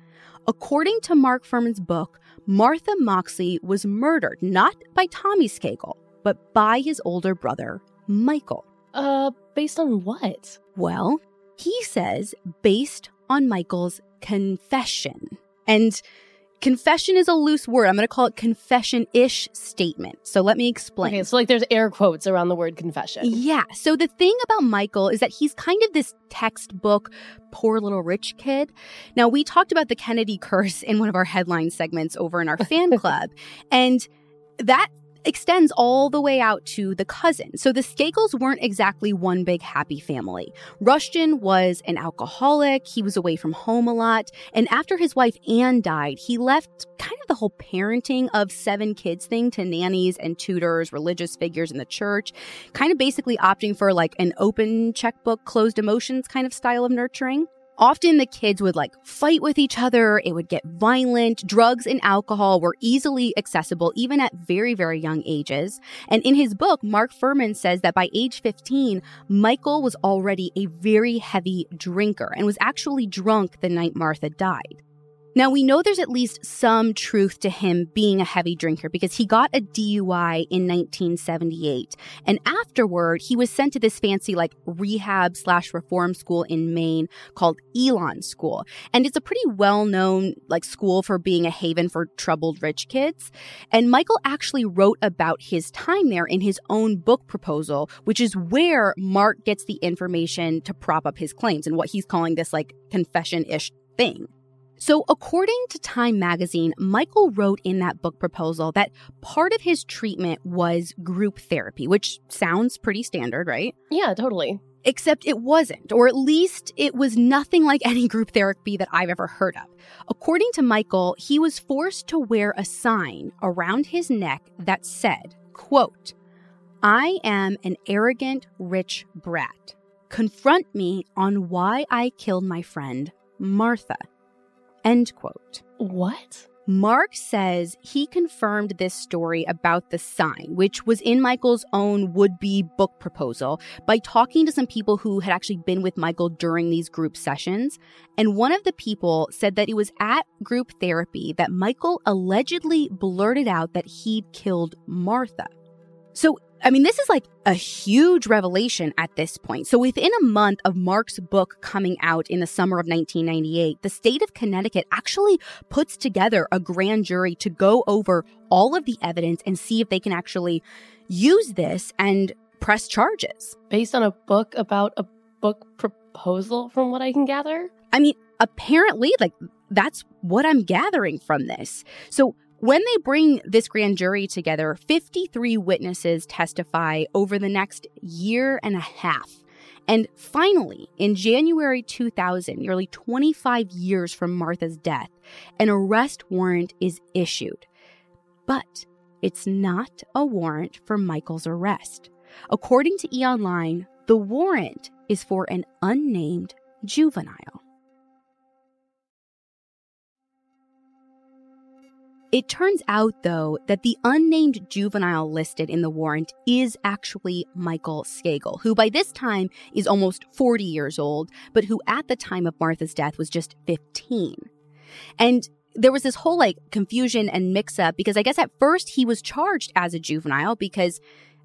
According 0.48 1.00
to 1.02 1.16
Mark 1.16 1.44
Fuhrman's 1.44 1.80
book, 1.80 2.20
Martha 2.46 2.94
Moxley 3.00 3.60
was 3.64 3.86
murdered 3.86 4.38
not 4.42 4.76
by 4.94 5.08
Tommy 5.08 5.48
Skakel, 5.48 5.96
but 6.24 6.54
by 6.54 6.82
his 6.82 7.02
older 7.04 7.34
brother, 7.34 7.82
Michael. 8.08 8.64
Uh, 8.94 9.32
based 9.56 9.80
on 9.80 10.04
what? 10.04 10.60
Well, 10.76 11.20
he 11.58 11.84
says 11.84 12.36
based 12.62 13.10
on 13.28 13.48
Michael's 13.48 14.02
confession. 14.22 15.38
And 15.68 16.00
confession 16.62 17.16
is 17.16 17.28
a 17.28 17.34
loose 17.34 17.68
word. 17.68 17.88
I'm 17.88 17.96
going 17.96 18.04
to 18.04 18.08
call 18.08 18.26
it 18.26 18.36
confession 18.36 19.06
ish 19.14 19.48
statement. 19.54 20.20
So 20.24 20.42
let 20.42 20.58
me 20.58 20.68
explain. 20.68 21.14
Okay, 21.14 21.24
so 21.24 21.36
like 21.36 21.48
there's 21.48 21.64
air 21.72 21.90
quotes 21.90 22.28
around 22.28 22.50
the 22.50 22.56
word 22.56 22.76
confession. 22.76 23.24
Yeah. 23.26 23.64
So 23.74 23.96
the 23.96 24.08
thing 24.08 24.36
about 24.44 24.64
Michael 24.64 25.10
is 25.10 25.20
that 25.20 25.32
he's 25.32 25.54
kind 25.54 25.82
of 25.84 25.94
this 25.94 26.14
textbook 26.30 27.12
poor 27.52 27.80
little 27.80 28.04
rich 28.04 28.36
kid. 28.38 28.72
Now, 29.16 29.28
we 29.28 29.44
talked 29.44 29.72
about 29.72 29.88
the 29.88 29.96
Kennedy 29.96 30.38
curse 30.38 30.84
in 30.84 31.00
one 31.00 31.10
of 31.10 31.16
our 31.16 31.26
headline 31.26 31.70
segments 31.72 32.16
over 32.18 32.42
in 32.42 32.50
our 32.50 32.58
fan 32.58 32.98
club, 32.98 33.30
and 33.72 34.08
that 34.60 34.90
extends 35.26 35.72
all 35.76 36.10
the 36.10 36.22
way 36.22 36.40
out 36.40 36.66
to 36.66 36.96
the 36.96 37.06
cousin. 37.06 37.58
So 37.58 37.72
the 37.72 37.82
Skakels 37.82 38.40
weren't 38.40 38.64
exactly 38.64 39.14
one 39.14 39.44
big 39.44 39.62
happy 39.62 40.00
family. 40.00 40.54
Rushton 40.80 41.40
was 41.40 41.82
an 41.86 41.98
alcoholic, 41.98 42.88
he 42.88 43.02
was 43.02 43.18
away 43.18 43.36
from 43.36 43.54
home 43.54 43.88
a 43.88 43.94
lot, 43.94 44.30
and 44.54 44.68
after 44.70 44.98
his 44.98 45.16
wife 45.16 45.36
Anne 45.48 45.82
died, 45.82 46.18
he 46.20 46.38
left 46.38 46.86
kind 46.98 47.18
of 47.22 47.28
the 47.28 47.36
whole 47.36 47.52
parenting 47.52 48.30
of 48.34 48.52
seven 48.52 48.94
kids 48.94 49.26
thing 49.26 49.52
to 49.52 49.66
nannies 49.66 50.18
and 50.18 50.38
tutors, 50.38 50.92
religious 50.94 51.36
figures 51.36 51.72
in 51.72 51.78
the 51.78 51.86
church, 51.86 52.32
kind 52.74 52.92
of 52.92 52.98
basically 52.98 53.38
opting 53.38 53.76
for 53.76 53.94
like 53.94 54.16
an 54.20 54.34
open 54.38 54.94
checkbook, 54.94 55.44
closed 55.46 55.80
emotions 55.80 56.28
kind 56.28 56.46
of 56.46 56.54
style 56.54 56.86
of 56.86 56.92
nurturing. 56.92 57.48
Often 57.80 58.18
the 58.18 58.26
kids 58.26 58.62
would 58.62 58.76
like 58.76 58.94
fight 59.06 59.42
with 59.42 59.58
each 59.58 59.80
other, 59.80 60.22
it 60.26 60.34
would 60.34 60.50
get 60.50 60.66
violent. 60.66 61.48
Drugs 61.48 61.88
and 61.88 62.02
alcohol 62.04 62.60
were 62.60 62.76
easily 62.82 63.34
accessible, 63.38 63.94
even 63.96 64.20
at 64.20 64.34
very, 64.34 64.74
very 64.74 65.00
young 65.00 65.24
ages. 65.26 65.80
And 66.10 66.22
in 66.24 66.36
his 66.36 66.54
book, 66.54 66.84
Mark 66.84 67.14
Fuhrman 67.14 67.56
says 67.56 67.80
that 67.80 67.94
by 67.94 68.10
age 68.14 68.42
15, 68.42 69.02
Michael 69.30 69.82
was 69.82 69.96
already 70.04 70.52
a 70.58 70.66
very 70.66 71.20
heavy 71.20 71.68
drinker 71.78 72.34
and 72.36 72.46
was 72.46 72.58
actually 72.60 73.08
drunk 73.08 73.62
the 73.62 73.70
night 73.70 73.96
Martha 73.96 74.30
died. 74.30 74.84
Now, 75.36 75.52
we 75.52 75.64
know 75.64 75.82
there's 75.82 76.00
at 76.00 76.10
least 76.10 76.44
some 76.44 76.94
truth 76.94 77.40
to 77.42 77.50
him 77.52 77.88
being 77.94 78.20
a 78.20 78.26
heavy 78.26 78.56
drinker 78.56 78.90
because 78.90 79.16
he 79.16 79.28
got 79.28 79.52
a 79.54 79.62
DUI 79.62 80.48
in 80.50 80.68
1978. 80.68 81.96
And 82.26 82.40
afterward, 82.48 83.22
he 83.22 83.36
was 83.36 83.52
sent 83.52 83.74
to 83.74 83.80
this 83.80 84.00
fancy, 84.00 84.34
like, 84.34 84.54
rehab 84.66 85.38
slash 85.38 85.72
reform 85.72 86.16
school 86.16 86.44
in 86.44 86.74
Maine 86.74 87.08
called 87.36 87.60
Elan 87.76 88.24
School. 88.24 88.66
And 88.92 89.06
it's 89.06 89.16
a 89.16 89.22
pretty 89.22 89.46
well 89.46 89.86
known, 89.86 90.34
like, 90.48 90.64
school 90.64 91.04
for 91.04 91.20
being 91.20 91.46
a 91.46 91.52
haven 91.52 91.90
for 91.90 92.08
troubled 92.18 92.64
rich 92.64 92.88
kids. 92.88 93.32
And 93.72 93.92
Michael 93.92 94.20
actually 94.26 94.66
wrote 94.66 94.98
about 95.02 95.42
his 95.42 95.70
time 95.72 96.10
there 96.10 96.26
in 96.26 96.42
his 96.42 96.60
own 96.70 96.98
book 96.98 97.28
proposal, 97.28 97.88
which 98.04 98.20
is 98.20 98.36
where 98.36 98.96
Mark 98.98 99.46
gets 99.46 99.66
the 99.66 99.76
information 99.76 100.62
to 100.62 100.74
prop 100.74 101.06
up 101.06 101.20
his 101.20 101.34
claims 101.34 101.68
and 101.68 101.78
what 101.78 101.92
he's 101.92 102.06
calling 102.06 102.34
this, 102.34 102.52
like, 102.52 102.74
confession 102.90 103.46
ish 103.46 103.72
thing. 103.96 104.28
So, 104.82 105.04
according 105.10 105.66
to 105.72 105.80
Time 105.80 106.20
magazine, 106.20 106.74
Michael 106.78 107.32
wrote 107.32 107.60
in 107.66 107.80
that 107.80 108.02
book 108.02 108.18
proposal 108.18 108.72
that 108.72 108.92
part 109.20 109.52
of 109.52 109.60
his 109.60 109.84
treatment 109.84 110.40
was 110.46 110.94
group 111.04 111.38
therapy, 111.38 111.86
which 111.86 112.22
sounds 112.30 112.78
pretty 112.78 113.04
standard, 113.04 113.48
right? 113.48 113.76
Yeah, 113.92 114.14
totally. 114.14 114.58
Except 114.86 115.28
it 115.28 115.40
wasn't, 115.40 115.92
or 115.92 116.08
at 116.08 116.16
least 116.16 116.72
it 116.78 116.96
was 116.96 117.18
nothing 117.18 117.66
like 117.66 117.82
any 117.86 118.08
group 118.08 118.32
therapy 118.32 118.78
that 118.78 118.88
I've 118.94 119.10
ever 119.10 119.28
heard 119.28 119.58
of. 119.58 119.68
According 120.08 120.52
to 120.54 120.62
Michael, 120.62 121.14
he 121.20 121.40
was 121.40 121.60
forced 121.60 122.08
to 122.08 122.18
wear 122.18 122.54
a 122.56 122.64
sign 122.64 123.34
around 123.44 123.88
his 123.88 124.10
neck 124.10 124.42
that 124.60 124.86
said, 124.86 125.36
quote, 125.52 126.14
I 126.82 127.20
am 127.26 127.58
an 127.66 127.76
arrogant 127.86 128.48
rich 128.60 129.06
brat. 129.14 129.76
Confront 130.08 130.74
me 130.74 131.04
on 131.18 131.50
why 131.50 131.84
I 131.92 132.12
killed 132.12 132.46
my 132.46 132.62
friend, 132.62 133.12
Martha. 133.40 133.98
End 134.84 135.14
quote. 135.16 135.62
What? 135.78 136.48
Mark 136.68 137.16
says 137.16 137.76
he 137.82 138.06
confirmed 138.06 138.76
this 138.78 138.94
story 138.94 139.44
about 139.46 139.90
the 139.90 139.98
sign, 139.98 140.50
which 140.50 140.86
was 140.86 141.02
in 141.02 141.20
Michael's 141.20 141.66
own 141.74 142.14
would 142.14 142.38
be 142.38 142.64
book 142.78 143.00
proposal, 143.00 143.60
by 143.88 143.98
talking 143.98 144.46
to 144.46 144.52
some 144.52 144.68
people 144.68 144.96
who 144.96 145.20
had 145.20 145.34
actually 145.34 145.58
been 145.66 145.82
with 145.82 145.98
Michael 145.98 146.30
during 146.30 146.70
these 146.70 146.88
group 146.88 147.18
sessions. 147.18 147.80
And 148.20 148.36
one 148.36 148.52
of 148.52 148.64
the 148.66 148.74
people 148.74 149.30
said 149.32 149.56
that 149.56 149.68
it 149.68 149.74
was 149.74 149.92
at 150.00 150.28
group 150.44 150.72
therapy 150.80 151.34
that 151.38 151.52
Michael 151.52 152.04
allegedly 152.06 152.88
blurted 152.92 153.48
out 153.48 153.74
that 153.74 153.88
he'd 153.88 154.32
killed 154.32 154.76
Martha. 154.86 155.48
So 156.14 156.38
I 156.64 156.72
mean, 156.72 156.84
this 156.84 157.00
is 157.00 157.08
like 157.10 157.26
a 157.46 157.54
huge 157.54 158.28
revelation 158.28 158.94
at 158.98 159.16
this 159.16 159.38
point. 159.38 159.68
So, 159.68 159.78
within 159.78 160.12
a 160.22 160.26
month 160.26 160.60
of 160.66 160.76
Mark's 160.76 161.20
book 161.20 161.58
coming 161.62 161.98
out 162.02 162.30
in 162.30 162.40
the 162.40 162.48
summer 162.48 162.80
of 162.80 162.88
1998, 162.88 163.82
the 163.82 163.90
state 163.90 164.22
of 164.22 164.34
Connecticut 164.34 164.86
actually 164.92 165.40
puts 165.70 165.96
together 165.96 166.48
a 166.52 166.60
grand 166.60 167.06
jury 167.06 167.36
to 167.36 167.50
go 167.50 167.84
over 167.88 168.26
all 168.50 168.76
of 168.76 168.86
the 168.86 168.98
evidence 169.02 169.42
and 169.46 169.58
see 169.58 169.82
if 169.82 169.90
they 169.90 170.00
can 170.00 170.12
actually 170.12 170.62
use 171.08 171.54
this 171.54 171.94
and 171.98 172.34
press 172.60 172.88
charges. 172.88 173.56
Based 173.70 173.96
on 173.96 174.04
a 174.04 174.12
book 174.12 174.54
about 174.58 174.94
a 174.98 175.06
book 175.42 175.66
proposal, 175.78 176.70
from 176.70 176.92
what 176.92 177.02
I 177.02 177.14
can 177.14 177.26
gather? 177.26 177.70
I 177.94 178.00
mean, 178.00 178.16
apparently, 178.40 179.14
like, 179.20 179.34
that's 179.72 180.04
what 180.22 180.46
I'm 180.46 180.64
gathering 180.64 181.20
from 181.20 181.48
this. 181.48 181.84
So, 182.10 182.36
when 182.60 182.82
they 182.82 182.98
bring 183.04 183.42
this 183.46 183.68
grand 183.68 183.98
jury 183.98 184.28
together, 184.28 184.76
53 184.76 185.58
witnesses 185.58 186.26
testify 186.26 187.06
over 187.14 187.40
the 187.40 187.50
next 187.50 187.88
year 188.02 188.60
and 188.64 188.76
a 188.76 188.80
half. 188.80 189.30
And 189.88 190.08
finally, 190.16 190.88
in 190.98 191.16
January 191.16 191.82
2000, 191.82 192.58
nearly 192.58 192.88
25 192.88 193.72
years 193.72 194.14
from 194.14 194.36
Martha's 194.36 194.78
death, 194.78 195.10
an 195.60 195.70
arrest 195.70 196.30
warrant 196.30 196.74
is 196.80 197.00
issued. 197.16 197.66
But 198.46 198.86
it's 199.22 199.48
not 199.48 200.04
a 200.14 200.26
warrant 200.26 200.80
for 200.86 200.98
Michael's 200.98 201.48
arrest. 201.48 202.10
According 202.52 202.98
to 203.00 203.16
E 203.16 203.26
Online, 203.26 203.88
the 204.06 204.18
warrant 204.18 204.92
is 205.08 205.24
for 205.24 205.48
an 205.50 205.66
unnamed 205.82 206.54
juvenile. 206.86 207.64
It 212.32 212.48
turns 212.48 212.84
out, 212.88 213.24
though, 213.24 213.58
that 213.68 213.82
the 213.82 213.98
unnamed 214.04 214.70
juvenile 214.70 215.32
listed 215.32 215.70
in 215.70 215.82
the 215.82 215.90
warrant 215.90 216.32
is 216.46 216.78
actually 216.84 217.48
Michael 217.56 218.04
Skakel, 218.04 218.62
who 218.62 218.76
by 218.76 218.90
this 218.90 219.12
time 219.12 219.50
is 219.74 219.88
almost 219.88 220.26
40 220.34 220.64
years 220.64 221.00
old, 221.00 221.32
but 221.54 221.66
who 221.66 221.82
at 221.88 222.08
the 222.08 222.16
time 222.16 222.46
of 222.46 222.60
Martha's 222.60 222.94
death 222.94 223.18
was 223.18 223.32
just 223.32 223.56
15. 223.66 224.36
And 225.18 225.50
there 225.74 225.92
was 225.92 226.04
this 226.04 226.16
whole 226.16 226.38
like 226.38 226.58
confusion 226.72 227.30
and 227.30 227.54
mix 227.54 227.80
up 227.80 227.96
because 227.96 228.18
I 228.18 228.24
guess 228.24 228.38
at 228.38 228.52
first 228.60 228.90
he 228.90 229.06
was 229.06 229.22
charged 229.22 229.72
as 229.76 229.94
a 229.94 230.00
juvenile 230.00 230.56
because 230.56 231.00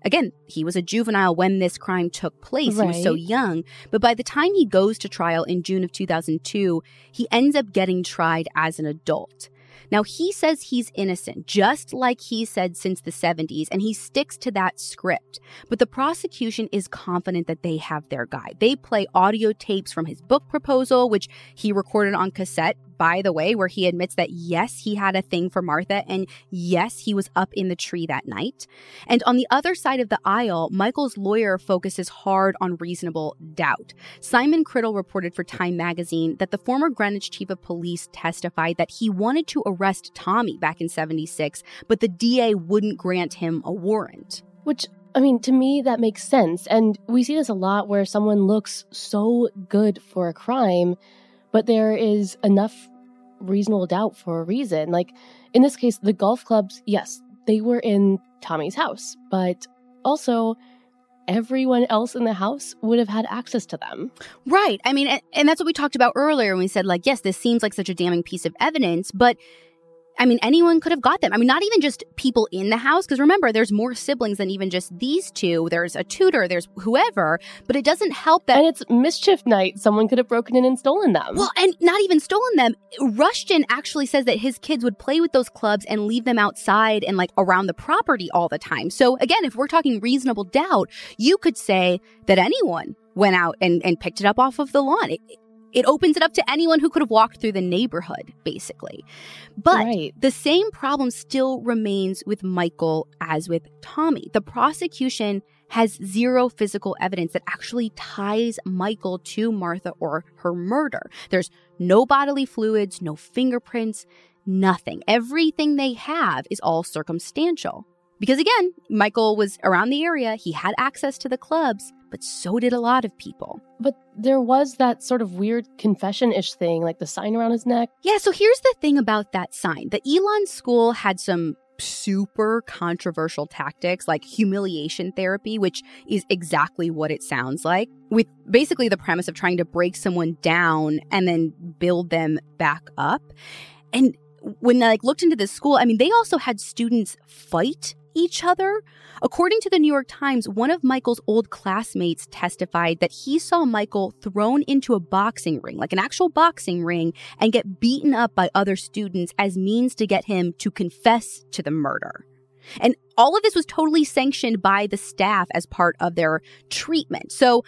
again, 0.04 0.32
he 0.46 0.64
was 0.64 0.76
a 0.76 0.82
juvenile 0.82 1.34
when 1.34 1.60
this 1.60 1.78
crime 1.78 2.10
took 2.10 2.40
place. 2.42 2.74
Right. 2.74 2.90
He 2.90 2.96
was 2.96 3.02
so 3.02 3.14
young. 3.14 3.64
But 3.90 4.02
by 4.02 4.14
the 4.14 4.22
time 4.22 4.54
he 4.54 4.66
goes 4.66 4.98
to 4.98 5.08
trial 5.08 5.44
in 5.44 5.62
June 5.62 5.82
of 5.82 5.92
2002, 5.92 6.82
he 7.10 7.26
ends 7.30 7.56
up 7.56 7.72
getting 7.72 8.02
tried 8.02 8.48
as 8.54 8.78
an 8.78 8.86
adult. 8.86 9.48
Now, 9.94 10.02
he 10.02 10.32
says 10.32 10.60
he's 10.60 10.90
innocent, 10.96 11.46
just 11.46 11.92
like 11.92 12.20
he 12.20 12.44
said 12.44 12.76
since 12.76 13.00
the 13.00 13.12
70s, 13.12 13.68
and 13.70 13.80
he 13.80 13.94
sticks 13.94 14.36
to 14.38 14.50
that 14.50 14.80
script. 14.80 15.38
But 15.68 15.78
the 15.78 15.86
prosecution 15.86 16.68
is 16.72 16.88
confident 16.88 17.46
that 17.46 17.62
they 17.62 17.76
have 17.76 18.08
their 18.08 18.26
guy. 18.26 18.54
They 18.58 18.74
play 18.74 19.06
audio 19.14 19.52
tapes 19.52 19.92
from 19.92 20.06
his 20.06 20.20
book 20.20 20.48
proposal, 20.48 21.08
which 21.08 21.28
he 21.54 21.70
recorded 21.70 22.14
on 22.14 22.32
cassette 22.32 22.76
by 22.98 23.22
the 23.22 23.32
way, 23.32 23.54
where 23.54 23.68
he 23.68 23.86
admits 23.86 24.14
that 24.16 24.30
yes, 24.30 24.80
he 24.80 24.94
had 24.94 25.16
a 25.16 25.22
thing 25.22 25.50
for 25.50 25.62
Martha 25.62 26.04
and 26.08 26.28
yes, 26.50 27.00
he 27.00 27.14
was 27.14 27.30
up 27.36 27.50
in 27.54 27.68
the 27.68 27.76
tree 27.76 28.06
that 28.06 28.26
night. 28.26 28.66
And 29.06 29.22
on 29.24 29.36
the 29.36 29.46
other 29.50 29.74
side 29.74 30.00
of 30.00 30.08
the 30.08 30.18
aisle, 30.24 30.68
Michael's 30.72 31.16
lawyer 31.16 31.58
focuses 31.58 32.08
hard 32.08 32.56
on 32.60 32.76
reasonable 32.76 33.36
doubt. 33.54 33.94
Simon 34.20 34.64
Criddle 34.64 34.94
reported 34.94 35.34
for 35.34 35.44
Time 35.44 35.76
magazine 35.76 36.36
that 36.38 36.50
the 36.50 36.58
former 36.58 36.90
Greenwich 36.90 37.30
chief 37.30 37.50
of 37.50 37.62
police 37.62 38.08
testified 38.12 38.76
that 38.76 38.90
he 38.90 39.10
wanted 39.10 39.46
to 39.48 39.62
arrest 39.66 40.12
Tommy 40.14 40.56
back 40.56 40.80
in 40.80 40.88
76, 40.88 41.62
but 41.88 42.00
the 42.00 42.08
DA 42.08 42.54
wouldn't 42.54 42.98
grant 42.98 43.34
him 43.34 43.62
a 43.64 43.72
warrant. 43.72 44.42
Which 44.64 44.86
I 45.14 45.20
mean, 45.20 45.38
to 45.40 45.52
me, 45.52 45.82
that 45.82 46.00
makes 46.00 46.24
sense. 46.24 46.66
And 46.66 46.98
we 47.06 47.22
see 47.22 47.36
this 47.36 47.48
a 47.48 47.54
lot 47.54 47.88
where 47.88 48.04
someone 48.04 48.46
looks 48.46 48.84
so 48.90 49.48
good 49.68 50.02
for 50.02 50.28
a 50.28 50.34
crime 50.34 50.96
but 51.54 51.66
there 51.66 51.96
is 51.96 52.36
enough 52.42 52.88
reasonable 53.38 53.86
doubt 53.86 54.16
for 54.16 54.40
a 54.40 54.42
reason. 54.42 54.90
Like 54.90 55.12
in 55.52 55.62
this 55.62 55.76
case, 55.76 55.98
the 55.98 56.12
golf 56.12 56.44
clubs, 56.44 56.82
yes, 56.84 57.22
they 57.46 57.60
were 57.60 57.78
in 57.78 58.18
Tommy's 58.40 58.74
house, 58.74 59.16
but 59.30 59.64
also 60.04 60.56
everyone 61.28 61.86
else 61.90 62.16
in 62.16 62.24
the 62.24 62.32
house 62.32 62.74
would 62.82 62.98
have 62.98 63.08
had 63.08 63.24
access 63.30 63.66
to 63.66 63.76
them. 63.76 64.10
Right. 64.46 64.80
I 64.84 64.92
mean, 64.92 65.06
and, 65.06 65.22
and 65.32 65.48
that's 65.48 65.60
what 65.60 65.66
we 65.66 65.72
talked 65.72 65.94
about 65.94 66.14
earlier 66.16 66.54
when 66.54 66.58
we 66.58 66.68
said, 66.68 66.86
like, 66.86 67.06
yes, 67.06 67.20
this 67.20 67.36
seems 67.36 67.62
like 67.62 67.72
such 67.72 67.88
a 67.88 67.94
damning 67.94 68.24
piece 68.24 68.44
of 68.44 68.54
evidence, 68.58 69.12
but 69.12 69.36
I 70.18 70.26
mean, 70.26 70.38
anyone 70.42 70.80
could 70.80 70.92
have 70.92 71.00
got 71.00 71.20
them. 71.20 71.32
I 71.32 71.36
mean, 71.36 71.46
not 71.46 71.62
even 71.62 71.80
just 71.80 72.04
people 72.16 72.48
in 72.52 72.70
the 72.70 72.76
house, 72.76 73.04
because 73.04 73.18
remember, 73.18 73.52
there's 73.52 73.72
more 73.72 73.94
siblings 73.94 74.38
than 74.38 74.50
even 74.50 74.70
just 74.70 74.96
these 74.98 75.30
two. 75.32 75.68
There's 75.70 75.96
a 75.96 76.04
tutor, 76.04 76.46
there's 76.46 76.68
whoever, 76.76 77.40
but 77.66 77.76
it 77.76 77.84
doesn't 77.84 78.12
help 78.12 78.46
that. 78.46 78.58
And 78.58 78.66
it's 78.66 78.82
mischief 78.88 79.44
night. 79.46 79.78
Someone 79.78 80.08
could 80.08 80.18
have 80.18 80.28
broken 80.28 80.56
in 80.56 80.64
and 80.64 80.78
stolen 80.78 81.12
them. 81.12 81.34
Well, 81.34 81.50
and 81.56 81.76
not 81.80 82.00
even 82.02 82.20
stolen 82.20 82.56
them. 82.56 82.74
Rushton 83.00 83.64
actually 83.68 84.06
says 84.06 84.24
that 84.26 84.38
his 84.38 84.58
kids 84.58 84.84
would 84.84 84.98
play 84.98 85.20
with 85.20 85.32
those 85.32 85.48
clubs 85.48 85.84
and 85.86 86.06
leave 86.06 86.24
them 86.24 86.38
outside 86.38 87.02
and 87.04 87.16
like 87.16 87.30
around 87.36 87.66
the 87.66 87.74
property 87.74 88.30
all 88.32 88.48
the 88.48 88.58
time. 88.58 88.90
So 88.90 89.16
again, 89.18 89.44
if 89.44 89.56
we're 89.56 89.66
talking 89.66 90.00
reasonable 90.00 90.44
doubt, 90.44 90.90
you 91.18 91.36
could 91.38 91.56
say 91.56 92.00
that 92.26 92.38
anyone 92.38 92.94
went 93.14 93.36
out 93.36 93.56
and, 93.60 93.84
and 93.84 93.98
picked 93.98 94.20
it 94.20 94.26
up 94.26 94.38
off 94.38 94.58
of 94.58 94.72
the 94.72 94.82
lawn. 94.82 95.10
It, 95.10 95.20
it 95.74 95.84
opens 95.86 96.16
it 96.16 96.22
up 96.22 96.32
to 96.34 96.50
anyone 96.50 96.80
who 96.80 96.88
could 96.88 97.02
have 97.02 97.10
walked 97.10 97.40
through 97.40 97.52
the 97.52 97.60
neighborhood, 97.60 98.32
basically. 98.44 99.04
But 99.56 99.84
right. 99.84 100.14
the 100.18 100.30
same 100.30 100.70
problem 100.70 101.10
still 101.10 101.60
remains 101.60 102.22
with 102.26 102.42
Michael 102.42 103.08
as 103.20 103.48
with 103.48 103.68
Tommy. 103.82 104.30
The 104.32 104.40
prosecution 104.40 105.42
has 105.68 105.98
zero 106.04 106.48
physical 106.48 106.96
evidence 107.00 107.32
that 107.32 107.42
actually 107.48 107.90
ties 107.96 108.58
Michael 108.64 109.18
to 109.18 109.50
Martha 109.50 109.92
or 109.98 110.24
her 110.36 110.54
murder. 110.54 111.10
There's 111.30 111.50
no 111.78 112.06
bodily 112.06 112.46
fluids, 112.46 113.02
no 113.02 113.16
fingerprints, 113.16 114.06
nothing. 114.46 115.02
Everything 115.08 115.76
they 115.76 115.94
have 115.94 116.46
is 116.50 116.60
all 116.60 116.84
circumstantial. 116.84 117.86
Because 118.20 118.38
again, 118.38 118.72
Michael 118.88 119.36
was 119.36 119.58
around 119.64 119.90
the 119.90 120.04
area, 120.04 120.36
he 120.36 120.52
had 120.52 120.74
access 120.78 121.18
to 121.18 121.28
the 121.28 121.36
clubs, 121.36 121.92
but 122.10 122.22
so 122.22 122.58
did 122.58 122.72
a 122.72 122.80
lot 122.80 123.04
of 123.04 123.16
people. 123.18 123.60
But 123.80 123.94
there 124.16 124.40
was 124.40 124.76
that 124.76 125.02
sort 125.02 125.22
of 125.22 125.34
weird 125.34 125.66
confession 125.78 126.32
ish 126.32 126.54
thing, 126.54 126.82
like 126.82 126.98
the 126.98 127.06
sign 127.06 127.34
around 127.36 127.52
his 127.52 127.66
neck. 127.66 127.90
Yeah, 128.02 128.18
so 128.18 128.30
here's 128.30 128.60
the 128.60 128.74
thing 128.80 128.98
about 128.98 129.32
that 129.32 129.54
sign 129.54 129.88
the 129.90 130.00
Elan 130.06 130.46
school 130.46 130.92
had 130.92 131.20
some 131.20 131.56
super 131.80 132.62
controversial 132.62 133.46
tactics 133.46 134.06
like 134.06 134.24
humiliation 134.24 135.12
therapy, 135.12 135.58
which 135.58 135.82
is 136.06 136.24
exactly 136.30 136.90
what 136.90 137.10
it 137.10 137.22
sounds 137.22 137.64
like, 137.64 137.88
with 138.10 138.26
basically 138.50 138.88
the 138.88 138.96
premise 138.96 139.28
of 139.28 139.34
trying 139.34 139.56
to 139.56 139.64
break 139.64 139.96
someone 139.96 140.36
down 140.40 141.00
and 141.10 141.26
then 141.26 141.52
build 141.78 142.10
them 142.10 142.38
back 142.58 142.88
up. 142.96 143.22
And 143.92 144.16
when 144.60 144.82
I 144.82 144.88
like, 144.88 145.04
looked 145.04 145.22
into 145.22 145.36
this 145.36 145.50
school, 145.50 145.76
I 145.76 145.84
mean, 145.84 145.98
they 145.98 146.10
also 146.10 146.38
had 146.38 146.60
students 146.60 147.16
fight 147.26 147.94
each 148.14 148.44
other. 148.44 148.82
According 149.22 149.60
to 149.60 149.70
the 149.70 149.78
New 149.78 149.92
York 149.92 150.06
Times, 150.08 150.48
one 150.48 150.70
of 150.70 150.84
Michael's 150.84 151.20
old 151.26 151.50
classmates 151.50 152.26
testified 152.30 153.00
that 153.00 153.12
he 153.12 153.38
saw 153.38 153.64
Michael 153.64 154.14
thrown 154.22 154.62
into 154.62 154.94
a 154.94 155.00
boxing 155.00 155.60
ring, 155.62 155.76
like 155.76 155.92
an 155.92 155.98
actual 155.98 156.28
boxing 156.28 156.84
ring, 156.84 157.12
and 157.38 157.52
get 157.52 157.80
beaten 157.80 158.14
up 158.14 158.34
by 158.34 158.50
other 158.54 158.76
students 158.76 159.32
as 159.38 159.56
means 159.56 159.94
to 159.96 160.06
get 160.06 160.26
him 160.26 160.52
to 160.58 160.70
confess 160.70 161.44
to 161.52 161.62
the 161.62 161.70
murder. 161.70 162.26
And 162.80 162.96
all 163.16 163.36
of 163.36 163.42
this 163.42 163.54
was 163.54 163.66
totally 163.66 164.04
sanctioned 164.04 164.62
by 164.62 164.86
the 164.86 164.96
staff 164.96 165.48
as 165.52 165.66
part 165.66 165.96
of 166.00 166.14
their 166.14 166.40
treatment. 166.70 167.30
So 167.32 167.64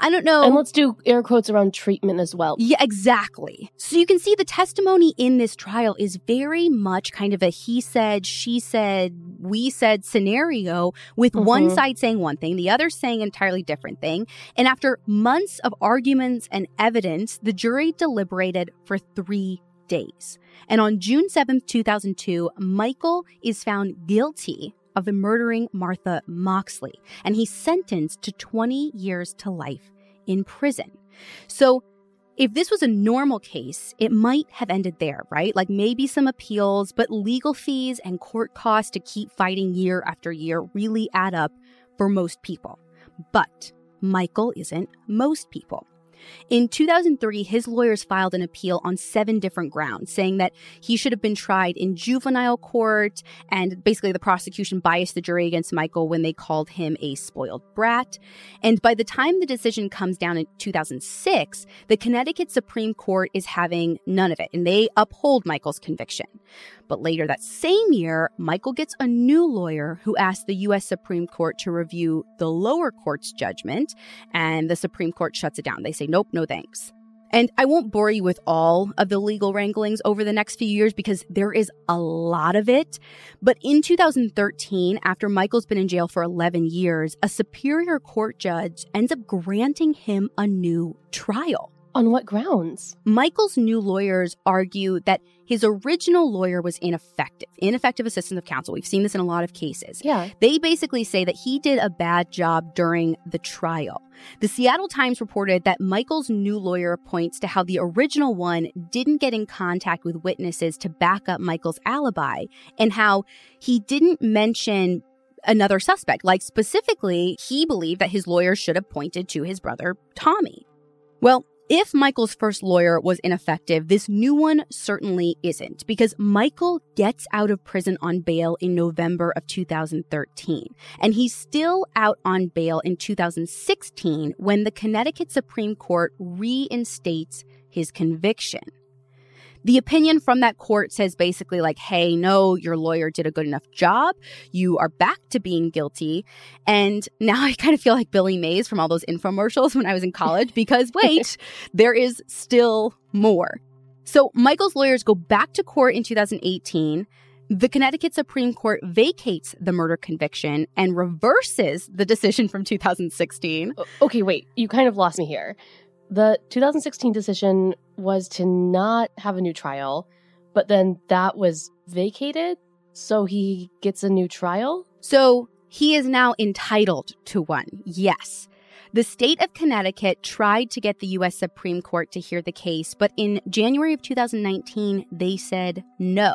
I 0.00 0.08
don't 0.08 0.24
know. 0.24 0.42
And 0.42 0.54
let's 0.54 0.72
do 0.72 0.96
air 1.04 1.22
quotes 1.22 1.50
around 1.50 1.74
treatment 1.74 2.20
as 2.20 2.34
well. 2.34 2.56
Yeah, 2.58 2.78
exactly. 2.80 3.70
So 3.76 3.96
you 3.96 4.06
can 4.06 4.18
see 4.18 4.34
the 4.34 4.44
testimony 4.44 5.14
in 5.18 5.36
this 5.36 5.54
trial 5.54 5.94
is 5.98 6.18
very 6.26 6.68
much 6.70 7.12
kind 7.12 7.34
of 7.34 7.42
a 7.42 7.50
he 7.50 7.80
said, 7.80 8.26
she 8.26 8.60
said, 8.60 9.14
we 9.40 9.68
said 9.68 10.04
scenario 10.04 10.92
with 11.16 11.32
mm-hmm. 11.32 11.44
one 11.44 11.70
side 11.70 11.98
saying 11.98 12.18
one 12.18 12.38
thing, 12.38 12.56
the 12.56 12.70
other 12.70 12.88
saying 12.88 13.20
an 13.20 13.28
entirely 13.28 13.62
different 13.62 14.00
thing. 14.00 14.26
And 14.56 14.66
after 14.66 14.98
months 15.06 15.58
of 15.60 15.74
arguments 15.80 16.48
and 16.50 16.66
evidence, 16.78 17.38
the 17.42 17.52
jury 17.52 17.92
deliberated 17.92 18.70
for 18.84 18.98
three 18.98 19.60
days. 19.86 20.38
And 20.68 20.80
on 20.80 21.00
June 21.00 21.28
7th, 21.28 21.66
2002, 21.66 22.50
Michael 22.56 23.26
is 23.42 23.62
found 23.62 24.06
guilty 24.06 24.74
of 24.96 25.04
the 25.04 25.12
murdering 25.12 25.68
Martha 25.72 26.22
Moxley, 26.26 26.94
and 27.24 27.36
he's 27.36 27.50
sentenced 27.50 28.22
to 28.22 28.32
20 28.32 28.92
years 28.94 29.34
to 29.34 29.50
life 29.50 29.90
in 30.26 30.44
prison. 30.44 30.90
So, 31.46 31.82
if 32.36 32.54
this 32.54 32.70
was 32.70 32.82
a 32.82 32.88
normal 32.88 33.38
case, 33.38 33.94
it 33.98 34.10
might 34.10 34.46
have 34.50 34.70
ended 34.70 34.98
there, 34.98 35.24
right? 35.28 35.54
Like 35.54 35.68
maybe 35.68 36.06
some 36.06 36.26
appeals, 36.26 36.90
but 36.90 37.10
legal 37.10 37.52
fees 37.52 38.00
and 38.02 38.18
court 38.18 38.54
costs 38.54 38.90
to 38.92 39.00
keep 39.00 39.30
fighting 39.30 39.74
year 39.74 40.02
after 40.06 40.32
year 40.32 40.62
really 40.72 41.10
add 41.12 41.34
up 41.34 41.52
for 41.98 42.08
most 42.08 42.40
people. 42.40 42.78
But 43.32 43.72
Michael 44.00 44.54
isn't 44.56 44.88
most 45.06 45.50
people. 45.50 45.86
In 46.48 46.68
2003, 46.68 47.42
his 47.42 47.68
lawyers 47.68 48.04
filed 48.04 48.34
an 48.34 48.42
appeal 48.42 48.80
on 48.84 48.96
seven 48.96 49.38
different 49.38 49.72
grounds, 49.72 50.12
saying 50.12 50.38
that 50.38 50.52
he 50.80 50.96
should 50.96 51.12
have 51.12 51.22
been 51.22 51.34
tried 51.34 51.76
in 51.76 51.96
juvenile 51.96 52.56
court, 52.56 53.22
and 53.50 53.82
basically 53.82 54.12
the 54.12 54.18
prosecution 54.18 54.80
biased 54.80 55.14
the 55.14 55.20
jury 55.20 55.46
against 55.46 55.72
Michael 55.72 56.08
when 56.08 56.22
they 56.22 56.32
called 56.32 56.70
him 56.70 56.96
a 57.00 57.14
spoiled 57.14 57.62
brat. 57.74 58.18
And 58.62 58.80
by 58.82 58.94
the 58.94 59.04
time 59.04 59.40
the 59.40 59.46
decision 59.46 59.88
comes 59.88 60.18
down 60.18 60.36
in 60.36 60.46
2006, 60.58 61.66
the 61.88 61.96
Connecticut 61.96 62.50
Supreme 62.50 62.94
Court 62.94 63.30
is 63.34 63.46
having 63.46 63.98
none 64.06 64.32
of 64.32 64.40
it, 64.40 64.48
and 64.52 64.66
they 64.66 64.88
uphold 64.96 65.46
Michael's 65.46 65.78
conviction. 65.78 66.26
But 66.90 67.00
later 67.00 67.24
that 67.28 67.40
same 67.40 67.92
year, 67.92 68.30
Michael 68.36 68.72
gets 68.72 68.96
a 68.98 69.06
new 69.06 69.46
lawyer 69.46 70.00
who 70.02 70.16
asks 70.16 70.44
the 70.44 70.56
U.S. 70.56 70.84
Supreme 70.84 71.28
Court 71.28 71.56
to 71.60 71.70
review 71.70 72.26
the 72.38 72.50
lower 72.50 72.90
court's 72.90 73.32
judgment, 73.32 73.94
and 74.34 74.68
the 74.68 74.74
Supreme 74.74 75.12
Court 75.12 75.36
shuts 75.36 75.60
it 75.60 75.64
down. 75.64 75.84
They 75.84 75.92
say, 75.92 76.08
nope, 76.08 76.26
no 76.32 76.44
thanks. 76.44 76.92
And 77.30 77.48
I 77.56 77.64
won't 77.64 77.92
bore 77.92 78.10
you 78.10 78.24
with 78.24 78.40
all 78.44 78.90
of 78.98 79.08
the 79.08 79.20
legal 79.20 79.52
wranglings 79.52 80.00
over 80.04 80.24
the 80.24 80.32
next 80.32 80.56
few 80.56 80.66
years 80.66 80.92
because 80.92 81.24
there 81.30 81.52
is 81.52 81.70
a 81.88 81.96
lot 81.96 82.56
of 82.56 82.68
it. 82.68 82.98
But 83.40 83.56
in 83.62 83.82
2013, 83.82 84.98
after 85.04 85.28
Michael's 85.28 85.66
been 85.66 85.78
in 85.78 85.86
jail 85.86 86.08
for 86.08 86.24
11 86.24 86.66
years, 86.66 87.16
a 87.22 87.28
Superior 87.28 88.00
Court 88.00 88.40
judge 88.40 88.84
ends 88.94 89.12
up 89.12 89.24
granting 89.28 89.94
him 89.94 90.28
a 90.36 90.48
new 90.48 90.96
trial. 91.12 91.70
On 91.94 92.12
what 92.12 92.24
grounds? 92.24 92.96
Michael's 93.04 93.56
new 93.56 93.80
lawyers 93.80 94.36
argue 94.46 95.00
that 95.00 95.20
his 95.44 95.64
original 95.64 96.30
lawyer 96.30 96.62
was 96.62 96.78
ineffective, 96.78 97.48
ineffective 97.58 98.06
assistance 98.06 98.38
of 98.38 98.44
counsel. 98.44 98.74
We've 98.74 98.86
seen 98.86 99.02
this 99.02 99.16
in 99.16 99.20
a 99.20 99.24
lot 99.24 99.42
of 99.42 99.52
cases. 99.52 100.00
Yeah. 100.04 100.28
They 100.40 100.58
basically 100.58 101.02
say 101.02 101.24
that 101.24 101.34
he 101.34 101.58
did 101.58 101.80
a 101.80 101.90
bad 101.90 102.30
job 102.30 102.76
during 102.76 103.16
the 103.26 103.38
trial. 103.38 104.02
The 104.38 104.46
Seattle 104.46 104.86
Times 104.86 105.20
reported 105.20 105.64
that 105.64 105.80
Michael's 105.80 106.30
new 106.30 106.58
lawyer 106.58 106.96
points 106.96 107.40
to 107.40 107.48
how 107.48 107.64
the 107.64 107.80
original 107.80 108.36
one 108.36 108.68
didn't 108.90 109.20
get 109.20 109.34
in 109.34 109.46
contact 109.46 110.04
with 110.04 110.22
witnesses 110.22 110.76
to 110.78 110.88
back 110.88 111.28
up 111.28 111.40
Michael's 111.40 111.80
alibi 111.84 112.44
and 112.78 112.92
how 112.92 113.24
he 113.58 113.80
didn't 113.80 114.22
mention 114.22 115.02
another 115.44 115.80
suspect. 115.80 116.24
Like 116.24 116.42
specifically, 116.42 117.36
he 117.40 117.66
believed 117.66 118.00
that 118.00 118.10
his 118.10 118.28
lawyer 118.28 118.54
should 118.54 118.76
have 118.76 118.88
pointed 118.88 119.28
to 119.30 119.42
his 119.42 119.58
brother, 119.58 119.96
Tommy. 120.14 120.66
Well, 121.20 121.44
if 121.70 121.94
Michael's 121.94 122.34
first 122.34 122.64
lawyer 122.64 123.00
was 123.00 123.20
ineffective, 123.20 123.86
this 123.86 124.08
new 124.08 124.34
one 124.34 124.64
certainly 124.72 125.36
isn't, 125.44 125.86
because 125.86 126.16
Michael 126.18 126.82
gets 126.96 127.28
out 127.32 127.48
of 127.52 127.62
prison 127.62 127.96
on 128.02 128.18
bail 128.20 128.56
in 128.60 128.74
November 128.74 129.32
of 129.36 129.46
2013, 129.46 130.66
and 130.98 131.14
he's 131.14 131.32
still 131.32 131.86
out 131.94 132.18
on 132.24 132.48
bail 132.48 132.80
in 132.80 132.96
2016 132.96 134.34
when 134.36 134.64
the 134.64 134.72
Connecticut 134.72 135.30
Supreme 135.30 135.76
Court 135.76 136.12
reinstates 136.18 137.44
his 137.68 137.92
conviction. 137.92 138.62
The 139.64 139.78
opinion 139.78 140.20
from 140.20 140.40
that 140.40 140.58
court 140.58 140.92
says 140.92 141.14
basically, 141.14 141.60
like, 141.60 141.78
hey, 141.78 142.16
no, 142.16 142.56
your 142.56 142.76
lawyer 142.76 143.10
did 143.10 143.26
a 143.26 143.30
good 143.30 143.46
enough 143.46 143.70
job. 143.70 144.16
You 144.52 144.78
are 144.78 144.88
back 144.88 145.18
to 145.30 145.40
being 145.40 145.70
guilty. 145.70 146.24
And 146.66 147.06
now 147.20 147.42
I 147.44 147.54
kind 147.54 147.74
of 147.74 147.80
feel 147.80 147.94
like 147.94 148.10
Billy 148.10 148.38
Mays 148.38 148.68
from 148.68 148.80
all 148.80 148.88
those 148.88 149.04
infomercials 149.04 149.74
when 149.74 149.86
I 149.86 149.94
was 149.94 150.02
in 150.02 150.12
college 150.12 150.54
because 150.54 150.90
wait, 151.02 151.36
there 151.74 151.92
is 151.92 152.22
still 152.26 152.94
more. 153.12 153.60
So 154.04 154.30
Michael's 154.34 154.74
lawyers 154.74 155.02
go 155.02 155.14
back 155.14 155.52
to 155.54 155.62
court 155.62 155.94
in 155.94 156.02
2018. 156.02 157.06
The 157.48 157.68
Connecticut 157.68 158.14
Supreme 158.14 158.54
Court 158.54 158.80
vacates 158.84 159.56
the 159.60 159.72
murder 159.72 159.96
conviction 159.96 160.66
and 160.76 160.96
reverses 160.96 161.90
the 161.92 162.04
decision 162.04 162.46
from 162.46 162.62
2016. 162.62 163.74
Okay, 164.00 164.22
wait, 164.22 164.46
you 164.54 164.68
kind 164.68 164.86
of 164.86 164.96
lost 164.96 165.18
me 165.18 165.26
here. 165.26 165.56
The 166.10 166.38
2016 166.50 167.12
decision 167.12 167.74
was 168.00 168.28
to 168.30 168.44
not 168.44 169.10
have 169.18 169.36
a 169.36 169.40
new 169.40 169.52
trial, 169.52 170.08
but 170.54 170.68
then 170.68 170.98
that 171.08 171.36
was 171.36 171.70
vacated, 171.86 172.58
so 172.92 173.24
he 173.24 173.70
gets 173.82 174.02
a 174.02 174.08
new 174.08 174.28
trial? 174.28 174.86
So 175.00 175.48
he 175.68 175.94
is 175.94 176.06
now 176.06 176.34
entitled 176.38 177.14
to 177.26 177.42
one, 177.42 177.66
yes. 177.84 178.48
The 178.92 179.04
state 179.04 179.40
of 179.40 179.54
Connecticut 179.54 180.22
tried 180.24 180.70
to 180.72 180.80
get 180.80 180.98
the 180.98 181.06
U.S. 181.08 181.36
Supreme 181.36 181.80
Court 181.80 182.10
to 182.10 182.18
hear 182.18 182.42
the 182.42 182.50
case, 182.50 182.92
but 182.92 183.12
in 183.16 183.40
January 183.48 183.94
of 183.94 184.02
2019, 184.02 185.06
they 185.12 185.36
said 185.36 185.84
no. 186.00 186.34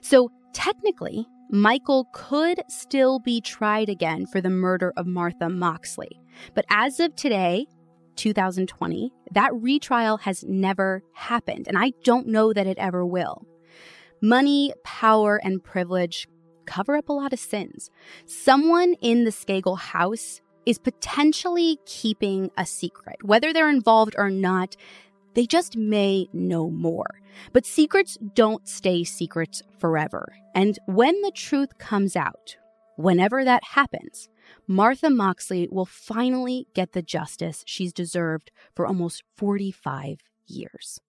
So 0.00 0.32
technically, 0.52 1.28
Michael 1.48 2.08
could 2.12 2.60
still 2.68 3.20
be 3.20 3.40
tried 3.40 3.88
again 3.88 4.26
for 4.26 4.40
the 4.40 4.50
murder 4.50 4.92
of 4.96 5.06
Martha 5.06 5.48
Moxley. 5.48 6.10
But 6.54 6.64
as 6.70 6.98
of 6.98 7.14
today, 7.14 7.66
2020, 8.16 9.12
that 9.32 9.54
retrial 9.54 10.18
has 10.18 10.44
never 10.44 11.02
happened, 11.12 11.68
and 11.68 11.78
I 11.78 11.92
don't 12.04 12.26
know 12.26 12.52
that 12.52 12.66
it 12.66 12.78
ever 12.78 13.04
will. 13.04 13.46
Money, 14.22 14.72
power, 14.82 15.40
and 15.42 15.62
privilege 15.62 16.26
cover 16.66 16.96
up 16.96 17.08
a 17.08 17.12
lot 17.12 17.32
of 17.32 17.38
sins. 17.38 17.90
Someone 18.24 18.94
in 19.00 19.24
the 19.24 19.30
Skakel 19.30 19.78
house 19.78 20.40
is 20.66 20.78
potentially 20.78 21.78
keeping 21.86 22.50
a 22.58 22.66
secret. 22.66 23.16
Whether 23.22 23.52
they're 23.52 23.68
involved 23.68 24.16
or 24.18 24.30
not, 24.30 24.76
they 25.34 25.46
just 25.46 25.76
may 25.76 26.28
know 26.32 26.68
more. 26.70 27.20
But 27.52 27.66
secrets 27.66 28.18
don't 28.34 28.66
stay 28.66 29.04
secrets 29.04 29.62
forever. 29.78 30.34
And 30.54 30.78
when 30.86 31.20
the 31.20 31.30
truth 31.30 31.78
comes 31.78 32.16
out, 32.16 32.56
whenever 32.96 33.44
that 33.44 33.62
happens, 33.62 34.28
Martha 34.66 35.10
Moxley 35.10 35.68
will 35.70 35.86
finally 35.86 36.66
get 36.74 36.92
the 36.92 37.02
justice 37.02 37.62
she's 37.66 37.92
deserved 37.92 38.50
for 38.74 38.86
almost 38.86 39.22
45 39.36 40.20
years. 40.46 41.00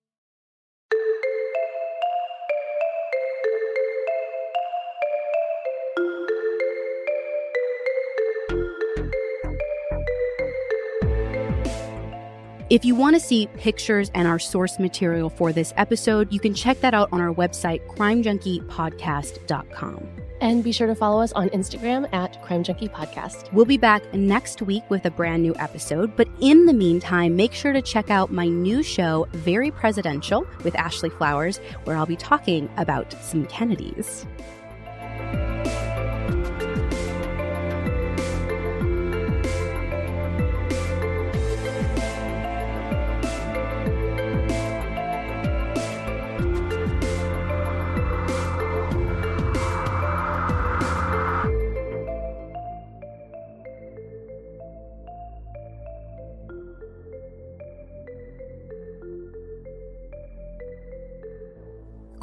If 12.70 12.84
you 12.84 12.96
want 12.96 13.16
to 13.16 13.22
see 13.22 13.48
pictures 13.58 14.12
and 14.14 14.28
our 14.28 14.40
source 14.40 14.78
material 14.78 15.30
for 15.30 15.54
this 15.54 15.74
episode, 15.78 16.34
you 16.34 16.42
can 16.42 16.54
check 16.54 16.82
that 16.82 16.94
out 16.94 17.08
on 17.14 17.22
our 17.22 17.34
website, 17.34 17.80
crimejunkiepodcast.com. 17.88 20.27
And 20.40 20.64
be 20.64 20.72
sure 20.72 20.88
to 20.88 20.94
follow 20.94 21.22
us 21.22 21.32
on 21.34 21.50
Instagram 21.50 22.12
at 22.14 22.42
Crime 22.44 22.64
Junkie 22.64 22.90
Podcast. 22.90 23.52
We'll 23.54 23.66
be 23.66 23.78
back 23.78 24.14
next 24.14 24.62
week 24.62 24.84
with 24.90 25.06
a 25.06 25.10
brand 25.10 25.42
new 25.42 25.56
episode. 25.58 26.16
But 26.16 26.28
in 26.42 26.66
the 26.68 26.74
meantime, 26.74 27.36
make 27.36 27.54
sure 27.54 27.74
to 27.74 27.82
check 27.82 28.12
out 28.12 28.32
my 28.32 28.48
new 28.48 28.84
show, 28.84 29.28
Very 29.32 29.72
Presidential, 29.72 30.46
with 30.64 30.76
Ashley 30.76 31.10
Flowers, 31.10 31.58
where 31.86 31.98
I'll 31.98 32.06
be 32.06 32.16
talking 32.16 32.70
about 32.78 33.14
some 33.14 33.48
Kennedys. 33.48 34.28